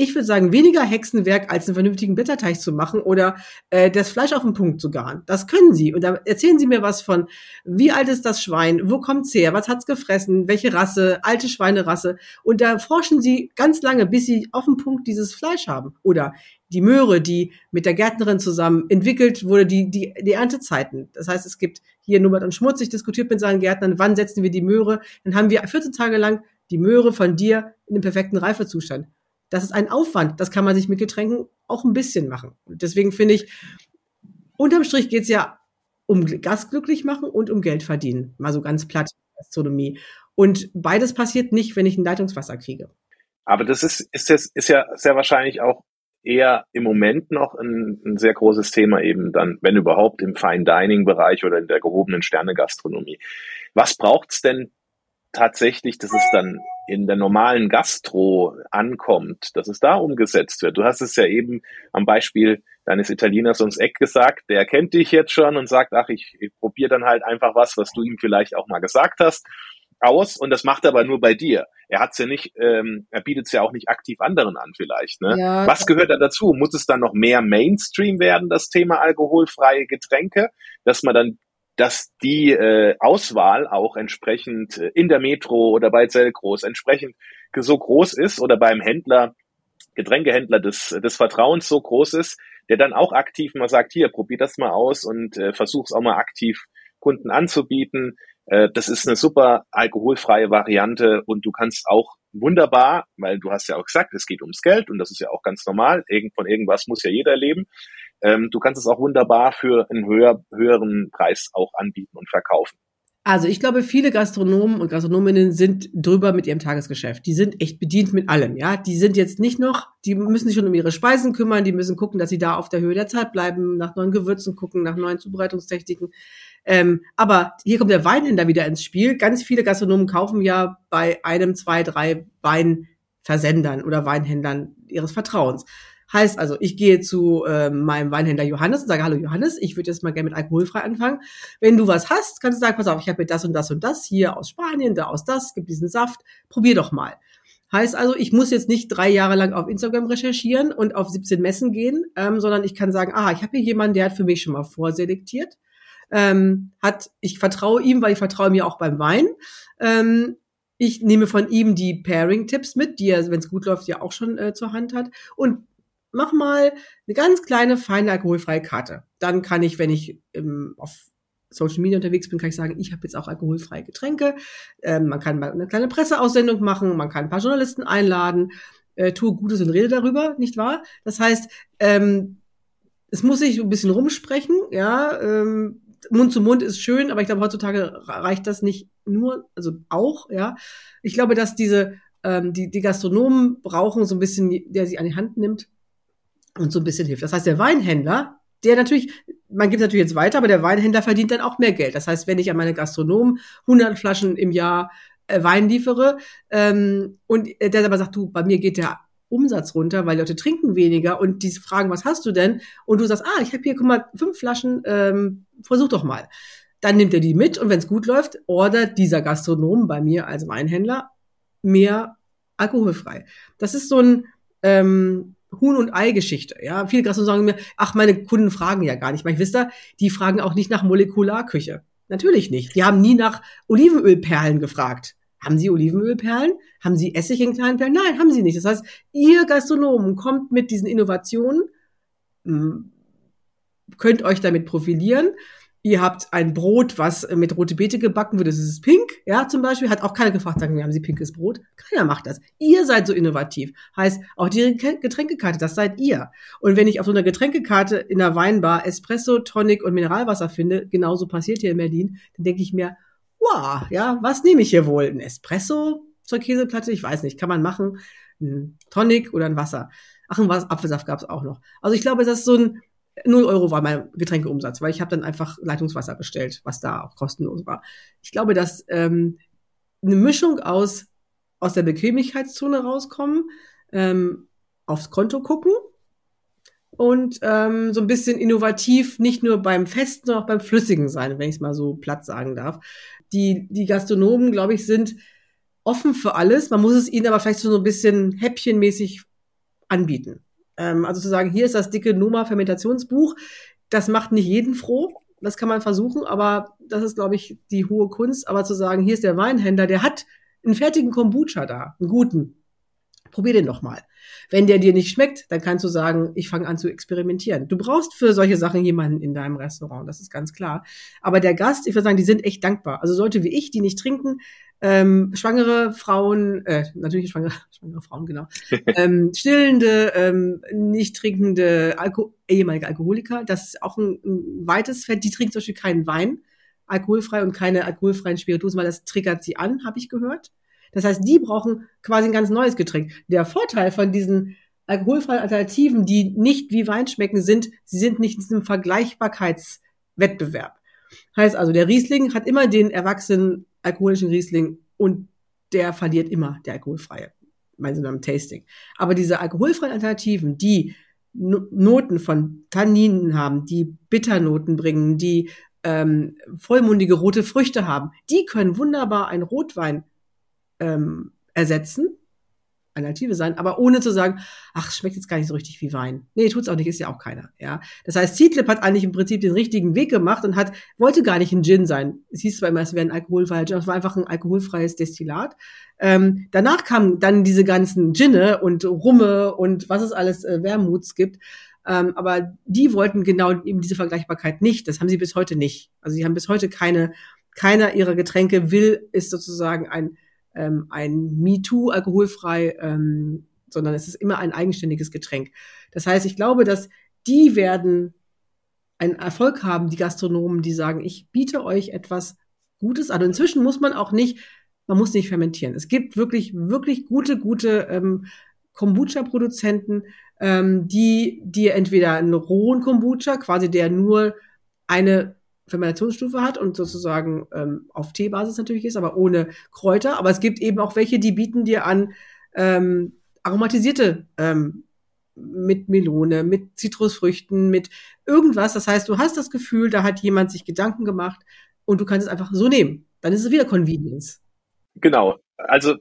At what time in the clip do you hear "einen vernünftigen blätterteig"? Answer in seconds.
1.69-2.59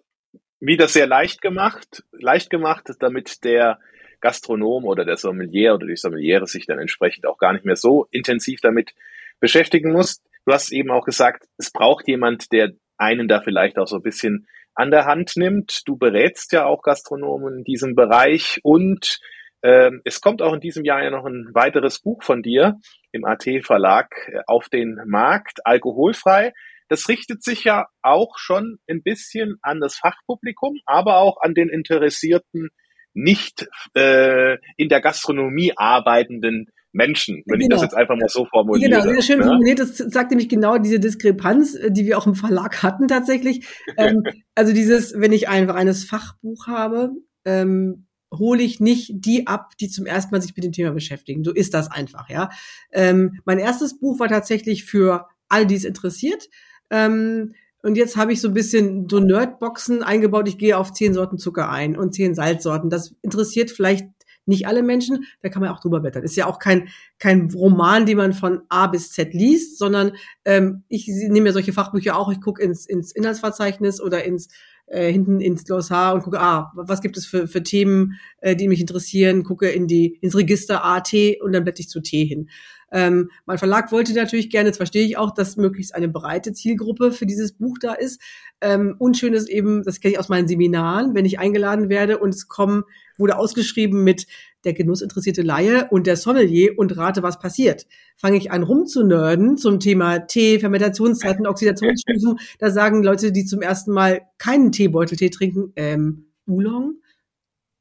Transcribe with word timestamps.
wieder 0.59 0.87
sehr 0.87 1.07
leicht 1.07 1.41
gemacht, 1.41 2.03
leicht 2.11 2.49
gemacht, 2.49 2.89
damit 2.99 3.43
der 3.43 3.79
Gastronom 4.21 4.85
oder 4.85 5.05
der 5.05 5.17
Sommelier 5.17 5.75
oder 5.75 5.87
die 5.87 5.95
Sommeliere 5.95 6.47
sich 6.47 6.65
dann 6.65 6.79
entsprechend 6.79 7.25
auch 7.25 7.37
gar 7.37 7.53
nicht 7.53 7.65
mehr 7.65 7.77
so 7.77 8.07
intensiv 8.11 8.59
damit 8.61 8.93
beschäftigen 9.39 9.91
muss. 9.91 10.21
Du 10.45 10.53
hast 10.53 10.71
eben 10.71 10.91
auch 10.91 11.05
gesagt, 11.05 11.45
es 11.57 11.71
braucht 11.71 12.07
jemand, 12.07 12.51
der 12.51 12.71
einen 12.97 13.27
da 13.27 13.41
vielleicht 13.41 13.77
auch 13.77 13.87
so 13.87 13.97
ein 13.97 14.03
bisschen 14.03 14.47
an 14.75 14.91
der 14.91 15.05
Hand 15.05 15.33
nimmt. 15.35 15.81
Du 15.85 15.97
berätst 15.97 16.53
ja 16.53 16.65
auch 16.65 16.81
Gastronomen 16.81 17.59
in 17.59 17.63
diesem 17.63 17.95
Bereich 17.95 18.59
und 18.63 19.19
äh, 19.61 19.91
es 20.05 20.21
kommt 20.21 20.41
auch 20.41 20.53
in 20.53 20.61
diesem 20.61 20.85
Jahr 20.85 21.03
ja 21.03 21.09
noch 21.09 21.25
ein 21.25 21.49
weiteres 21.53 21.99
Buch 21.99 22.23
von 22.23 22.41
dir 22.41 22.75
im 23.11 23.25
AT 23.25 23.45
Verlag 23.61 24.09
äh, 24.27 24.39
auf 24.47 24.69
den 24.69 24.99
Markt, 25.05 25.65
alkoholfrei. 25.65 26.53
Das 26.87 27.07
richtet 27.09 27.43
sich 27.43 27.63
ja 27.65 27.87
auch 28.01 28.37
schon 28.37 28.79
ein 28.89 29.03
bisschen 29.03 29.57
an 29.61 29.79
das 29.79 29.95
Fachpublikum, 29.95 30.79
aber 30.85 31.17
auch 31.17 31.41
an 31.41 31.53
den 31.53 31.69
interessierten, 31.69 32.69
nicht 33.13 33.67
äh, 33.95 34.57
in 34.77 34.89
der 34.89 35.01
Gastronomie 35.01 35.73
arbeitenden 35.75 36.71
Menschen, 36.91 37.43
wenn 37.45 37.59
genau. 37.59 37.61
ich 37.61 37.69
das 37.69 37.81
genau. 37.81 37.83
jetzt 37.83 37.93
einfach 37.95 38.15
mal 38.15 38.29
so 38.29 38.45
formuliere. 38.45 38.89
Genau, 38.89 39.03
sehr 39.03 39.21
schön 39.21 39.39
ne? 39.39 39.45
formuliert. 39.45 39.79
Das 39.79 39.97
sagt 39.97 40.31
nämlich 40.31 40.49
genau 40.49 40.77
diese 40.77 40.99
Diskrepanz, 40.99 41.75
äh, 41.75 41.91
die 41.91 42.05
wir 42.05 42.17
auch 42.17 42.27
im 42.27 42.35
Verlag 42.35 42.81
hatten 42.81 43.07
tatsächlich. 43.07 43.67
ähm, 43.97 44.23
also 44.55 44.73
dieses, 44.73 45.13
wenn 45.19 45.31
ich 45.31 45.49
einfach 45.49 45.75
eines 45.75 46.05
Fachbuch 46.05 46.67
habe, 46.67 47.11
ähm, 47.45 48.07
hole 48.33 48.61
ich 48.61 48.79
nicht 48.79 49.11
die 49.13 49.47
ab, 49.47 49.73
die 49.79 49.89
zum 49.89 50.05
ersten 50.05 50.31
Mal 50.33 50.41
sich 50.41 50.55
mit 50.55 50.63
dem 50.63 50.71
Thema 50.71 50.91
beschäftigen. 50.91 51.43
So 51.43 51.51
ist 51.51 51.73
das 51.73 51.91
einfach, 51.91 52.29
ja. 52.29 52.49
Ähm, 52.91 53.39
mein 53.45 53.59
erstes 53.59 53.99
Buch 53.99 54.19
war 54.19 54.27
tatsächlich 54.27 54.85
für 54.85 55.27
all 55.47 55.65
die 55.65 55.75
es 55.75 55.83
interessiert. 55.83 56.49
Ähm, 56.91 57.53
und 57.81 57.95
jetzt 57.95 58.17
habe 58.17 58.33
ich 58.33 58.41
so 58.41 58.49
ein 58.49 58.53
bisschen 58.53 59.07
so 59.09 59.19
Nerdboxen 59.19 60.03
eingebaut. 60.03 60.47
Ich 60.47 60.57
gehe 60.57 60.77
auf 60.77 60.91
zehn 60.91 61.13
Sorten 61.13 61.37
Zucker 61.37 61.69
ein 61.69 61.95
und 61.95 62.13
zehn 62.13 62.35
Salzsorten. 62.35 62.89
Das 62.89 63.15
interessiert 63.21 63.71
vielleicht 63.71 64.07
nicht 64.49 64.67
alle 64.67 64.83
Menschen, 64.83 65.25
da 65.41 65.49
kann 65.49 65.61
man 65.61 65.71
auch 65.71 65.79
drüber 65.79 66.01
blättern. 66.01 66.23
Ist 66.23 66.35
ja 66.35 66.47
auch 66.47 66.59
kein, 66.59 66.89
kein 67.19 67.49
Roman, 67.51 68.05
den 68.05 68.17
man 68.17 68.33
von 68.33 68.61
A 68.67 68.87
bis 68.87 69.11
Z 69.11 69.33
liest, 69.33 69.77
sondern 69.77 70.11
ähm, 70.43 70.83
ich 70.89 71.07
nehme 71.07 71.41
mir 71.41 71.53
solche 71.53 71.71
Fachbücher 71.71 72.17
auch, 72.17 72.31
ich 72.31 72.41
gucke 72.41 72.61
ins, 72.61 72.85
ins 72.85 73.11
Inhaltsverzeichnis 73.13 74.01
oder 74.01 74.25
ins 74.25 74.49
äh, 74.87 75.11
hinten 75.11 75.39
ins 75.39 75.65
Glossar 75.65 76.15
und 76.15 76.23
gucke, 76.23 76.39
ah, 76.39 76.71
was 76.75 77.01
gibt 77.01 77.15
es 77.15 77.25
für, 77.25 77.47
für 77.47 77.61
Themen, 77.61 78.19
äh, 78.41 78.55
die 78.55 78.67
mich 78.67 78.81
interessieren, 78.81 79.43
gucke 79.43 79.69
in 79.69 79.87
die 79.87 80.17
ins 80.21 80.35
Register 80.35 80.83
A, 80.83 81.01
T 81.01 81.39
und 81.41 81.53
dann 81.53 81.63
blätter 81.63 81.81
ich 81.81 81.89
zu 81.89 82.01
T 82.01 82.25
hin. 82.25 82.49
Ähm, 82.91 83.29
mein 83.45 83.57
Verlag 83.57 83.91
wollte 83.91 84.13
natürlich 84.13 84.49
gerne, 84.49 84.69
das 84.69 84.77
verstehe 84.77 85.05
ich 85.05 85.17
auch, 85.17 85.31
dass 85.31 85.57
möglichst 85.57 85.95
eine 85.95 86.07
breite 86.07 86.53
Zielgruppe 86.53 87.11
für 87.11 87.25
dieses 87.25 87.53
Buch 87.53 87.77
da 87.79 87.93
ist. 87.93 88.21
Ähm, 88.61 88.95
unschön 88.97 89.33
ist 89.33 89.49
eben, 89.49 89.83
das 89.83 89.99
kenne 89.99 90.13
ich 90.13 90.19
aus 90.19 90.29
meinen 90.29 90.47
Seminaren, 90.47 91.15
wenn 91.15 91.25
ich 91.25 91.39
eingeladen 91.39 91.89
werde 91.89 92.17
und 92.17 92.33
es 92.33 92.47
kommen, 92.47 92.83
wurde 93.17 93.37
ausgeschrieben 93.37 94.03
mit 94.03 94.27
der 94.65 94.73
genussinteressierte 94.73 95.41
Laie 95.41 95.87
und 95.89 96.07
der 96.07 96.17
Sommelier 96.17 96.77
und 96.77 96.97
rate, 96.97 97.23
was 97.23 97.39
passiert. 97.39 97.85
Fange 98.17 98.37
ich 98.37 98.51
an 98.51 98.63
rumzunörden 98.63 99.57
zum 99.57 99.79
Thema 99.79 100.19
Tee, 100.19 100.59
Fermentationszeiten, 100.59 101.47
Oxidationsstufen, 101.47 102.39
da 102.59 102.71
sagen 102.71 103.03
Leute, 103.03 103.31
die 103.31 103.45
zum 103.45 103.61
ersten 103.61 103.91
Mal 103.91 104.21
keinen 104.37 104.71
Teebeuteltee 104.71 105.29
trinken, 105.29 105.71
ähm, 105.75 106.25
Oolong, 106.47 106.95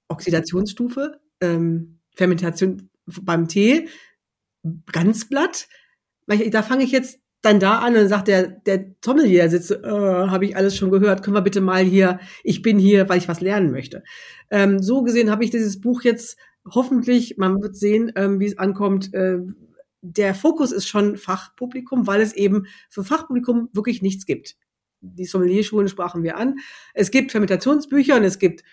Oxidationsstufe, 0.08 1.20
ähm, 1.40 1.98
Fermentation 2.14 2.90
beim 3.06 3.48
Tee, 3.48 3.88
Ganzblatt. 4.92 5.68
Da 6.26 6.62
fange 6.62 6.84
ich 6.84 6.92
jetzt 6.92 7.20
dann 7.42 7.60
da 7.60 7.78
an 7.78 7.96
und 7.96 8.08
sagt 8.08 8.28
der, 8.28 8.48
der 8.48 8.94
Sommelier 9.04 9.48
sitzt, 9.48 9.70
äh, 9.70 9.82
habe 9.84 10.44
ich 10.44 10.56
alles 10.56 10.76
schon 10.76 10.90
gehört, 10.90 11.22
können 11.22 11.36
wir 11.36 11.42
bitte 11.42 11.60
mal 11.60 11.84
hier, 11.84 12.18
ich 12.42 12.62
bin 12.62 12.78
hier, 12.78 13.08
weil 13.08 13.18
ich 13.18 13.28
was 13.28 13.40
lernen 13.40 13.70
möchte. 13.70 14.02
Ähm, 14.50 14.82
so 14.82 15.02
gesehen 15.02 15.30
habe 15.30 15.44
ich 15.44 15.50
dieses 15.50 15.80
Buch 15.80 16.02
jetzt 16.02 16.36
hoffentlich, 16.68 17.36
man 17.38 17.62
wird 17.62 17.76
sehen, 17.76 18.12
ähm, 18.16 18.40
wie 18.40 18.46
es 18.46 18.58
ankommt. 18.58 19.14
Äh, 19.14 19.38
der 20.00 20.34
Fokus 20.34 20.72
ist 20.72 20.88
schon 20.88 21.16
Fachpublikum, 21.16 22.06
weil 22.06 22.20
es 22.20 22.32
eben 22.32 22.66
für 22.88 23.04
Fachpublikum 23.04 23.68
wirklich 23.72 24.02
nichts 24.02 24.26
gibt. 24.26 24.56
Die 25.00 25.24
Sommelierschulen 25.24 25.88
sprachen 25.88 26.24
wir 26.24 26.36
an. 26.36 26.56
Es 26.92 27.10
gibt 27.10 27.30
Fermentationsbücher 27.30 28.16
und 28.16 28.24
es 28.24 28.38
gibt 28.38 28.64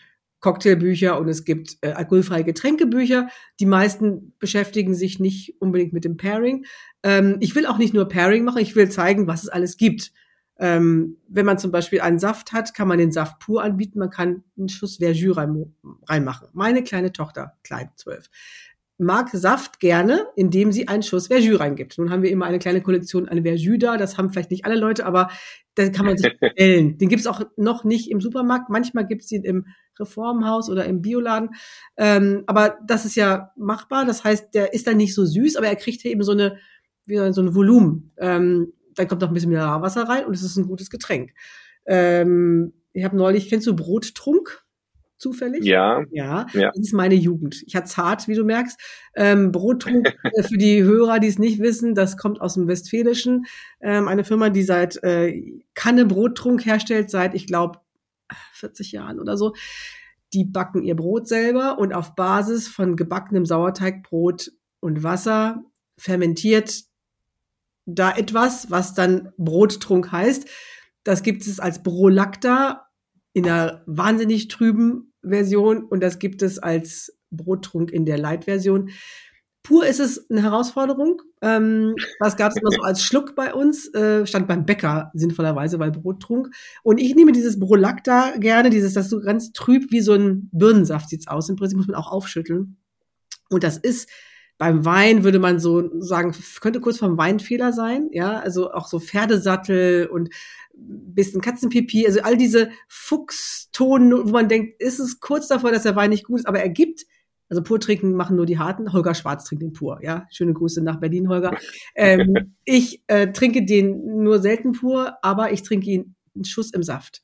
Cocktailbücher 0.46 1.20
und 1.20 1.28
es 1.28 1.44
gibt 1.44 1.78
äh, 1.82 1.94
alkoholfreie 1.94 2.44
Getränkebücher. 2.44 3.30
Die 3.60 3.66
meisten 3.66 4.36
beschäftigen 4.38 4.94
sich 4.94 5.20
nicht 5.20 5.60
unbedingt 5.60 5.92
mit 5.92 6.06
dem 6.06 6.18
Pairing. 6.18 6.68
Ähm, 7.02 7.38
ich 7.40 7.56
will 7.56 7.66
auch 7.66 7.80
nicht 7.80 7.96
nur 7.96 8.08
Pairing 8.08 8.44
machen, 8.44 8.62
ich 8.62 8.76
will 8.76 8.88
zeigen, 8.88 9.26
was 9.26 9.42
es 9.42 9.50
alles 9.50 9.76
gibt. 9.76 10.12
Ähm, 10.60 11.18
wenn 11.28 11.48
man 11.48 11.58
zum 11.58 11.72
Beispiel 11.72 12.00
einen 12.00 12.20
Saft 12.20 12.54
hat, 12.54 12.76
kann 12.76 12.88
man 12.88 13.00
den 13.00 13.12
Saft 13.12 13.40
pur 13.40 13.64
anbieten, 13.64 13.98
man 13.98 14.12
kann 14.12 14.44
einen 14.56 14.70
Schuss 14.70 14.98
Verjus 14.98 15.36
reinmachen. 15.36 16.48
Meine 16.54 16.84
kleine 16.84 17.12
Tochter, 17.12 17.58
klein, 17.64 17.90
zwölf, 17.96 18.30
mag 18.98 19.30
Saft 19.30 19.80
gerne, 19.80 20.26
indem 20.36 20.72
sie 20.72 20.88
einen 20.88 21.04
Schuss 21.04 21.28
Verjus 21.28 21.60
reingibt. 21.60 21.98
Nun 21.98 22.10
haben 22.10 22.24
wir 22.24 22.32
immer 22.32 22.46
eine 22.46 22.60
kleine 22.60 22.82
Kollektion 22.82 23.28
an 23.28 23.44
Verjus 23.44 23.78
da, 23.80 23.98
das 23.98 24.18
haben 24.18 24.32
vielleicht 24.32 24.52
nicht 24.52 24.66
alle 24.66 24.76
Leute, 24.76 25.06
aber 25.06 25.30
den 25.78 25.92
kann 25.92 26.06
man 26.06 26.18
sich 26.18 26.32
stellen. 26.54 26.98
Den 26.98 27.10
gibt's 27.10 27.28
auch 27.28 27.42
noch 27.58 27.84
nicht 27.84 28.10
im 28.10 28.22
Supermarkt, 28.22 28.70
manchmal 28.70 29.06
gibt's 29.06 29.32
ihn 29.32 29.44
im 29.44 29.66
Reformhaus 30.00 30.70
oder 30.70 30.86
im 30.86 31.02
Bioladen. 31.02 31.50
Ähm, 31.98 32.44
aber 32.48 32.78
das 32.88 33.06
ist 33.06 33.16
ja 33.16 33.52
machbar, 33.58 34.06
das 34.06 34.24
heißt, 34.24 34.54
der 34.54 34.74
ist 34.74 34.88
dann 34.88 34.98
nicht 34.98 35.14
so 35.14 35.26
süß, 35.26 35.58
aber 35.58 35.68
er 35.68 35.76
kriegt 35.76 36.02
hier 36.02 36.12
eben 36.12 36.24
so 36.24 36.32
eine, 36.32 36.58
wie 37.06 37.18
so 37.34 37.42
ein 37.42 37.54
Volumen. 37.54 38.12
Ähm, 38.18 38.74
dann 38.96 39.08
kommt 39.08 39.22
noch 39.22 39.28
ein 39.28 39.34
bisschen 39.34 39.50
Mineralwasser 39.50 40.04
rein 40.04 40.26
und 40.26 40.34
es 40.34 40.44
ist 40.44 40.56
ein 40.56 40.68
gutes 40.68 40.90
Getränk. 40.90 41.34
Ähm, 41.86 42.74
ich 42.94 43.04
habe 43.04 43.18
neulich, 43.18 43.50
kennst 43.50 43.68
du 43.68 43.76
Brottrunk? 43.76 44.65
Zufällig? 45.18 45.64
Ja. 45.64 46.04
Ja, 46.12 46.48
ja. 46.54 46.72
das 46.74 46.80
ist 46.88 46.94
meine 46.94 47.16
Jugend. 47.16 47.64
Ich 47.66 47.76
hatte 47.76 47.88
zart, 47.88 48.28
wie 48.28 48.36
du 48.36 48.44
merkst. 48.44 48.80
Ähm, 49.16 49.52
Brottrunk 49.52 50.08
äh, 50.24 50.44
für 50.44 50.58
die 50.58 50.84
Hörer, 50.84 51.20
die 51.20 51.28
es 51.28 51.40
nicht 51.40 51.60
wissen, 51.60 51.96
das 51.96 52.18
kommt 52.18 52.42
aus 52.42 52.56
dem 52.56 52.68
Westfälischen. 52.68 53.46
Ähm, 53.82 54.08
eine 54.08 54.24
Firma, 54.24 54.50
die 54.50 54.64
seit 54.64 55.02
äh, 55.04 55.42
Kanne 55.74 56.06
Brottrunk 56.06 56.66
herstellt, 56.66 57.10
seit, 57.10 57.36
ich 57.36 57.48
glaube, 57.48 57.80
40 58.54 58.92
Jahren 58.92 59.20
oder 59.20 59.38
so. 59.38 59.54
Die 60.34 60.44
backen 60.44 60.84
ihr 60.84 60.96
Brot 60.96 61.28
selber 61.28 61.78
und 61.78 61.94
auf 61.94 62.16
Basis 62.16 62.68
von 62.68 62.96
gebackenem 62.96 63.46
Sauerteigbrot 63.46 64.52
und 64.80 65.04
Wasser 65.04 65.64
fermentiert 65.98 66.84
da 67.86 68.12
etwas, 68.12 68.72
was 68.72 68.94
dann 68.94 69.32
Brottrunk 69.38 70.12
heißt. 70.12 70.50
Das 71.04 71.22
gibt 71.22 71.46
es 71.46 71.60
als 71.60 71.84
Brolacta 71.84 72.85
in 73.36 73.46
einer 73.46 73.84
wahnsinnig 73.86 74.48
trüben 74.48 75.14
Version 75.22 75.84
und 75.84 76.02
das 76.02 76.20
gibt 76.20 76.42
es 76.42 76.58
als 76.58 77.20
Brottrunk 77.32 77.92
in 77.92 78.06
der 78.06 78.18
Light-Version. 78.18 78.92
Pur 79.62 79.86
ist 79.86 80.00
es 80.00 80.30
eine 80.30 80.42
Herausforderung. 80.42 81.22
Ähm, 81.42 81.96
das 82.20 82.38
gab 82.38 82.52
es 82.52 82.58
immer 82.62 82.72
so 82.72 82.82
als 82.84 83.04
Schluck 83.04 83.36
bei 83.36 83.54
uns, 83.54 83.94
äh, 83.94 84.26
stand 84.26 84.48
beim 84.48 84.66
Bäcker 84.66 85.12
sinnvollerweise, 85.14 85.80
weil 85.80 85.92
Brot 85.92 86.22
trunk. 86.22 86.50
Und 86.82 86.98
ich 87.00 87.14
nehme 87.14 87.34
dieses 87.34 87.60
Brolacta 87.60 88.38
gerne, 88.38 88.70
dieses, 88.70 88.94
das 88.94 89.10
so 89.10 89.20
ganz 89.20 89.52
trüb 89.52 89.92
wie 89.92 90.02
so 90.02 90.14
ein 90.14 90.50
Birnensaft 90.54 91.10
sieht's 91.10 91.28
aus. 91.28 91.50
Im 91.50 91.58
Prinzip 91.58 91.78
muss 91.78 91.88
man 91.88 91.98
auch 91.98 92.12
aufschütteln. 92.12 92.78
Und 93.50 93.66
das 93.66 93.78
ist 93.78 94.08
beim 94.58 94.86
Wein 94.86 95.24
würde 95.24 95.40
man 95.40 95.60
so 95.60 95.90
sagen, 96.00 96.34
könnte 96.62 96.80
kurz 96.80 96.98
vom 96.98 97.18
Weinfehler 97.18 97.74
sein, 97.74 98.10
ja, 98.12 98.40
also 98.40 98.72
auch 98.72 98.88
so 98.88 99.00
Pferdesattel 99.00 100.08
und 100.08 100.30
bisschen 100.74 101.42
Katzenpipi, 101.42 102.06
also 102.06 102.22
all 102.22 102.38
diese 102.38 102.70
Fuchston, 102.88 104.12
wo 104.12 104.32
man 104.32 104.50
denkt, 104.50 104.82
ist 104.82 105.00
es 105.00 105.20
kurz 105.20 105.48
davor, 105.48 105.72
dass 105.72 105.84
der 105.84 105.96
Wein 105.96 106.10
nicht 106.10 106.26
gut 106.26 106.40
ist, 106.40 106.48
aber 106.48 106.60
er 106.60 106.70
gibt 106.70 107.06
also 107.50 107.62
pur 107.62 107.80
trinken 107.80 108.14
machen 108.14 108.36
nur 108.36 108.46
die 108.46 108.58
Harten. 108.58 108.92
Holger 108.92 109.14
Schwarz 109.14 109.46
trinkt 109.46 109.62
den 109.62 109.74
pur. 109.74 110.00
Ja, 110.02 110.26
schöne 110.32 110.54
Grüße 110.54 110.84
nach 110.84 111.00
Berlin, 111.00 111.30
Holger. 111.30 111.56
Ähm, 111.94 112.56
ich 112.66 113.04
äh, 113.08 113.32
trinke 113.32 113.66
den 113.66 114.24
nur 114.24 114.40
selten 114.40 114.72
pur, 114.72 115.18
aber 115.22 115.52
ich 115.52 115.62
trinke 115.62 115.90
ihn 115.90 116.16
einen 116.34 116.46
Schuss 116.46 116.72
im 116.74 116.84
Saft, 116.84 117.22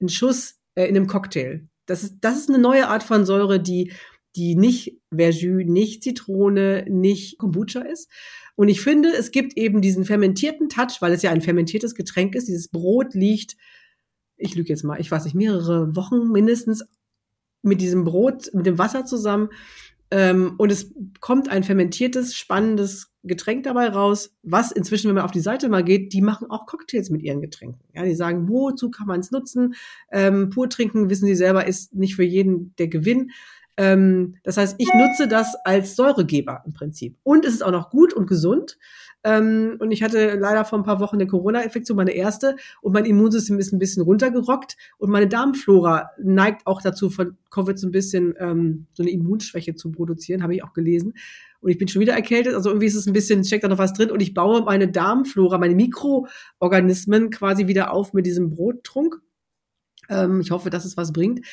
einen 0.00 0.08
Schuss 0.08 0.58
äh, 0.74 0.86
in 0.86 0.96
einem 0.96 1.06
Cocktail. 1.06 1.68
Das 1.86 2.02
ist 2.02 2.16
das 2.20 2.38
ist 2.38 2.48
eine 2.48 2.58
neue 2.58 2.88
Art 2.88 3.02
von 3.02 3.24
Säure, 3.24 3.60
die 3.60 3.92
die 4.38 4.54
nicht 4.54 5.00
Verjus, 5.14 5.64
nicht 5.66 6.02
Zitrone, 6.02 6.86
nicht 6.88 7.38
Kombucha 7.38 7.80
ist. 7.80 8.08
Und 8.54 8.68
ich 8.68 8.80
finde, 8.80 9.10
es 9.10 9.30
gibt 9.30 9.56
eben 9.56 9.80
diesen 9.80 10.04
fermentierten 10.04 10.68
Touch, 10.68 11.00
weil 11.00 11.12
es 11.12 11.22
ja 11.22 11.30
ein 11.30 11.42
fermentiertes 11.42 11.94
Getränk 11.94 12.34
ist. 12.34 12.48
Dieses 12.48 12.68
Brot 12.68 13.14
liegt, 13.14 13.56
ich 14.36 14.54
lüge 14.54 14.68
jetzt 14.68 14.84
mal, 14.84 15.00
ich 15.00 15.10
weiß 15.10 15.24
nicht, 15.24 15.34
mehrere 15.34 15.94
Wochen 15.96 16.30
mindestens 16.30 16.84
mit 17.62 17.80
diesem 17.80 18.04
Brot, 18.04 18.50
mit 18.54 18.66
dem 18.66 18.78
Wasser 18.78 19.04
zusammen. 19.04 19.50
Ähm, 20.10 20.54
und 20.56 20.72
es 20.72 20.94
kommt 21.20 21.50
ein 21.50 21.64
fermentiertes, 21.64 22.34
spannendes 22.34 23.12
Getränk 23.24 23.64
dabei 23.64 23.88
raus, 23.88 24.34
was 24.42 24.72
inzwischen, 24.72 25.08
wenn 25.08 25.16
man 25.16 25.24
auf 25.24 25.32
die 25.32 25.40
Seite 25.40 25.68
mal 25.68 25.84
geht, 25.84 26.12
die 26.12 26.22
machen 26.22 26.50
auch 26.50 26.66
Cocktails 26.66 27.10
mit 27.10 27.22
ihren 27.22 27.42
Getränken. 27.42 27.80
Ja, 27.94 28.04
die 28.04 28.14
sagen, 28.14 28.48
wozu 28.48 28.90
kann 28.90 29.06
man 29.06 29.20
es 29.20 29.30
nutzen? 29.30 29.74
Ähm, 30.10 30.50
pur 30.50 30.70
trinken, 30.70 31.10
wissen 31.10 31.26
sie 31.26 31.34
selber, 31.34 31.66
ist 31.66 31.94
nicht 31.94 32.16
für 32.16 32.24
jeden 32.24 32.74
der 32.76 32.88
Gewinn. 32.88 33.32
Ähm, 33.78 34.34
das 34.42 34.56
heißt, 34.56 34.74
ich 34.78 34.92
nutze 34.92 35.28
das 35.28 35.54
als 35.64 35.94
Säuregeber 35.94 36.62
im 36.66 36.72
Prinzip. 36.72 37.16
Und 37.22 37.44
es 37.44 37.54
ist 37.54 37.64
auch 37.64 37.70
noch 37.70 37.90
gut 37.90 38.12
und 38.12 38.26
gesund. 38.26 38.76
Ähm, 39.22 39.76
und 39.78 39.92
ich 39.92 40.02
hatte 40.02 40.34
leider 40.34 40.64
vor 40.64 40.80
ein 40.80 40.84
paar 40.84 40.98
Wochen 41.00 41.16
eine 41.16 41.28
Corona-Infektion, 41.28 41.96
meine 41.96 42.10
erste, 42.10 42.56
und 42.82 42.92
mein 42.92 43.04
Immunsystem 43.04 43.58
ist 43.58 43.72
ein 43.72 43.78
bisschen 43.78 44.02
runtergerockt 44.02 44.76
und 44.98 45.10
meine 45.10 45.28
Darmflora 45.28 46.10
neigt 46.20 46.66
auch 46.66 46.82
dazu, 46.82 47.08
von 47.08 47.36
Covid 47.50 47.78
so 47.78 47.86
ein 47.86 47.92
bisschen 47.92 48.34
ähm, 48.38 48.86
so 48.92 49.02
eine 49.02 49.10
Immunschwäche 49.10 49.74
zu 49.74 49.90
produzieren, 49.92 50.42
habe 50.42 50.54
ich 50.54 50.64
auch 50.64 50.72
gelesen. 50.72 51.14
Und 51.60 51.70
ich 51.70 51.78
bin 51.78 51.88
schon 51.88 52.00
wieder 52.00 52.14
erkältet, 52.14 52.54
also 52.54 52.70
irgendwie 52.70 52.86
ist 52.86 52.94
es 52.94 53.06
ein 53.06 53.12
bisschen, 53.12 53.44
steckt 53.44 53.64
da 53.64 53.68
noch 53.68 53.78
was 53.78 53.92
drin 53.92 54.10
und 54.10 54.22
ich 54.22 54.34
baue 54.34 54.62
meine 54.62 54.88
Darmflora, 54.88 55.58
meine 55.58 55.74
Mikroorganismen 55.74 57.30
quasi 57.30 57.66
wieder 57.66 57.92
auf 57.92 58.12
mit 58.12 58.26
diesem 58.26 58.50
Brottrunk. 58.50 59.20
Ähm, 60.08 60.40
ich 60.40 60.50
hoffe, 60.50 60.70
dass 60.70 60.84
es 60.84 60.96
was 60.96 61.12
bringt. 61.12 61.44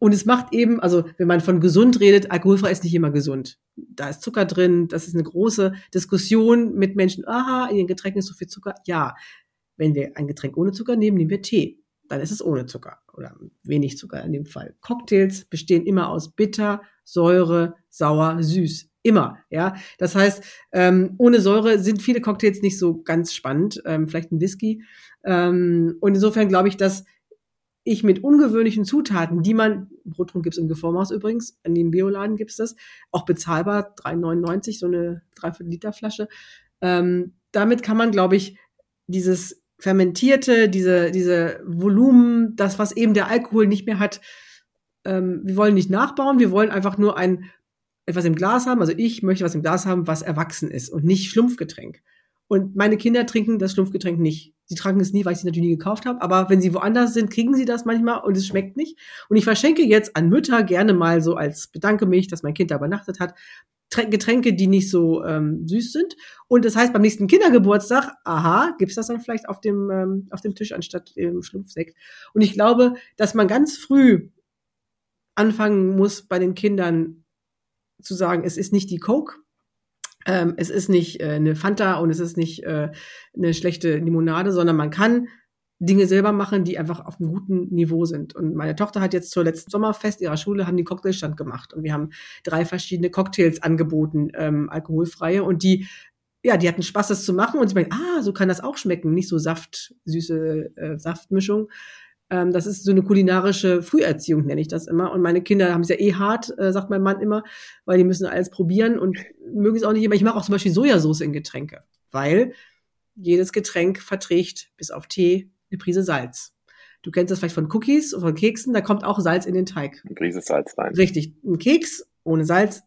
Und 0.00 0.14
es 0.14 0.24
macht 0.24 0.54
eben, 0.54 0.80
also 0.80 1.04
wenn 1.18 1.28
man 1.28 1.40
von 1.40 1.60
gesund 1.60 2.00
redet, 2.00 2.30
alkoholfrei 2.30 2.72
ist 2.72 2.82
nicht 2.82 2.94
immer 2.94 3.10
gesund. 3.10 3.58
Da 3.76 4.08
ist 4.08 4.22
Zucker 4.22 4.46
drin, 4.46 4.88
das 4.88 5.06
ist 5.06 5.14
eine 5.14 5.22
große 5.22 5.74
Diskussion 5.94 6.74
mit 6.74 6.96
Menschen. 6.96 7.28
Aha, 7.28 7.68
in 7.70 7.76
den 7.76 7.86
Getränken 7.86 8.18
ist 8.18 8.26
so 8.26 8.34
viel 8.34 8.48
Zucker. 8.48 8.74
Ja, 8.86 9.14
wenn 9.76 9.94
wir 9.94 10.16
ein 10.16 10.26
Getränk 10.26 10.56
ohne 10.56 10.72
Zucker 10.72 10.96
nehmen, 10.96 11.18
nehmen 11.18 11.30
wir 11.30 11.42
Tee. 11.42 11.84
Dann 12.08 12.22
ist 12.22 12.32
es 12.32 12.42
ohne 12.42 12.64
Zucker 12.64 12.98
oder 13.14 13.36
wenig 13.62 13.98
Zucker 13.98 14.24
in 14.24 14.32
dem 14.32 14.46
Fall. 14.46 14.74
Cocktails 14.80 15.44
bestehen 15.44 15.84
immer 15.84 16.08
aus 16.08 16.32
bitter, 16.34 16.80
Säure, 17.04 17.74
sauer, 17.90 18.42
süß. 18.42 18.88
Immer, 19.02 19.38
ja. 19.50 19.74
Das 19.98 20.14
heißt, 20.14 20.42
ähm, 20.72 21.14
ohne 21.18 21.40
Säure 21.40 21.78
sind 21.78 22.00
viele 22.00 22.22
Cocktails 22.22 22.62
nicht 22.62 22.78
so 22.78 23.02
ganz 23.02 23.34
spannend. 23.34 23.82
Ähm, 23.84 24.08
vielleicht 24.08 24.32
ein 24.32 24.40
Whisky. 24.40 24.82
Ähm, 25.24 25.96
und 26.00 26.14
insofern 26.14 26.48
glaube 26.48 26.68
ich, 26.68 26.78
dass 26.78 27.04
ich 27.84 28.02
mit 28.02 28.22
ungewöhnlichen 28.22 28.84
Zutaten, 28.84 29.42
die 29.42 29.54
man, 29.54 29.90
Brottrunk 30.04 30.44
gibt's 30.44 30.58
im 30.58 30.68
Geformhaus 30.68 31.10
übrigens, 31.10 31.58
in 31.64 31.74
dem 31.74 31.90
Bioladen 31.90 32.36
gibt's 32.36 32.56
das, 32.56 32.76
auch 33.10 33.24
bezahlbar, 33.24 33.94
3,99, 33.96 34.78
so 34.78 34.86
eine 34.86 35.22
dreiviertel 35.34 35.70
Liter 35.70 35.92
Flasche. 35.92 36.28
Ähm, 36.80 37.34
damit 37.52 37.82
kann 37.82 37.96
man, 37.96 38.10
glaube 38.10 38.36
ich, 38.36 38.58
dieses 39.06 39.62
fermentierte, 39.78 40.68
diese, 40.68 41.10
diese 41.10 41.60
Volumen, 41.64 42.54
das, 42.56 42.78
was 42.78 42.92
eben 42.92 43.14
der 43.14 43.28
Alkohol 43.28 43.66
nicht 43.66 43.86
mehr 43.86 43.98
hat, 43.98 44.20
ähm, 45.04 45.40
wir 45.44 45.56
wollen 45.56 45.74
nicht 45.74 45.90
nachbauen, 45.90 46.38
wir 46.38 46.50
wollen 46.50 46.70
einfach 46.70 46.98
nur 46.98 47.16
ein 47.16 47.50
etwas 48.06 48.24
im 48.24 48.34
Glas 48.34 48.66
haben. 48.66 48.80
Also 48.80 48.92
ich 48.96 49.22
möchte 49.22 49.44
was 49.44 49.54
im 49.54 49.62
Glas 49.62 49.86
haben, 49.86 50.06
was 50.06 50.22
erwachsen 50.22 50.70
ist 50.70 50.90
und 50.90 51.04
nicht 51.04 51.30
Schlumpfgetränk. 51.30 52.02
Und 52.50 52.74
meine 52.74 52.96
Kinder 52.96 53.26
trinken 53.26 53.60
das 53.60 53.72
Schlumpfgetränk 53.72 54.18
nicht. 54.18 54.54
Sie 54.64 54.74
tragen 54.74 54.98
es 54.98 55.12
nie, 55.12 55.24
weil 55.24 55.34
ich 55.34 55.38
es 55.38 55.44
natürlich 55.44 55.68
nie 55.68 55.76
gekauft 55.76 56.04
habe. 56.04 56.20
Aber 56.20 56.50
wenn 56.50 56.60
sie 56.60 56.74
woanders 56.74 57.14
sind, 57.14 57.30
kriegen 57.30 57.54
sie 57.54 57.64
das 57.64 57.84
manchmal 57.84 58.24
und 58.24 58.36
es 58.36 58.44
schmeckt 58.44 58.76
nicht. 58.76 58.98
Und 59.28 59.36
ich 59.36 59.44
verschenke 59.44 59.82
jetzt 59.82 60.16
an 60.16 60.28
Mütter 60.28 60.64
gerne 60.64 60.92
mal 60.92 61.22
so 61.22 61.36
als 61.36 61.68
bedanke 61.68 62.06
mich, 62.06 62.26
dass 62.26 62.42
mein 62.42 62.54
Kind 62.54 62.72
da 62.72 62.76
übernachtet 62.76 63.20
hat, 63.20 63.34
Getränke, 63.90 64.52
die 64.52 64.66
nicht 64.66 64.90
so 64.90 65.24
ähm, 65.24 65.68
süß 65.68 65.92
sind. 65.92 66.16
Und 66.48 66.64
das 66.64 66.74
heißt, 66.74 66.92
beim 66.92 67.02
nächsten 67.02 67.28
Kindergeburtstag, 67.28 68.14
aha, 68.24 68.74
gibt's 68.78 68.96
das 68.96 69.06
dann 69.06 69.20
vielleicht 69.20 69.48
auf 69.48 69.60
dem, 69.60 69.88
ähm, 69.88 70.26
auf 70.32 70.40
dem 70.40 70.56
Tisch 70.56 70.72
anstatt 70.72 71.14
dem 71.14 71.44
Schlumpfsekt. 71.44 71.96
Und 72.34 72.40
ich 72.40 72.52
glaube, 72.52 72.94
dass 73.16 73.34
man 73.34 73.46
ganz 73.46 73.76
früh 73.76 74.30
anfangen 75.36 75.94
muss, 75.94 76.22
bei 76.22 76.40
den 76.40 76.56
Kindern 76.56 77.24
zu 78.02 78.14
sagen, 78.14 78.42
es 78.44 78.56
ist 78.56 78.72
nicht 78.72 78.90
die 78.90 78.98
Coke, 78.98 79.36
ähm, 80.26 80.54
es 80.56 80.70
ist 80.70 80.88
nicht 80.88 81.20
äh, 81.20 81.30
eine 81.30 81.54
Fanta 81.56 81.94
und 81.94 82.10
es 82.10 82.20
ist 82.20 82.36
nicht 82.36 82.64
äh, 82.64 82.90
eine 83.34 83.54
schlechte 83.54 83.96
Limonade, 83.96 84.52
sondern 84.52 84.76
man 84.76 84.90
kann 84.90 85.28
Dinge 85.78 86.06
selber 86.06 86.32
machen, 86.32 86.64
die 86.64 86.78
einfach 86.78 87.06
auf 87.06 87.18
einem 87.18 87.30
guten 87.30 87.74
Niveau 87.74 88.04
sind. 88.04 88.36
Und 88.36 88.54
meine 88.54 88.76
Tochter 88.76 89.00
hat 89.00 89.14
jetzt 89.14 89.30
zur 89.30 89.44
letzten 89.44 89.70
Sommerfest 89.70 90.20
ihrer 90.20 90.36
Schule 90.36 90.66
haben 90.66 90.76
die 90.76 90.84
Cocktailstand 90.84 91.38
gemacht 91.38 91.72
und 91.72 91.84
wir 91.84 91.94
haben 91.94 92.10
drei 92.44 92.66
verschiedene 92.66 93.10
Cocktails 93.10 93.62
angeboten, 93.62 94.30
ähm, 94.34 94.68
alkoholfreie 94.68 95.42
und 95.42 95.62
die 95.62 95.86
ja, 96.42 96.56
die 96.56 96.68
hatten 96.68 96.82
Spaß, 96.82 97.08
das 97.08 97.24
zu 97.24 97.34
machen 97.34 97.60
und 97.60 97.68
sie 97.68 97.74
meinen, 97.74 97.92
ah, 97.92 98.22
so 98.22 98.32
kann 98.32 98.48
das 98.48 98.62
auch 98.62 98.78
schmecken, 98.78 99.12
nicht 99.12 99.28
so 99.28 99.36
Saft, 99.38 99.94
süße 100.06 100.74
äh, 100.74 100.98
Saftmischung. 100.98 101.68
Ähm, 102.30 102.52
das 102.52 102.66
ist 102.66 102.84
so 102.84 102.92
eine 102.92 103.02
kulinarische 103.02 103.82
Früherziehung, 103.82 104.46
nenne 104.46 104.60
ich 104.60 104.68
das 104.68 104.86
immer. 104.86 105.12
Und 105.12 105.20
meine 105.20 105.42
Kinder 105.42 105.72
haben 105.72 105.82
es 105.82 105.88
ja 105.88 105.96
eh 105.98 106.14
hart, 106.14 106.56
äh, 106.58 106.72
sagt 106.72 106.88
mein 106.90 107.02
Mann 107.02 107.20
immer, 107.20 107.42
weil 107.84 107.98
die 107.98 108.04
müssen 108.04 108.26
alles 108.26 108.50
probieren 108.50 108.98
und 108.98 109.18
mögen 109.52 109.76
es 109.76 109.82
auch 109.82 109.92
nicht 109.92 110.04
immer. 110.04 110.14
Ich 110.14 110.22
mache 110.22 110.36
auch 110.36 110.44
zum 110.44 110.52
Beispiel 110.52 110.72
Sojasauce 110.72 111.20
in 111.20 111.32
Getränke, 111.32 111.82
weil 112.10 112.52
jedes 113.16 113.52
Getränk 113.52 114.00
verträgt 114.00 114.70
bis 114.76 114.90
auf 114.90 115.06
Tee 115.06 115.50
eine 115.70 115.78
Prise 115.78 116.02
Salz. 116.02 116.54
Du 117.02 117.10
kennst 117.10 117.30
das 117.30 117.38
vielleicht 117.38 117.54
von 117.54 117.70
Cookies 117.72 118.14
oder 118.14 118.28
von 118.28 118.34
Keksen, 118.34 118.74
da 118.74 118.80
kommt 118.80 119.04
auch 119.04 119.18
Salz 119.20 119.46
in 119.46 119.54
den 119.54 119.66
Teig. 119.66 120.02
Eine 120.04 120.14
Prise 120.14 120.40
Salz 120.40 120.76
rein. 120.76 120.94
Richtig. 120.94 121.34
Ein 121.44 121.58
Keks 121.58 122.06
ohne 122.24 122.44
Salz 122.44 122.82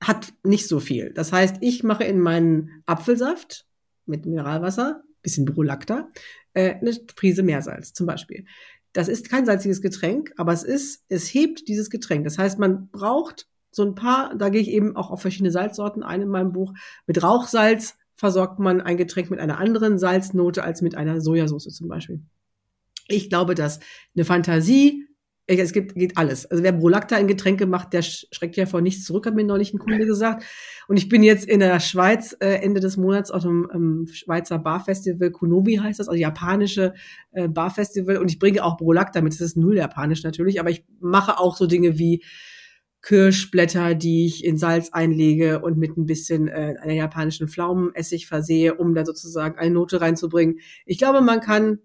hat 0.00 0.32
nicht 0.42 0.68
so 0.68 0.80
viel. 0.80 1.12
Das 1.12 1.32
heißt, 1.32 1.56
ich 1.60 1.82
mache 1.82 2.04
in 2.04 2.20
meinen 2.20 2.82
Apfelsaft 2.84 3.66
mit 4.06 4.26
Mineralwasser, 4.26 5.02
bisschen 5.22 5.46
Brolacta, 5.46 6.10
äh, 6.54 6.74
eine 6.74 6.92
Prise 7.14 7.42
Meersalz 7.42 7.92
zum 7.92 8.06
Beispiel. 8.06 8.46
Das 8.92 9.08
ist 9.08 9.28
kein 9.28 9.44
salziges 9.44 9.82
Getränk, 9.82 10.32
aber 10.36 10.52
es 10.52 10.62
ist, 10.62 11.04
es 11.08 11.34
hebt 11.34 11.68
dieses 11.68 11.90
Getränk. 11.90 12.24
Das 12.24 12.38
heißt, 12.38 12.58
man 12.58 12.88
braucht 12.88 13.48
so 13.72 13.82
ein 13.82 13.94
paar, 13.94 14.34
da 14.36 14.48
gehe 14.48 14.62
ich 14.62 14.68
eben 14.68 14.96
auch 14.96 15.10
auf 15.10 15.20
verschiedene 15.20 15.50
Salzsorten 15.50 16.02
ein 16.02 16.22
in 16.22 16.28
meinem 16.28 16.52
Buch. 16.52 16.72
Mit 17.06 17.22
Rauchsalz 17.22 17.96
versorgt 18.14 18.60
man 18.60 18.80
ein 18.80 18.96
Getränk 18.96 19.30
mit 19.30 19.40
einer 19.40 19.58
anderen 19.58 19.98
Salznote 19.98 20.62
als 20.62 20.80
mit 20.80 20.94
einer 20.94 21.20
Sojasauce 21.20 21.74
zum 21.74 21.88
Beispiel. 21.88 22.22
Ich 23.08 23.28
glaube, 23.28 23.54
dass 23.54 23.80
eine 24.14 24.24
Fantasie 24.24 25.08
es 25.46 25.72
gibt, 25.72 25.94
geht 25.94 26.16
alles. 26.16 26.46
Also 26.46 26.62
wer 26.62 26.72
Brolacta 26.72 27.16
in 27.16 27.26
Getränke 27.26 27.66
macht, 27.66 27.92
der 27.92 28.02
schreckt 28.02 28.56
ja 28.56 28.66
vor 28.66 28.80
nichts 28.80 29.04
zurück, 29.04 29.26
hat 29.26 29.34
mir 29.34 29.44
neulich 29.44 29.74
ein 29.74 29.78
Kunde 29.78 30.06
gesagt. 30.06 30.44
Und 30.88 30.96
ich 30.96 31.08
bin 31.08 31.22
jetzt 31.22 31.46
in 31.46 31.60
der 31.60 31.80
Schweiz 31.80 32.36
äh, 32.40 32.62
Ende 32.62 32.80
des 32.80 32.96
Monats 32.96 33.30
auf 33.30 33.42
dem 33.42 33.68
ähm, 33.72 34.08
Schweizer 34.10 34.58
Barfestival, 34.58 35.30
Konobi 35.30 35.76
heißt 35.76 36.00
das, 36.00 36.08
also 36.08 36.18
japanische 36.18 36.94
äh, 37.32 37.48
Barfestival. 37.48 38.16
Und 38.16 38.30
ich 38.30 38.38
bringe 38.38 38.64
auch 38.64 38.76
Brolacta 38.76 39.20
mit. 39.20 39.34
Das 39.34 39.40
ist 39.40 39.56
null 39.56 39.76
japanisch 39.76 40.22
natürlich, 40.22 40.60
aber 40.60 40.70
ich 40.70 40.84
mache 41.00 41.38
auch 41.38 41.56
so 41.56 41.66
Dinge 41.66 41.98
wie 41.98 42.22
Kirschblätter, 43.02 43.94
die 43.94 44.24
ich 44.24 44.44
in 44.44 44.56
Salz 44.56 44.90
einlege 44.92 45.60
und 45.60 45.76
mit 45.76 45.98
ein 45.98 46.06
bisschen 46.06 46.48
äh, 46.48 46.76
einer 46.80 46.94
japanischen 46.94 47.48
Pflaumenessig 47.48 48.26
versehe, 48.26 48.74
um 48.76 48.94
da 48.94 49.04
sozusagen 49.04 49.58
eine 49.58 49.74
Note 49.74 50.00
reinzubringen. 50.00 50.58
Ich 50.86 50.96
glaube, 50.96 51.20
man 51.20 51.40
kann 51.40 51.80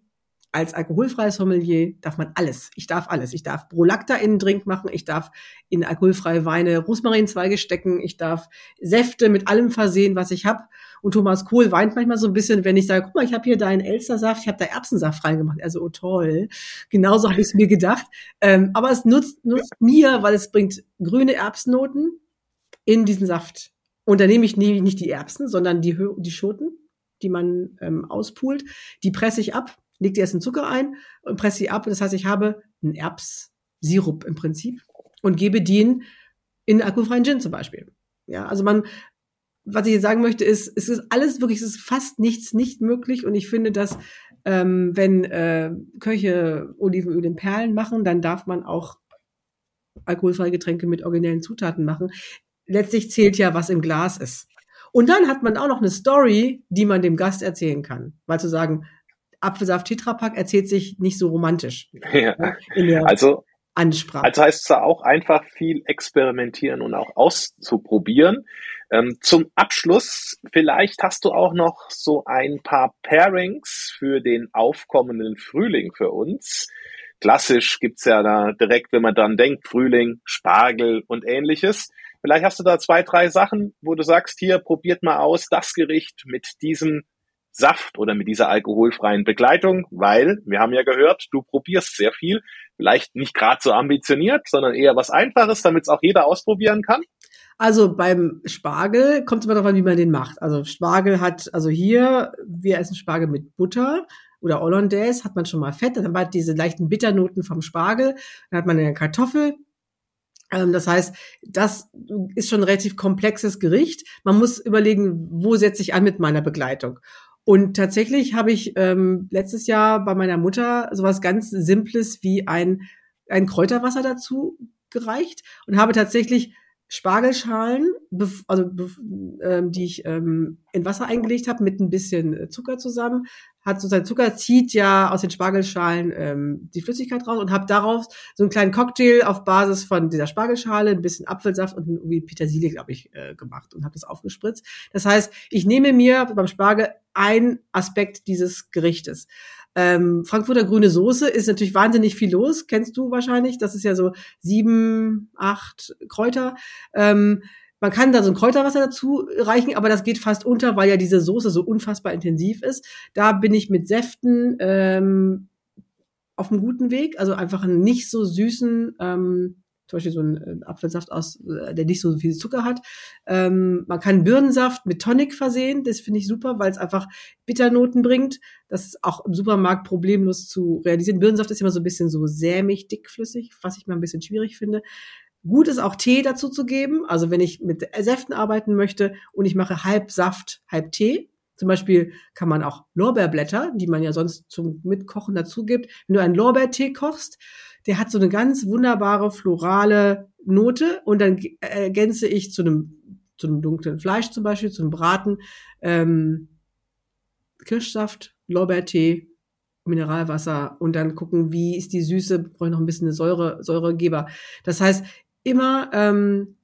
als 0.52 0.74
alkoholfreies 0.74 1.36
Sommelier 1.36 1.94
darf 2.02 2.18
man 2.18 2.32
alles. 2.36 2.72
Ich 2.76 2.88
darf 2.88 3.08
alles. 3.10 3.34
Ich 3.34 3.44
darf 3.44 3.70
Brolacta 3.70 4.16
in 4.16 4.32
einen 4.32 4.40
Drink 4.40 4.66
machen. 4.66 4.90
Ich 4.92 5.06
darf 5.06 5.32
in 5.70 5.84
alkoholfreie 5.84 6.46
Weine 6.46 6.80
Rosmarinzweige 6.80 7.58
stecken. 7.58 8.00
Ich 8.02 8.18
darf 8.18 8.50
Säfte 8.82 9.30
mit 9.30 9.48
allem 9.48 9.70
versehen, 9.70 10.16
was 10.16 10.32
ich 10.32 10.46
habe. 10.46 10.64
Und 11.02 11.14
Thomas 11.14 11.46
Kohl 11.46 11.72
weint 11.72 11.96
manchmal 11.96 12.18
so 12.18 12.28
ein 12.28 12.34
bisschen, 12.34 12.66
wenn 12.66 12.78
ich 12.78 12.88
sage, 12.88 13.06
guck 13.06 13.16
mal, 13.16 13.24
ich 13.24 13.34
habe 13.34 13.44
hier 13.44 13.58
deinen 13.58 13.82
Elstersaft, 13.82 14.42
ich 14.42 14.48
habe 14.48 14.58
da 14.58 14.66
Erbsensaft 14.66 15.24
reingemacht. 15.24 15.64
Also, 15.64 15.82
oh 15.82 15.90
toll. 15.90 16.50
Genauso 16.90 17.30
habe 17.30 17.40
ich 17.40 17.48
es 17.48 17.54
mir 17.54 17.68
gedacht. 17.68 18.06
Ähm, 18.42 18.72
aber 18.74 18.92
es 18.92 19.06
nutzt, 19.06 19.46
nutzt 19.46 19.74
mir, 19.80 20.24
weil 20.24 20.34
es 20.34 20.52
bringt 20.52 20.84
grüne 21.00 21.36
Erbsennoten, 21.36 22.20
in 22.90 23.06
diesen 23.06 23.28
Saft. 23.28 23.72
Und 24.04 24.20
da 24.20 24.26
nehme 24.26 24.44
ich 24.46 24.58
nicht 24.58 25.00
die 25.00 25.12
Erbsen, 25.12 25.48
sondern 25.48 25.82
die, 25.82 25.96
die 26.18 26.32
Schoten, 26.32 26.72
die 27.22 27.30
man 27.30 27.78
ähm, 27.82 28.10
auspult. 28.10 28.64
Die 29.04 29.12
presse 29.12 29.42
ich 29.42 29.54
ab, 29.54 29.78
leg 30.00 30.14
die 30.14 30.22
erst 30.22 30.34
in 30.34 30.42
Zucker 30.42 30.68
ein 30.68 30.96
und 31.22 31.38
presse 31.38 31.58
sie 31.58 31.70
ab. 31.70 31.86
Das 31.86 32.02
heißt, 32.02 32.14
ich 32.14 32.26
habe 32.26 32.62
einen 32.82 32.96
Erbssirup 32.96 34.24
im 34.24 34.36
Prinzip 34.36 34.82
und 35.22 35.38
gebe 35.38 35.62
den 35.62 36.04
in 36.66 36.82
alkoholfreien 36.82 37.24
Gin 37.24 37.42
zum 37.42 37.52
Beispiel. 37.52 37.92
Ja, 38.26 38.46
also 38.46 38.64
man, 38.64 38.84
was 39.66 39.88
ich 39.88 39.94
jetzt 39.94 40.04
sagen 40.04 40.22
möchte, 40.22 40.46
ist, 40.46 40.72
es 40.76 40.90
ist 40.90 41.04
alles 41.10 41.42
wirklich, 41.42 41.60
es 41.62 41.76
ist 41.76 41.82
fast 41.82 42.20
nichts 42.20 42.54
nicht 42.54 42.82
möglich 42.82 43.26
und 43.26 43.36
ich 43.36 43.50
finde, 43.50 43.72
dass 43.72 43.98
ähm, 44.46 44.96
wenn 44.96 45.26
äh, 45.26 45.72
Köche 46.00 46.74
Olivenöl 46.78 47.26
in 47.26 47.36
Perlen 47.36 47.74
machen, 47.74 48.04
dann 48.04 48.22
darf 48.22 48.46
man 48.46 48.64
auch 48.64 48.98
alkoholfreie 50.06 50.52
Getränke 50.52 50.88
mit 50.88 51.04
originellen 51.04 51.42
Zutaten 51.42 51.86
machen. 51.86 52.12
Letztlich 52.66 53.12
zählt 53.12 53.38
ja, 53.38 53.54
was 53.54 53.70
im 53.70 53.82
Glas 53.82 54.18
ist. 54.18 54.48
Und 54.92 55.10
dann 55.10 55.28
hat 55.28 55.44
man 55.44 55.58
auch 55.58 55.68
noch 55.68 55.80
eine 55.80 55.90
Story, 55.90 56.64
die 56.70 56.86
man 56.86 57.02
dem 57.02 57.16
Gast 57.16 57.42
erzählen 57.42 57.84
kann. 57.84 58.14
Weil 58.26 58.40
zu 58.40 58.50
sagen, 58.50 58.86
Apfelsaft 59.42 59.88
Tetrapack 59.88 60.38
erzählt 60.38 60.68
sich 60.68 60.98
nicht 61.00 61.18
so 61.18 61.30
romantisch. 61.30 61.90
Ja. 62.14 62.36
also 63.04 63.46
Ansprache. 63.76 64.26
Also 64.26 64.42
heißt 64.42 64.62
es 64.62 64.68
da 64.68 64.82
auch 64.82 65.02
einfach 65.02 65.44
viel 65.56 65.84
experimentieren 65.86 66.82
und 66.82 66.94
auch 66.94 67.16
auszuprobieren. 67.16 68.46
Ähm, 68.92 69.18
zum 69.22 69.52
Abschluss, 69.56 70.38
vielleicht 70.52 71.02
hast 71.04 71.24
du 71.24 71.30
auch 71.30 71.54
noch 71.54 71.90
so 71.90 72.24
ein 72.26 72.60
paar 72.64 72.94
Pairings 73.04 73.96
für 73.98 74.20
den 74.20 74.50
aufkommenden 74.52 75.38
Frühling 75.38 75.92
für 75.96 76.10
uns. 76.10 76.68
Klassisch 77.22 77.80
gibt's 77.80 78.06
ja 78.06 78.24
da 78.24 78.52
direkt, 78.54 78.92
wenn 78.92 79.02
man 79.02 79.14
dann 79.14 79.38
denkt, 79.38 79.68
Frühling, 79.68 80.22
Spargel 80.26 81.04
und 81.08 81.26
ähnliches. 81.28 81.90
Vielleicht 82.22 82.44
hast 82.44 82.60
du 82.60 82.64
da 82.64 82.80
zwei, 82.80 83.04
drei 83.04 83.30
Sachen, 83.30 83.76
wo 83.82 83.96
du 83.96 84.04
sagst, 84.04 84.40
hier 84.40 84.60
probiert 84.60 85.04
mal 85.04 85.20
aus 85.20 85.46
das 85.50 85.74
Gericht 85.74 86.24
mit 86.26 86.48
diesem 86.62 87.04
Saft 87.52 87.98
oder 87.98 88.16
mit 88.16 88.28
dieser 88.28 88.50
alkoholfreien 88.50 89.24
Begleitung, 89.24 89.86
weil 89.92 90.40
wir 90.46 90.60
haben 90.60 90.74
ja 90.74 90.84
gehört, 90.84 91.28
du 91.32 91.42
probierst 91.42 91.96
sehr 91.96 92.12
viel, 92.12 92.42
vielleicht 92.78 93.16
nicht 93.16 93.34
gerade 93.34 93.60
so 93.62 93.74
ambitioniert, 93.74 94.48
sondern 94.48 94.74
eher 94.74 94.96
was 94.96 95.10
Einfaches, 95.10 95.62
damit 95.62 95.84
es 95.84 95.90
auch 95.90 96.00
jeder 96.02 96.26
ausprobieren 96.26 96.82
kann. 96.82 97.02
Also 97.58 97.96
beim 97.96 98.42
Spargel 98.46 99.26
kommt 99.26 99.44
immer 99.44 99.54
darauf 99.54 99.70
an, 99.70 99.76
wie 99.76 99.82
man 99.82 99.98
den 99.98 100.12
macht. 100.12 100.42
Also 100.42 100.64
Spargel 100.64 101.20
hat, 101.20 101.54
also 101.54 101.70
hier, 101.70 102.32
wir 102.48 102.80
essen 102.80 102.96
Spargel 102.96 103.28
mit 103.28 103.58
Butter 103.58 104.08
oder 104.40 104.62
Hollandaise, 104.62 105.26
hat 105.26 105.36
man 105.36 105.46
schon 105.46 105.60
mal 105.60 105.74
Fett, 105.74 105.98
dann 105.98 106.06
hat 106.06 106.14
man 106.14 106.30
diese 106.32 106.54
leichten 106.54 106.88
Bitternoten 106.88 107.44
vom 107.44 107.62
Spargel, 107.62 108.16
dann 108.50 108.58
hat 108.60 108.66
man 108.66 108.80
eine 108.80 108.94
Kartoffel, 108.94 109.56
ähm, 110.52 110.74
das 110.74 110.88
heißt, 110.88 111.16
das 111.44 111.90
ist 112.36 112.50
schon 112.50 112.62
ein 112.62 112.66
relativ 112.66 112.96
komplexes 112.96 113.60
Gericht. 113.60 114.08
Man 114.24 114.38
muss 114.38 114.60
überlegen, 114.60 115.28
wo 115.32 115.56
setze 115.56 115.82
ich 115.82 115.94
an 115.94 116.04
mit 116.04 116.20
meiner 116.20 116.42
Begleitung. 116.42 117.00
Und 117.50 117.76
tatsächlich 117.76 118.36
habe 118.36 118.52
ich 118.52 118.74
ähm, 118.76 119.28
letztes 119.32 119.66
Jahr 119.66 120.06
bei 120.06 120.14
meiner 120.14 120.38
Mutter 120.38 120.88
sowas 120.92 121.20
ganz 121.20 121.50
Simples 121.50 122.22
wie 122.22 122.48
ein, 122.48 122.82
ein 123.28 123.48
Kräuterwasser 123.48 124.04
dazu 124.04 124.60
gereicht 124.92 125.42
und 125.66 125.76
habe 125.76 125.94
tatsächlich 125.94 126.54
Spargelschalen, 126.90 127.92
also 128.48 128.70
ähm, 129.42 129.72
die 129.72 129.84
ich 129.84 130.06
ähm, 130.06 130.60
in 130.74 130.86
Wasser 130.86 131.08
eingelegt 131.08 131.48
habe 131.48 131.64
mit 131.64 131.80
ein 131.80 131.90
bisschen 131.90 132.52
Zucker 132.52 132.78
zusammen, 132.78 133.26
hat 133.70 133.82
sozusagen 133.82 134.06
Zucker 134.06 134.36
zieht 134.36 134.74
ja 134.74 135.12
aus 135.12 135.22
den 135.22 135.30
Spargelschalen 135.30 136.12
ähm, 136.16 136.70
die 136.74 136.82
Flüssigkeit 136.82 137.26
raus 137.26 137.40
und 137.40 137.52
habe 137.52 137.66
darauf 137.66 138.06
so 138.36 138.44
einen 138.44 138.50
kleinen 138.50 138.72
Cocktail 138.72 139.24
auf 139.24 139.46
Basis 139.46 139.86
von 139.86 140.10
dieser 140.10 140.28
Spargelschale, 140.28 140.92
ein 140.92 141.02
bisschen 141.02 141.28
Apfelsaft 141.28 141.78
und 141.78 141.88
irgendwie 141.88 142.22
Petersilie, 142.22 142.70
glaube 142.70 142.92
ich, 142.92 143.14
äh, 143.14 143.36
gemacht 143.36 143.74
und 143.74 143.86
habe 143.86 143.94
das 143.94 144.04
aufgespritzt. 144.04 144.66
Das 144.92 145.06
heißt, 145.06 145.32
ich 145.50 145.66
nehme 145.66 145.94
mir 145.94 146.26
beim 146.36 146.48
Spargel 146.48 146.90
ein 147.14 147.60
Aspekt 147.72 148.28
dieses 148.28 148.72
Gerichtes. 148.72 149.28
Ähm, 149.76 150.26
Frankfurter 150.26 150.64
grüne 150.64 150.90
Soße 150.90 151.30
ist 151.30 151.48
natürlich 151.48 151.74
wahnsinnig 151.74 152.16
viel 152.16 152.32
los, 152.32 152.68
kennst 152.68 152.98
du 152.98 153.12
wahrscheinlich. 153.12 153.58
Das 153.60 153.76
ist 153.76 153.84
ja 153.84 153.96
so 153.96 154.14
sieben, 154.40 155.32
acht 155.36 155.96
Kräuter. 156.10 156.56
Ähm, 156.94 157.44
man 157.80 157.92
kann 157.92 158.12
da 158.12 158.24
so 158.24 158.32
ein 158.32 158.36
Kräuterwasser 158.36 158.80
dazu 158.80 159.28
reichen, 159.38 159.76
aber 159.76 159.90
das 159.90 160.04
geht 160.04 160.18
fast 160.18 160.46
unter, 160.46 160.76
weil 160.76 160.90
ja 160.90 160.98
diese 160.98 161.22
Soße 161.22 161.50
so 161.50 161.64
unfassbar 161.64 162.14
intensiv 162.14 162.62
ist. 162.62 162.86
Da 163.14 163.32
bin 163.32 163.54
ich 163.54 163.70
mit 163.70 163.88
Säften 163.88 164.58
ähm, 164.60 165.50
auf 166.36 166.52
einem 166.52 166.62
guten 166.62 166.92
Weg, 166.92 167.20
also 167.20 167.34
einfach 167.34 167.64
einen 167.64 167.82
nicht 167.82 168.10
so 168.10 168.24
süßen, 168.24 168.96
ähm, 169.00 169.64
zum 169.88 169.98
Beispiel 169.98 170.12
so 170.12 170.22
ein 170.22 170.38
äh, 170.38 170.66
Apfelsaft 170.66 171.12
aus, 171.12 171.42
äh, 171.42 171.74
der 171.74 171.86
nicht 171.86 172.00
so 172.00 172.16
viel 172.18 172.36
Zucker 172.36 172.64
hat. 172.64 172.80
Ähm, 173.26 173.86
man 173.88 174.00
kann 174.00 174.24
Birnensaft 174.24 174.86
mit 174.86 175.02
Tonic 175.02 175.34
versehen, 175.34 175.84
das 175.84 176.00
finde 176.00 176.20
ich 176.20 176.28
super, 176.28 176.60
weil 176.60 176.72
es 176.72 176.78
einfach 176.78 177.08
Bitternoten 177.46 178.04
bringt. 178.04 178.40
Das 178.68 178.86
ist 178.86 179.04
auch 179.04 179.26
im 179.26 179.34
Supermarkt 179.34 179.88
problemlos 179.88 180.48
zu 180.48 180.82
realisieren. 180.86 181.20
Birnensaft 181.20 181.50
ist 181.50 181.60
immer 181.60 181.72
so 181.72 181.80
ein 181.80 181.84
bisschen 181.84 182.10
so 182.10 182.28
sämig, 182.28 182.88
dickflüssig, 182.88 183.52
was 183.64 183.78
ich 183.78 183.88
mal 183.88 183.96
ein 183.96 184.02
bisschen 184.02 184.22
schwierig 184.22 184.58
finde. 184.58 184.84
Gut 185.48 185.68
ist 185.68 185.80
auch 185.80 185.96
Tee 185.96 186.22
dazu 186.22 186.50
zu 186.50 186.66
geben. 186.66 187.06
Also 187.08 187.32
wenn 187.32 187.40
ich 187.40 187.62
mit 187.62 187.88
Säften 188.00 188.34
arbeiten 188.34 188.76
möchte 188.76 189.14
und 189.32 189.46
ich 189.46 189.56
mache 189.56 189.84
halb 189.84 190.12
Saft, 190.12 190.62
halb 190.68 190.92
Tee. 190.92 191.30
Zum 191.56 191.68
Beispiel 191.68 192.14
kann 192.34 192.48
man 192.48 192.64
auch 192.64 192.86
Lorbeerblätter, 192.94 193.74
die 193.76 193.88
man 193.88 194.02
ja 194.02 194.14
sonst 194.14 194.50
zum 194.50 194.82
Mitkochen 194.84 195.36
dazu 195.36 195.66
gibt. 195.66 195.88
Wenn 196.08 196.16
du 196.16 196.22
einen 196.22 196.36
Lorbeertee 196.36 196.94
kochst, 196.94 197.38
der 197.86 197.98
hat 198.00 198.12
so 198.12 198.18
eine 198.18 198.30
ganz 198.30 198.66
wunderbare 198.66 199.32
florale 199.32 200.30
Note 200.46 201.02
und 201.06 201.20
dann 201.20 201.38
ergänze 201.60 202.28
ich 202.28 202.54
zu 202.54 202.62
einem 202.62 202.96
zu 203.40 203.48
einem 203.48 203.62
dunklen 203.62 204.00
Fleisch 204.00 204.30
zum 204.32 204.44
Beispiel, 204.44 204.70
zu 204.70 204.82
einem 204.82 204.92
Braten, 204.92 205.38
ähm, 205.82 206.50
Kirschsaft, 207.66 208.36
Lorbeertee, 208.48 209.30
Mineralwasser 209.86 210.78
und 210.80 210.94
dann 210.96 211.16
gucken, 211.16 211.52
wie 211.52 211.78
ist 211.78 211.94
die 211.94 212.04
Süße, 212.04 212.40
brauche 212.40 212.68
ich 212.68 212.72
noch 212.72 212.80
ein 212.80 212.86
bisschen 212.86 213.08
eine 213.08 213.14
Säure, 213.14 213.64
Säuregeber. 213.64 214.28
Das 214.64 214.82
heißt, 214.82 215.06
immer, 215.44 215.90
ähm, 215.94 216.56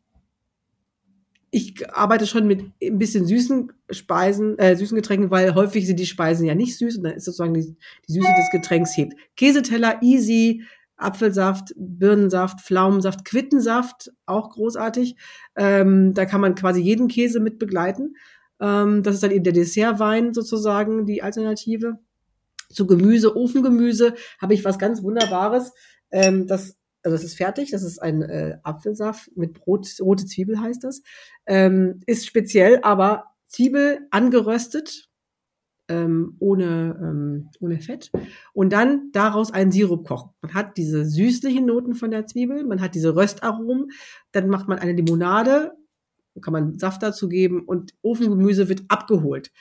ich 1.52 1.90
arbeite 1.90 2.28
schon 2.28 2.48
mit 2.48 2.64
ein 2.84 3.00
bisschen 3.00 3.26
süßen 3.26 3.72
Speisen, 3.90 4.60
äh, 4.60 4.76
süßen 4.76 4.96
Getränken, 4.96 5.32
weil 5.32 5.56
häufig 5.56 5.88
sind 5.88 6.00
die 6.00 6.06
Speisen 6.06 6.46
ja 6.46 6.54
nicht 6.54 6.78
süß 6.78 6.98
und 6.98 7.04
dann 7.04 7.14
ist 7.14 7.26
sozusagen 7.26 7.54
die, 7.54 7.78
die 8.08 8.12
Süße 8.12 8.34
des 8.38 8.50
Getränks 8.52 8.98
hebt. 8.98 9.14
Käseteller, 9.38 10.02
easy, 10.02 10.64
Apfelsaft, 10.98 11.74
Birnensaft, 11.78 12.62
Pflaumensaft, 12.62 13.26
Quittensaft, 13.26 14.12
auch 14.26 14.50
großartig. 14.50 15.16
Ähm, 15.56 16.14
da 16.14 16.26
kann 16.26 16.42
man 16.42 16.56
quasi 16.56 16.82
jeden 16.82 17.08
Käse 17.08 17.40
mit 17.40 17.60
begleiten. 17.60 18.16
Ähm, 18.60 19.04
das 19.04 19.16
ist 19.16 19.24
dann 19.24 19.32
eben 19.32 19.44
der 19.44 19.54
Dessertwein 19.54 20.34
sozusagen, 20.34 21.06
die 21.06 21.22
Alternative. 21.22 22.00
Zu 22.70 22.88
Gemüse, 22.88 23.36
Ofengemüse 23.36 24.16
habe 24.42 24.54
ich 24.54 24.66
was 24.66 24.80
ganz 24.80 25.04
Wunderbares. 25.04 25.74
Ähm, 26.12 26.48
das 26.48 26.78
also 27.06 27.16
es 27.16 27.24
ist 27.24 27.38
fertig, 27.38 27.72
das 27.72 27.84
ist 27.84 28.00
ein 28.00 28.24
äh, 28.24 28.58
Apfelsaft 28.64 29.30
mit 29.36 29.54
Brot, 29.54 29.88
rote 30.02 30.26
Zwiebel 30.26 30.60
heißt 30.60 30.84
das. 30.84 31.04
Ähm, 31.46 32.02
ist 32.08 32.26
speziell, 32.26 32.80
aber 32.82 33.26
Zwiebel 33.48 34.08
angeröstet, 34.12 35.10
ähm, 35.88 36.36
ohne, 36.40 36.98
ähm, 37.00 37.50
ohne 37.60 37.80
Fett. 37.80 38.12
Und 38.54 38.74
dann 38.74 39.12
daraus 39.12 39.52
einen 39.52 39.72
Sirup 39.72 40.08
kochen. 40.08 40.32
Man 40.42 40.54
hat 40.56 40.78
diese 40.78 41.06
süßlichen 41.06 41.66
Noten 41.66 41.94
von 41.94 42.12
der 42.12 42.26
Zwiebel, 42.26 42.64
man 42.66 42.82
hat 42.82 42.96
diese 42.96 43.16
Röstaromen, 43.16 43.92
dann 44.32 44.50
macht 44.50 44.68
man 44.68 44.80
eine 44.80 44.94
Limonade, 44.94 45.74
kann 46.42 46.54
man 46.54 46.80
Saft 46.80 47.04
dazu 47.04 47.30
geben 47.30 47.64
und 47.66 47.94
Ofengemüse 48.02 48.68
wird 48.68 48.84
abgeholt. 48.90 49.52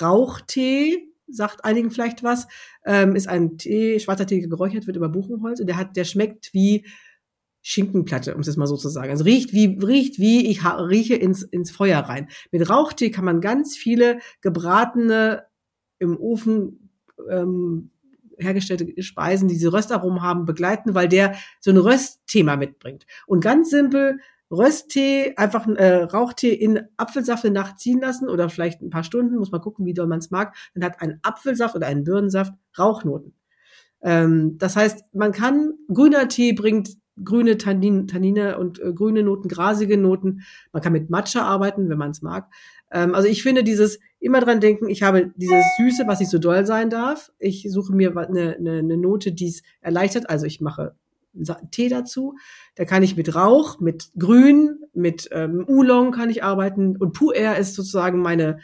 Rauchtee 0.00 1.11
sagt 1.32 1.64
einigen 1.64 1.90
vielleicht 1.90 2.22
was, 2.22 2.46
ähm, 2.84 3.16
ist 3.16 3.28
ein 3.28 3.58
Tee, 3.58 3.98
schwarzer 4.00 4.26
Tee 4.26 4.40
geräuchert 4.40 4.86
wird 4.86 4.96
über 4.96 5.08
Buchenholz 5.08 5.60
und 5.60 5.66
der 5.66 5.76
hat, 5.76 5.96
der 5.96 6.04
schmeckt 6.04 6.52
wie 6.52 6.86
Schinkenplatte, 7.62 8.34
um 8.34 8.40
es 8.40 8.48
jetzt 8.48 8.56
mal 8.56 8.66
so 8.66 8.76
zu 8.76 8.88
sagen. 8.88 9.10
Also 9.10 9.24
riecht 9.24 9.52
wie, 9.52 9.78
riecht 9.80 10.18
wie 10.18 10.50
ich 10.50 10.64
rieche 10.64 11.14
ins, 11.14 11.42
ins 11.42 11.70
Feuer 11.70 12.00
rein. 12.00 12.28
Mit 12.50 12.68
Rauchtee 12.68 13.10
kann 13.10 13.24
man 13.24 13.40
ganz 13.40 13.76
viele 13.76 14.18
gebratene, 14.40 15.44
im 16.00 16.18
Ofen 16.18 16.90
ähm, 17.30 17.90
hergestellte 18.36 19.00
Speisen, 19.02 19.46
die 19.46 19.54
diese 19.54 19.72
Röstaromen 19.72 20.22
haben, 20.22 20.44
begleiten, 20.44 20.94
weil 20.94 21.08
der 21.08 21.36
so 21.60 21.70
ein 21.70 21.76
Röstthema 21.76 22.56
mitbringt. 22.56 23.06
Und 23.26 23.40
ganz 23.40 23.70
simpel 23.70 24.18
Rösttee, 24.52 25.34
einfach 25.36 25.66
äh, 25.66 26.02
Rauchtee 26.04 26.52
in 26.52 26.82
Apfelsaft 26.96 27.44
eine 27.44 27.54
Nacht 27.54 27.80
ziehen 27.80 28.00
lassen 28.00 28.28
oder 28.28 28.48
vielleicht 28.48 28.82
ein 28.82 28.90
paar 28.90 29.02
Stunden, 29.02 29.36
muss 29.36 29.50
man 29.50 29.62
gucken, 29.62 29.86
wie 29.86 29.94
doll 29.94 30.06
man 30.06 30.18
es 30.18 30.30
mag. 30.30 30.54
Dann 30.74 30.84
hat 30.84 31.00
ein 31.00 31.18
Apfelsaft 31.22 31.74
oder 31.74 31.86
ein 31.86 32.04
Birnensaft 32.04 32.52
Rauchnoten. 32.78 33.34
Ähm, 34.02 34.58
das 34.58 34.76
heißt, 34.76 35.04
man 35.14 35.32
kann, 35.32 35.72
grüner 35.88 36.28
Tee 36.28 36.52
bringt 36.52 36.90
grüne 37.22 37.58
Tannin, 37.58 38.06
Tannine 38.06 38.58
und 38.58 38.80
äh, 38.80 38.92
grüne 38.92 39.22
Noten, 39.22 39.48
grasige 39.48 39.96
Noten. 39.96 40.42
Man 40.72 40.82
kann 40.82 40.92
mit 40.92 41.10
Matcha 41.10 41.42
arbeiten, 41.42 41.88
wenn 41.88 41.98
man 41.98 42.10
es 42.10 42.22
mag. 42.22 42.50
Ähm, 42.90 43.14
also 43.14 43.28
ich 43.28 43.42
finde 43.42 43.64
dieses 43.64 43.98
immer 44.18 44.40
dran 44.40 44.60
denken, 44.60 44.88
ich 44.88 45.02
habe 45.02 45.32
dieses 45.36 45.64
Süße, 45.76 46.04
was 46.06 46.20
nicht 46.20 46.30
so 46.30 46.38
doll 46.38 46.64
sein 46.66 46.90
darf. 46.90 47.32
Ich 47.38 47.66
suche 47.70 47.94
mir 47.94 48.16
eine, 48.16 48.56
eine, 48.56 48.78
eine 48.78 48.96
Note, 48.96 49.32
die 49.32 49.48
es 49.48 49.62
erleichtert. 49.80 50.30
Also 50.30 50.46
ich 50.46 50.60
mache 50.60 50.94
Tee 51.70 51.88
dazu. 51.88 52.36
Da 52.74 52.84
kann 52.84 53.02
ich 53.02 53.16
mit 53.16 53.34
Rauch, 53.34 53.80
mit 53.80 54.10
Grün, 54.18 54.80
mit 54.92 55.28
ähm, 55.32 55.64
Oolong 55.66 56.12
kann 56.12 56.30
ich 56.30 56.44
arbeiten 56.44 56.96
und 56.96 57.16
Pu'er 57.16 57.56
ist 57.56 57.74
sozusagen 57.74 58.20
meine 58.20 58.58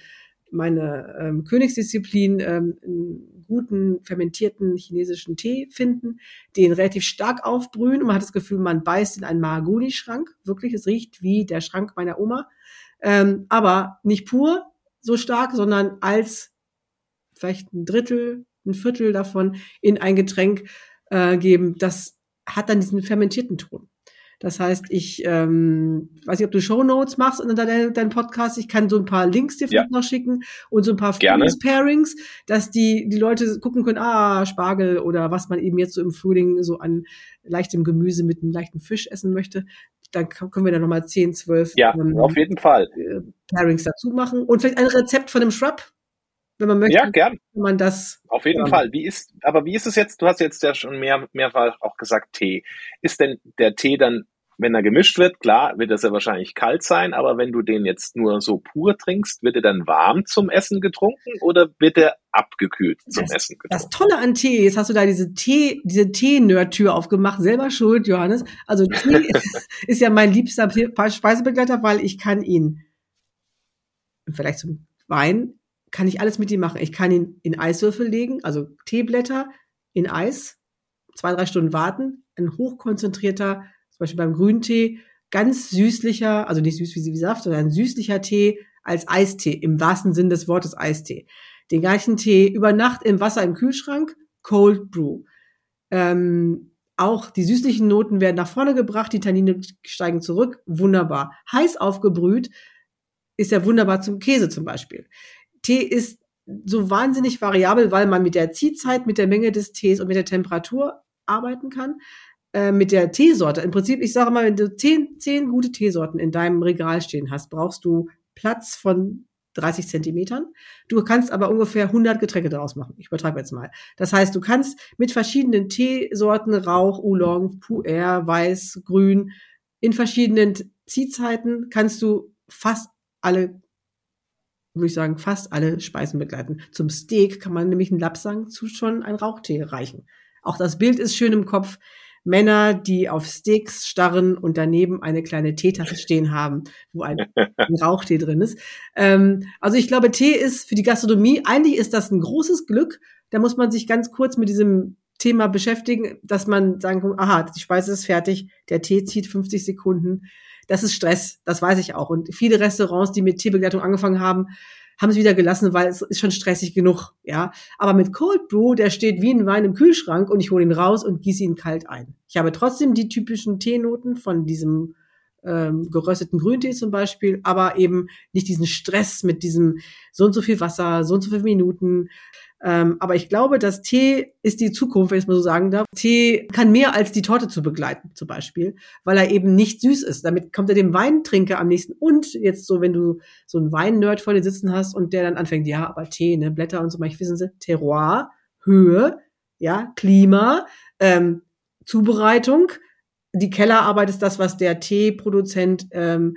meine 0.51 1.17
ähm, 1.21 1.45
Königsdisziplin, 1.45 2.41
ähm, 2.41 2.79
einen 2.83 3.45
guten 3.47 4.03
fermentierten 4.05 4.77
chinesischen 4.77 5.37
Tee 5.37 5.69
finden, 5.71 6.21
den 6.57 6.73
relativ 6.73 7.05
stark 7.05 7.45
aufbrühen 7.45 8.01
und 8.01 8.07
man 8.07 8.17
hat 8.17 8.23
das 8.23 8.33
Gefühl, 8.33 8.59
man 8.59 8.85
beißt 8.85 9.19
in 9.19 9.25
einen 9.25 9.41
Mahagoni-Schrank. 9.41 10.37
Wirklich, 10.45 10.75
es 10.75 10.87
riecht 10.87 11.23
wie 11.23 11.47
der 11.47 11.61
Schrank 11.61 11.93
meiner 11.97 12.19
Oma. 12.19 12.49
Ähm, 13.01 13.47
aber 13.49 14.01
nicht 14.03 14.27
pur 14.27 14.67
so 15.01 15.17
stark, 15.17 15.53
sondern 15.53 15.99
als 16.01 16.53
vielleicht 17.35 17.73
ein 17.73 17.85
Drittel, 17.85 18.45
ein 18.67 18.75
Viertel 18.75 19.13
davon 19.13 19.57
in 19.81 19.99
ein 19.99 20.17
Getränk 20.17 20.69
äh, 21.11 21.39
geben. 21.39 21.77
Das 21.79 22.18
hat 22.49 22.69
dann 22.69 22.81
diesen 22.81 23.03
fermentierten 23.03 23.59
Ton. 23.59 23.89
Das 24.41 24.61
heißt, 24.61 24.85
ich 24.91 25.23
ähm, 25.25 26.11
weiß 26.25 26.39
nicht, 26.39 26.47
ob 26.47 26.53
du 26.53 26.61
Show 26.61 26.85
Notes 26.85 27.19
machst 27.19 27.41
unter 27.41 27.67
deinem 27.67 27.93
dein 27.93 28.09
Podcast. 28.09 28.57
Ich 28.57 28.69
kann 28.69 28.89
so 28.89 28.97
ein 28.97 29.05
paar 29.05 29.27
Links 29.27 29.57
dir 29.57 29.67
ja. 29.69 29.85
noch 29.91 30.05
schicken 30.05 30.43
und 30.71 30.85
so 30.85 30.93
ein 30.93 30.97
paar 30.97 31.13
Pairings, 31.19 32.15
dass 32.47 32.71
die 32.71 33.09
die 33.09 33.19
Leute 33.19 33.59
gucken 33.59 33.85
können, 33.85 33.99
ah 33.99 34.47
Spargel 34.47 35.01
oder 35.01 35.33
was 35.33 35.49
man 35.49 35.59
eben 35.59 35.79
jetzt 35.79 35.95
so 35.95 36.01
im 36.01 36.13
Frühling 36.13 36.63
so 36.63 36.79
an 36.79 37.03
leichtem 37.43 37.83
Gemüse 37.83 38.23
mit 38.25 38.43
einem 38.43 38.53
leichten 38.53 38.79
Fisch 38.79 39.09
essen 39.09 39.33
möchte. 39.33 39.65
Dann 40.13 40.29
können 40.29 40.65
wir 40.65 40.73
da 40.73 40.79
nochmal 40.79 41.05
10, 41.05 41.35
12 41.35 41.73
ja, 41.77 41.93
ähm, 41.95 42.17
auf 42.17 42.37
jeden 42.37 42.59
Fall. 42.59 42.89
Äh, 42.97 43.21
Pairings 43.53 43.83
dazu 43.83 44.11
machen 44.11 44.45
und 44.45 44.61
vielleicht 44.61 44.79
ein 44.79 44.87
Rezept 44.87 45.31
von 45.31 45.43
einem 45.43 45.51
Shrub, 45.51 45.83
wenn 46.59 46.69
man 46.69 46.79
möchte. 46.79 46.97
Ja, 46.97 47.09
gern. 47.09 47.39
Wenn 47.53 47.63
man 47.63 47.79
das. 47.79 48.21
Auf 48.29 48.45
jeden 48.45 48.67
ähm, 48.67 48.67
Fall. 48.67 48.93
Wie 48.93 49.05
ist, 49.05 49.33
aber 49.43 49.65
wie 49.65 49.75
ist 49.75 49.87
es 49.87 49.95
jetzt? 49.95 50.21
Du 50.21 50.27
hast 50.27 50.41
jetzt 50.41 50.63
ja 50.63 50.75
schon 50.75 50.99
mehr, 50.99 51.29
mehrfach 51.33 51.77
auch 51.81 51.97
gesagt 51.97 52.33
Tee. 52.33 52.65
Ist 53.01 53.21
denn 53.21 53.39
der 53.59 53.75
Tee 53.75 53.97
dann, 53.97 54.25
wenn 54.61 54.75
er 54.75 54.83
gemischt 54.83 55.19
wird, 55.19 55.39
klar, 55.39 55.79
wird 55.79 55.91
er 55.93 55.99
sehr 55.99 56.11
wahrscheinlich 56.11 56.55
kalt 56.55 56.83
sein, 56.83 57.15
aber 57.15 57.39
wenn 57.39 57.53
du 57.53 57.63
den 57.63 57.87
jetzt 57.87 58.17
nur 58.17 58.41
so 58.41 58.59
pur 58.59 58.99
trinkst, 58.99 59.45
wird 59.45 59.55
er 59.55 59.63
dann 59.63 59.87
warm 59.87 60.27
zum 60.27 60.51
Essen 60.51 60.81
getrunken 60.81 61.41
oder 61.41 61.69
wird 61.79 61.97
er 61.97 62.17
abgekühlt 62.33 63.01
zum 63.09 63.23
das, 63.23 63.37
Essen 63.37 63.59
getrunken? 63.59 63.85
Das 63.85 63.89
Tolle 63.89 64.19
an 64.19 64.35
Tee, 64.35 64.65
jetzt 64.65 64.77
hast 64.77 64.91
du 64.91 64.95
da 64.95 65.07
diese 65.07 65.33
Tee, 65.33 65.81
diese 65.85 66.11
Tee-Nerd-Tür 66.11 66.93
aufgemacht, 66.93 67.41
selber 67.41 67.71
schuld, 67.71 68.09
Johannes. 68.09 68.45
Also 68.67 68.87
Tee 68.87 69.31
ist 69.87 70.01
ja 70.01 70.11
mein 70.11 70.33
liebster 70.33 70.69
Speisebegleiter, 70.69 71.85
weil 71.85 72.05
ich 72.05 72.19
kann 72.19 72.43
ihn 72.43 72.83
vielleicht 74.35 74.59
zum 74.59 74.89
Wein 75.07 75.58
kann 75.91 76.09
ich 76.09 76.21
alles 76.21 76.39
mit 76.39 76.51
ihm 76.51 76.61
machen. 76.61 76.81
Ich 76.81 76.93
kann 76.93 77.11
ihn 77.11 77.41
in 77.43 77.59
Eiswürfel 77.59 78.09
legen, 78.09 78.43
also 78.45 78.69
Teeblätter 78.85 79.49
in 79.93 80.09
Eis, 80.09 80.59
zwei, 81.15 81.33
drei 81.33 81.47
Stunden 81.47 81.73
warten, 81.73 82.25
ein 82.37 82.57
hochkonzentrierter, 82.57 83.65
zum 83.91 83.99
Beispiel 83.99 84.17
beim 84.17 84.35
Grüntee, 84.35 85.01
ganz 85.31 85.71
süßlicher, 85.71 86.49
also 86.49 86.61
nicht 86.61 86.79
süß 86.79 86.95
wie 86.95 87.17
Saft, 87.17 87.43
sondern 87.43 87.67
ein 87.67 87.71
süßlicher 87.71 88.21
Tee 88.21 88.61
als 88.83 89.09
Eistee, 89.09 89.53
im 89.53 89.81
wahrsten 89.81 90.15
Sinn 90.15 90.31
des 90.31 90.49
Wortes 90.49 90.77
Eistee. 90.77 91.27
Den 91.71 91.81
gleichen 91.81 92.17
Tee 92.17 92.49
über 92.49 92.73
Nacht 92.73 93.03
im 93.03 93.21
Wasser 93.21 93.43
im 93.43 93.55
Kühlschrank, 93.55 94.17
Cold 94.43 94.91
Brew. 94.91 95.25
Ähm, 95.91 96.73
auch 96.97 97.31
die 97.31 97.45
süßlichen 97.45 97.87
Noten 97.87 98.21
werden 98.21 98.37
nach 98.37 98.49
vorne 98.49 98.75
gebracht, 98.75 99.13
die 99.13 99.21
Tannine 99.21 99.61
steigen 99.85 100.21
zurück, 100.21 100.63
wunderbar. 100.67 101.37
Heiß 101.53 101.77
aufgebrüht 101.77 102.51
ist 103.37 103.53
ja 103.53 103.65
wunderbar 103.65 104.01
zum 104.01 104.19
Käse 104.19 104.49
zum 104.49 104.65
Beispiel. 104.65 105.07
Tee 105.63 105.83
ist 105.83 106.21
so 106.65 106.91
wahnsinnig 106.91 107.41
variabel, 107.43 107.91
weil 107.91 108.07
man 108.07 108.23
mit 108.23 108.35
der 108.35 108.53
Ziehzeit, 108.53 109.07
mit 109.07 109.19
der 109.19 109.27
Menge 109.27 109.53
des 109.53 109.73
Tees 109.73 110.01
und 110.01 110.09
mit 110.09 110.17
der 110.17 110.25
Temperatur 110.25 111.03
arbeiten 111.27 111.69
kann. 111.69 111.97
Äh, 112.55 112.73
mit 112.73 112.93
der 112.93 113.13
Teesorte. 113.13 113.61
Im 113.61 113.71
Prinzip, 113.71 114.01
ich 114.01 114.15
sage 114.15 114.31
mal, 114.31 114.45
wenn 114.45 114.57
du 114.57 114.75
zehn, 114.75 115.19
zehn 115.19 115.51
gute 115.51 115.71
Teesorten 115.71 116.19
in 116.19 116.33
deinem 116.33 116.63
Regal 116.63 117.03
stehen 117.03 117.31
hast, 117.31 117.51
brauchst 117.51 117.85
du 117.85 118.09
Platz 118.35 118.75
von 118.75 119.27
30 119.55 119.87
Zentimetern. 119.87 120.47
Du 120.89 121.05
kannst 121.05 121.31
aber 121.31 121.51
ungefähr 121.51 121.87
100 121.87 122.21
Getränke 122.21 122.49
daraus 122.49 122.75
machen. 122.75 122.95
Ich 122.97 123.09
übertreibe 123.09 123.39
jetzt 123.39 123.53
mal. 123.53 123.71
Das 123.97 124.15
heißt, 124.15 124.35
du 124.35 124.41
kannst 124.41 124.79
mit 124.97 125.13
verschiedenen 125.13 125.69
Teesorten, 125.69 126.55
Rauch, 126.55 127.01
Oolong, 127.01 127.61
Pu'er, 127.61 128.27
Weiß, 128.27 128.81
Grün, 128.85 129.33
in 129.81 129.93
verschiedenen 129.93 130.55
Ziehzeiten 130.87 131.69
kannst 131.71 132.01
du 132.01 132.35
fast 132.49 132.89
alle 133.21 133.61
würde 134.75 134.87
ich 134.87 134.95
sagen, 134.95 135.19
fast 135.19 135.53
alle 135.53 135.81
Speisen 135.81 136.19
begleiten. 136.19 136.61
Zum 136.73 136.91
Steak 136.91 137.41
kann 137.41 137.53
man 137.53 137.69
nämlich 137.69 137.91
einen 137.91 138.01
Lapsang 138.01 138.49
zu 138.49 138.67
schon 138.67 139.03
ein 139.03 139.15
Rauchtee 139.15 139.63
reichen. 139.63 140.07
Auch 140.43 140.57
das 140.57 140.79
Bild 140.79 140.99
ist 140.99 141.17
schön 141.17 141.33
im 141.33 141.47
Kopf. 141.47 141.79
Männer, 142.25 142.75
die 142.75 143.09
auf 143.09 143.27
Steaks 143.27 143.87
starren 143.87 144.37
und 144.37 144.59
daneben 144.59 145.03
eine 145.03 145.23
kleine 145.23 145.55
Teetasse 145.55 145.97
stehen 145.97 146.33
haben, 146.33 146.65
wo 146.93 147.03
ein, 147.03 147.19
Rauchtee 147.81 148.19
drin 148.19 148.41
ist. 148.41 148.59
Ähm, 148.97 149.45
also 149.61 149.77
ich 149.77 149.89
glaube, 149.89 150.11
Tee 150.11 150.33
ist 150.33 150.69
für 150.69 150.75
die 150.75 150.83
Gastronomie, 150.83 151.43
eigentlich 151.45 151.77
ist 151.77 151.95
das 151.95 152.11
ein 152.11 152.21
großes 152.21 152.67
Glück. 152.67 153.01
Da 153.31 153.39
muss 153.39 153.57
man 153.57 153.71
sich 153.71 153.87
ganz 153.87 154.11
kurz 154.11 154.37
mit 154.37 154.49
diesem 154.49 154.97
Thema 155.19 155.49
beschäftigen, 155.49 156.19
dass 156.23 156.47
man 156.47 156.81
sagen 156.81 157.01
kann, 157.01 157.19
aha, 157.19 157.45
die 157.45 157.61
Speise 157.61 157.93
ist 157.93 158.07
fertig, 158.07 158.51
der 158.69 158.83
Tee 158.83 159.05
zieht 159.05 159.27
50 159.27 159.65
Sekunden 159.65 160.23
das 160.69 160.85
ist 160.85 160.93
Stress, 160.93 161.41
das 161.45 161.61
weiß 161.61 161.79
ich 161.81 161.95
auch. 161.95 162.11
Und 162.11 162.33
viele 162.33 162.61
Restaurants, 162.61 163.13
die 163.13 163.23
mit 163.23 163.39
Teebegleitung 163.39 163.81
angefangen 163.81 164.21
haben, 164.21 164.47
haben 165.01 165.11
es 165.11 165.17
wieder 165.17 165.35
gelassen, 165.35 165.73
weil 165.73 165.89
es 165.89 166.03
ist 166.03 166.19
schon 166.19 166.31
stressig 166.31 166.75
genug, 166.75 167.15
ja. 167.23 167.53
Aber 167.79 167.95
mit 167.95 168.13
Cold 168.13 168.49
Brew, 168.49 168.75
der 168.75 168.91
steht 168.91 169.23
wie 169.23 169.33
ein 169.33 169.47
Wein 169.47 169.65
im 169.65 169.75
Kühlschrank 169.75 170.29
und 170.29 170.41
ich 170.41 170.51
hole 170.51 170.63
ihn 170.63 170.73
raus 170.73 171.05
und 171.05 171.23
gieße 171.23 171.45
ihn 171.45 171.55
kalt 171.55 171.89
ein. 171.89 172.15
Ich 172.29 172.37
habe 172.37 172.53
trotzdem 172.53 172.95
die 172.95 173.09
typischen 173.09 173.61
Teenoten 173.61 174.17
von 174.17 174.45
diesem 174.45 174.95
ähm, 175.45 175.89
gerösteten 175.91 176.39
Grüntee 176.39 176.73
zum 176.73 176.91
Beispiel, 176.91 177.41
aber 177.45 177.77
eben 177.77 178.09
nicht 178.33 178.49
diesen 178.49 178.67
Stress 178.67 179.23
mit 179.23 179.43
diesem 179.45 179.79
so 180.13 180.25
und 180.25 180.33
so 180.33 180.43
viel 180.43 180.59
Wasser, 180.61 181.05
so 181.05 181.15
und 181.15 181.23
so 181.23 181.31
viele 181.31 181.43
Minuten. 181.45 182.09
Ähm, 182.63 182.97
aber 182.99 183.15
ich 183.15 183.29
glaube, 183.29 183.59
dass 183.59 183.83
Tee 183.83 184.35
ist 184.43 184.61
die 184.61 184.73
Zukunft, 184.73 185.11
wenn 185.11 185.19
ich 185.19 185.25
es 185.25 185.29
mal 185.29 185.37
so 185.37 185.43
sagen 185.43 185.71
darf. 185.71 185.87
Tee 185.95 186.49
kann 186.53 186.73
mehr 186.73 186.95
als 186.95 187.13
die 187.13 187.23
Torte 187.23 187.49
zu 187.49 187.63
begleiten, 187.63 188.11
zum 188.15 188.27
Beispiel, 188.27 188.75
weil 189.05 189.17
er 189.17 189.31
eben 189.31 189.55
nicht 189.55 189.81
süß 189.81 190.03
ist. 190.03 190.25
Damit 190.25 190.53
kommt 190.53 190.69
er 190.69 190.75
dem 190.75 190.93
Weintrinker 190.93 191.59
am 191.61 191.69
nächsten. 191.69 191.93
Und 191.93 192.35
jetzt 192.35 192.67
so, 192.67 192.81
wenn 192.81 192.93
du 192.93 193.21
so 193.47 193.59
einen 193.59 193.71
Weinnerd 193.71 194.21
vor 194.21 194.35
dir 194.35 194.43
sitzen 194.43 194.73
hast 194.73 194.95
und 194.95 195.13
der 195.13 195.23
dann 195.23 195.37
anfängt, 195.37 195.67
ja, 195.67 195.89
aber 195.89 196.11
Tee, 196.11 196.37
ne, 196.37 196.51
Blätter 196.51 196.81
und 196.81 196.91
so, 196.91 196.99
manchmal 196.99 197.21
wissen 197.21 197.37
sie, 197.37 197.51
Terroir, 197.61 198.31
Höhe, 198.65 199.19
ja, 199.59 199.93
Klima, 199.97 200.67
ähm, 200.99 201.43
Zubereitung, 201.85 202.73
die 203.35 203.51
Kellerarbeit 203.51 204.11
ist 204.11 204.23
das, 204.23 204.39
was 204.39 204.57
der 204.57 204.81
Teeproduzent 204.81 205.87
ähm, 205.93 206.37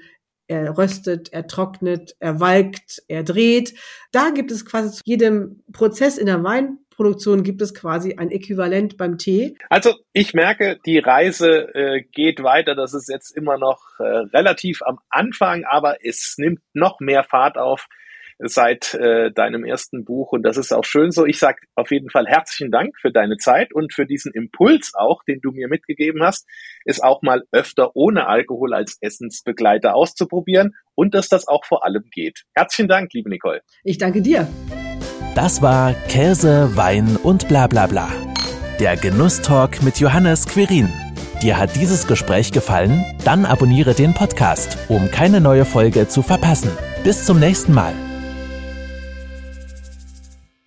er 0.51 0.77
röstet, 0.77 1.31
er 1.31 1.47
trocknet, 1.47 2.15
er 2.19 2.39
walkt, 2.39 3.01
er 3.07 3.23
dreht. 3.23 3.73
Da 4.11 4.29
gibt 4.29 4.51
es 4.51 4.65
quasi 4.65 4.91
zu 4.91 5.01
jedem 5.05 5.63
Prozess 5.71 6.17
in 6.17 6.25
der 6.25 6.43
Weinproduktion 6.43 7.43
gibt 7.43 7.61
es 7.61 7.73
quasi 7.73 8.15
ein 8.17 8.31
Äquivalent 8.31 8.97
beim 8.97 9.17
Tee. 9.17 9.55
Also 9.69 9.93
ich 10.11 10.33
merke, 10.33 10.77
die 10.85 10.99
Reise 10.99 11.73
äh, 11.73 12.01
geht 12.01 12.43
weiter. 12.43 12.75
Das 12.75 12.93
ist 12.93 13.07
jetzt 13.07 13.31
immer 13.31 13.57
noch 13.57 13.79
äh, 13.99 14.03
relativ 14.03 14.81
am 14.83 14.99
Anfang, 15.09 15.63
aber 15.63 16.05
es 16.05 16.35
nimmt 16.37 16.59
noch 16.73 16.99
mehr 16.99 17.23
Fahrt 17.23 17.57
auf 17.57 17.87
seit 18.43 18.93
äh, 18.93 19.31
deinem 19.31 19.63
ersten 19.63 20.03
Buch 20.03 20.31
und 20.31 20.43
das 20.43 20.57
ist 20.57 20.71
auch 20.71 20.83
schön 20.83 21.11
so. 21.11 21.25
Ich 21.25 21.39
sage 21.39 21.59
auf 21.75 21.91
jeden 21.91 22.09
Fall 22.09 22.25
herzlichen 22.25 22.71
Dank 22.71 22.95
für 22.99 23.11
deine 23.11 23.37
Zeit 23.37 23.73
und 23.73 23.93
für 23.93 24.05
diesen 24.05 24.33
Impuls 24.33 24.93
auch, 24.95 25.23
den 25.23 25.39
du 25.41 25.51
mir 25.51 25.67
mitgegeben 25.67 26.23
hast, 26.23 26.47
ist 26.85 27.03
auch 27.03 27.21
mal 27.21 27.43
öfter 27.51 27.95
ohne 27.95 28.27
Alkohol 28.27 28.73
als 28.73 28.97
Essensbegleiter 29.01 29.95
auszuprobieren 29.95 30.75
und 30.95 31.13
dass 31.13 31.29
das 31.29 31.47
auch 31.47 31.65
vor 31.65 31.85
allem 31.85 32.03
geht. 32.11 32.43
Herzlichen 32.53 32.87
Dank, 32.87 33.13
liebe 33.13 33.29
Nicole. 33.29 33.61
Ich 33.83 33.97
danke 33.97 34.21
dir. 34.21 34.47
Das 35.35 35.61
war 35.61 35.93
Käse, 36.09 36.75
Wein 36.75 37.17
und 37.21 37.47
bla 37.47 37.67
bla 37.67 37.87
bla. 37.87 38.09
Der 38.79 38.97
Genusstalk 38.97 39.83
mit 39.83 39.99
Johannes 39.99 40.47
Quirin. 40.47 40.89
Dir 41.41 41.57
hat 41.57 41.75
dieses 41.75 42.07
Gespräch 42.07 42.51
gefallen? 42.51 43.03
Dann 43.23 43.45
abonniere 43.45 43.93
den 43.93 44.13
Podcast, 44.13 44.77
um 44.89 45.09
keine 45.09 45.41
neue 45.41 45.65
Folge 45.65 46.07
zu 46.07 46.21
verpassen. 46.21 46.71
Bis 47.03 47.25
zum 47.25 47.39
nächsten 47.39 47.73
Mal. 47.73 47.93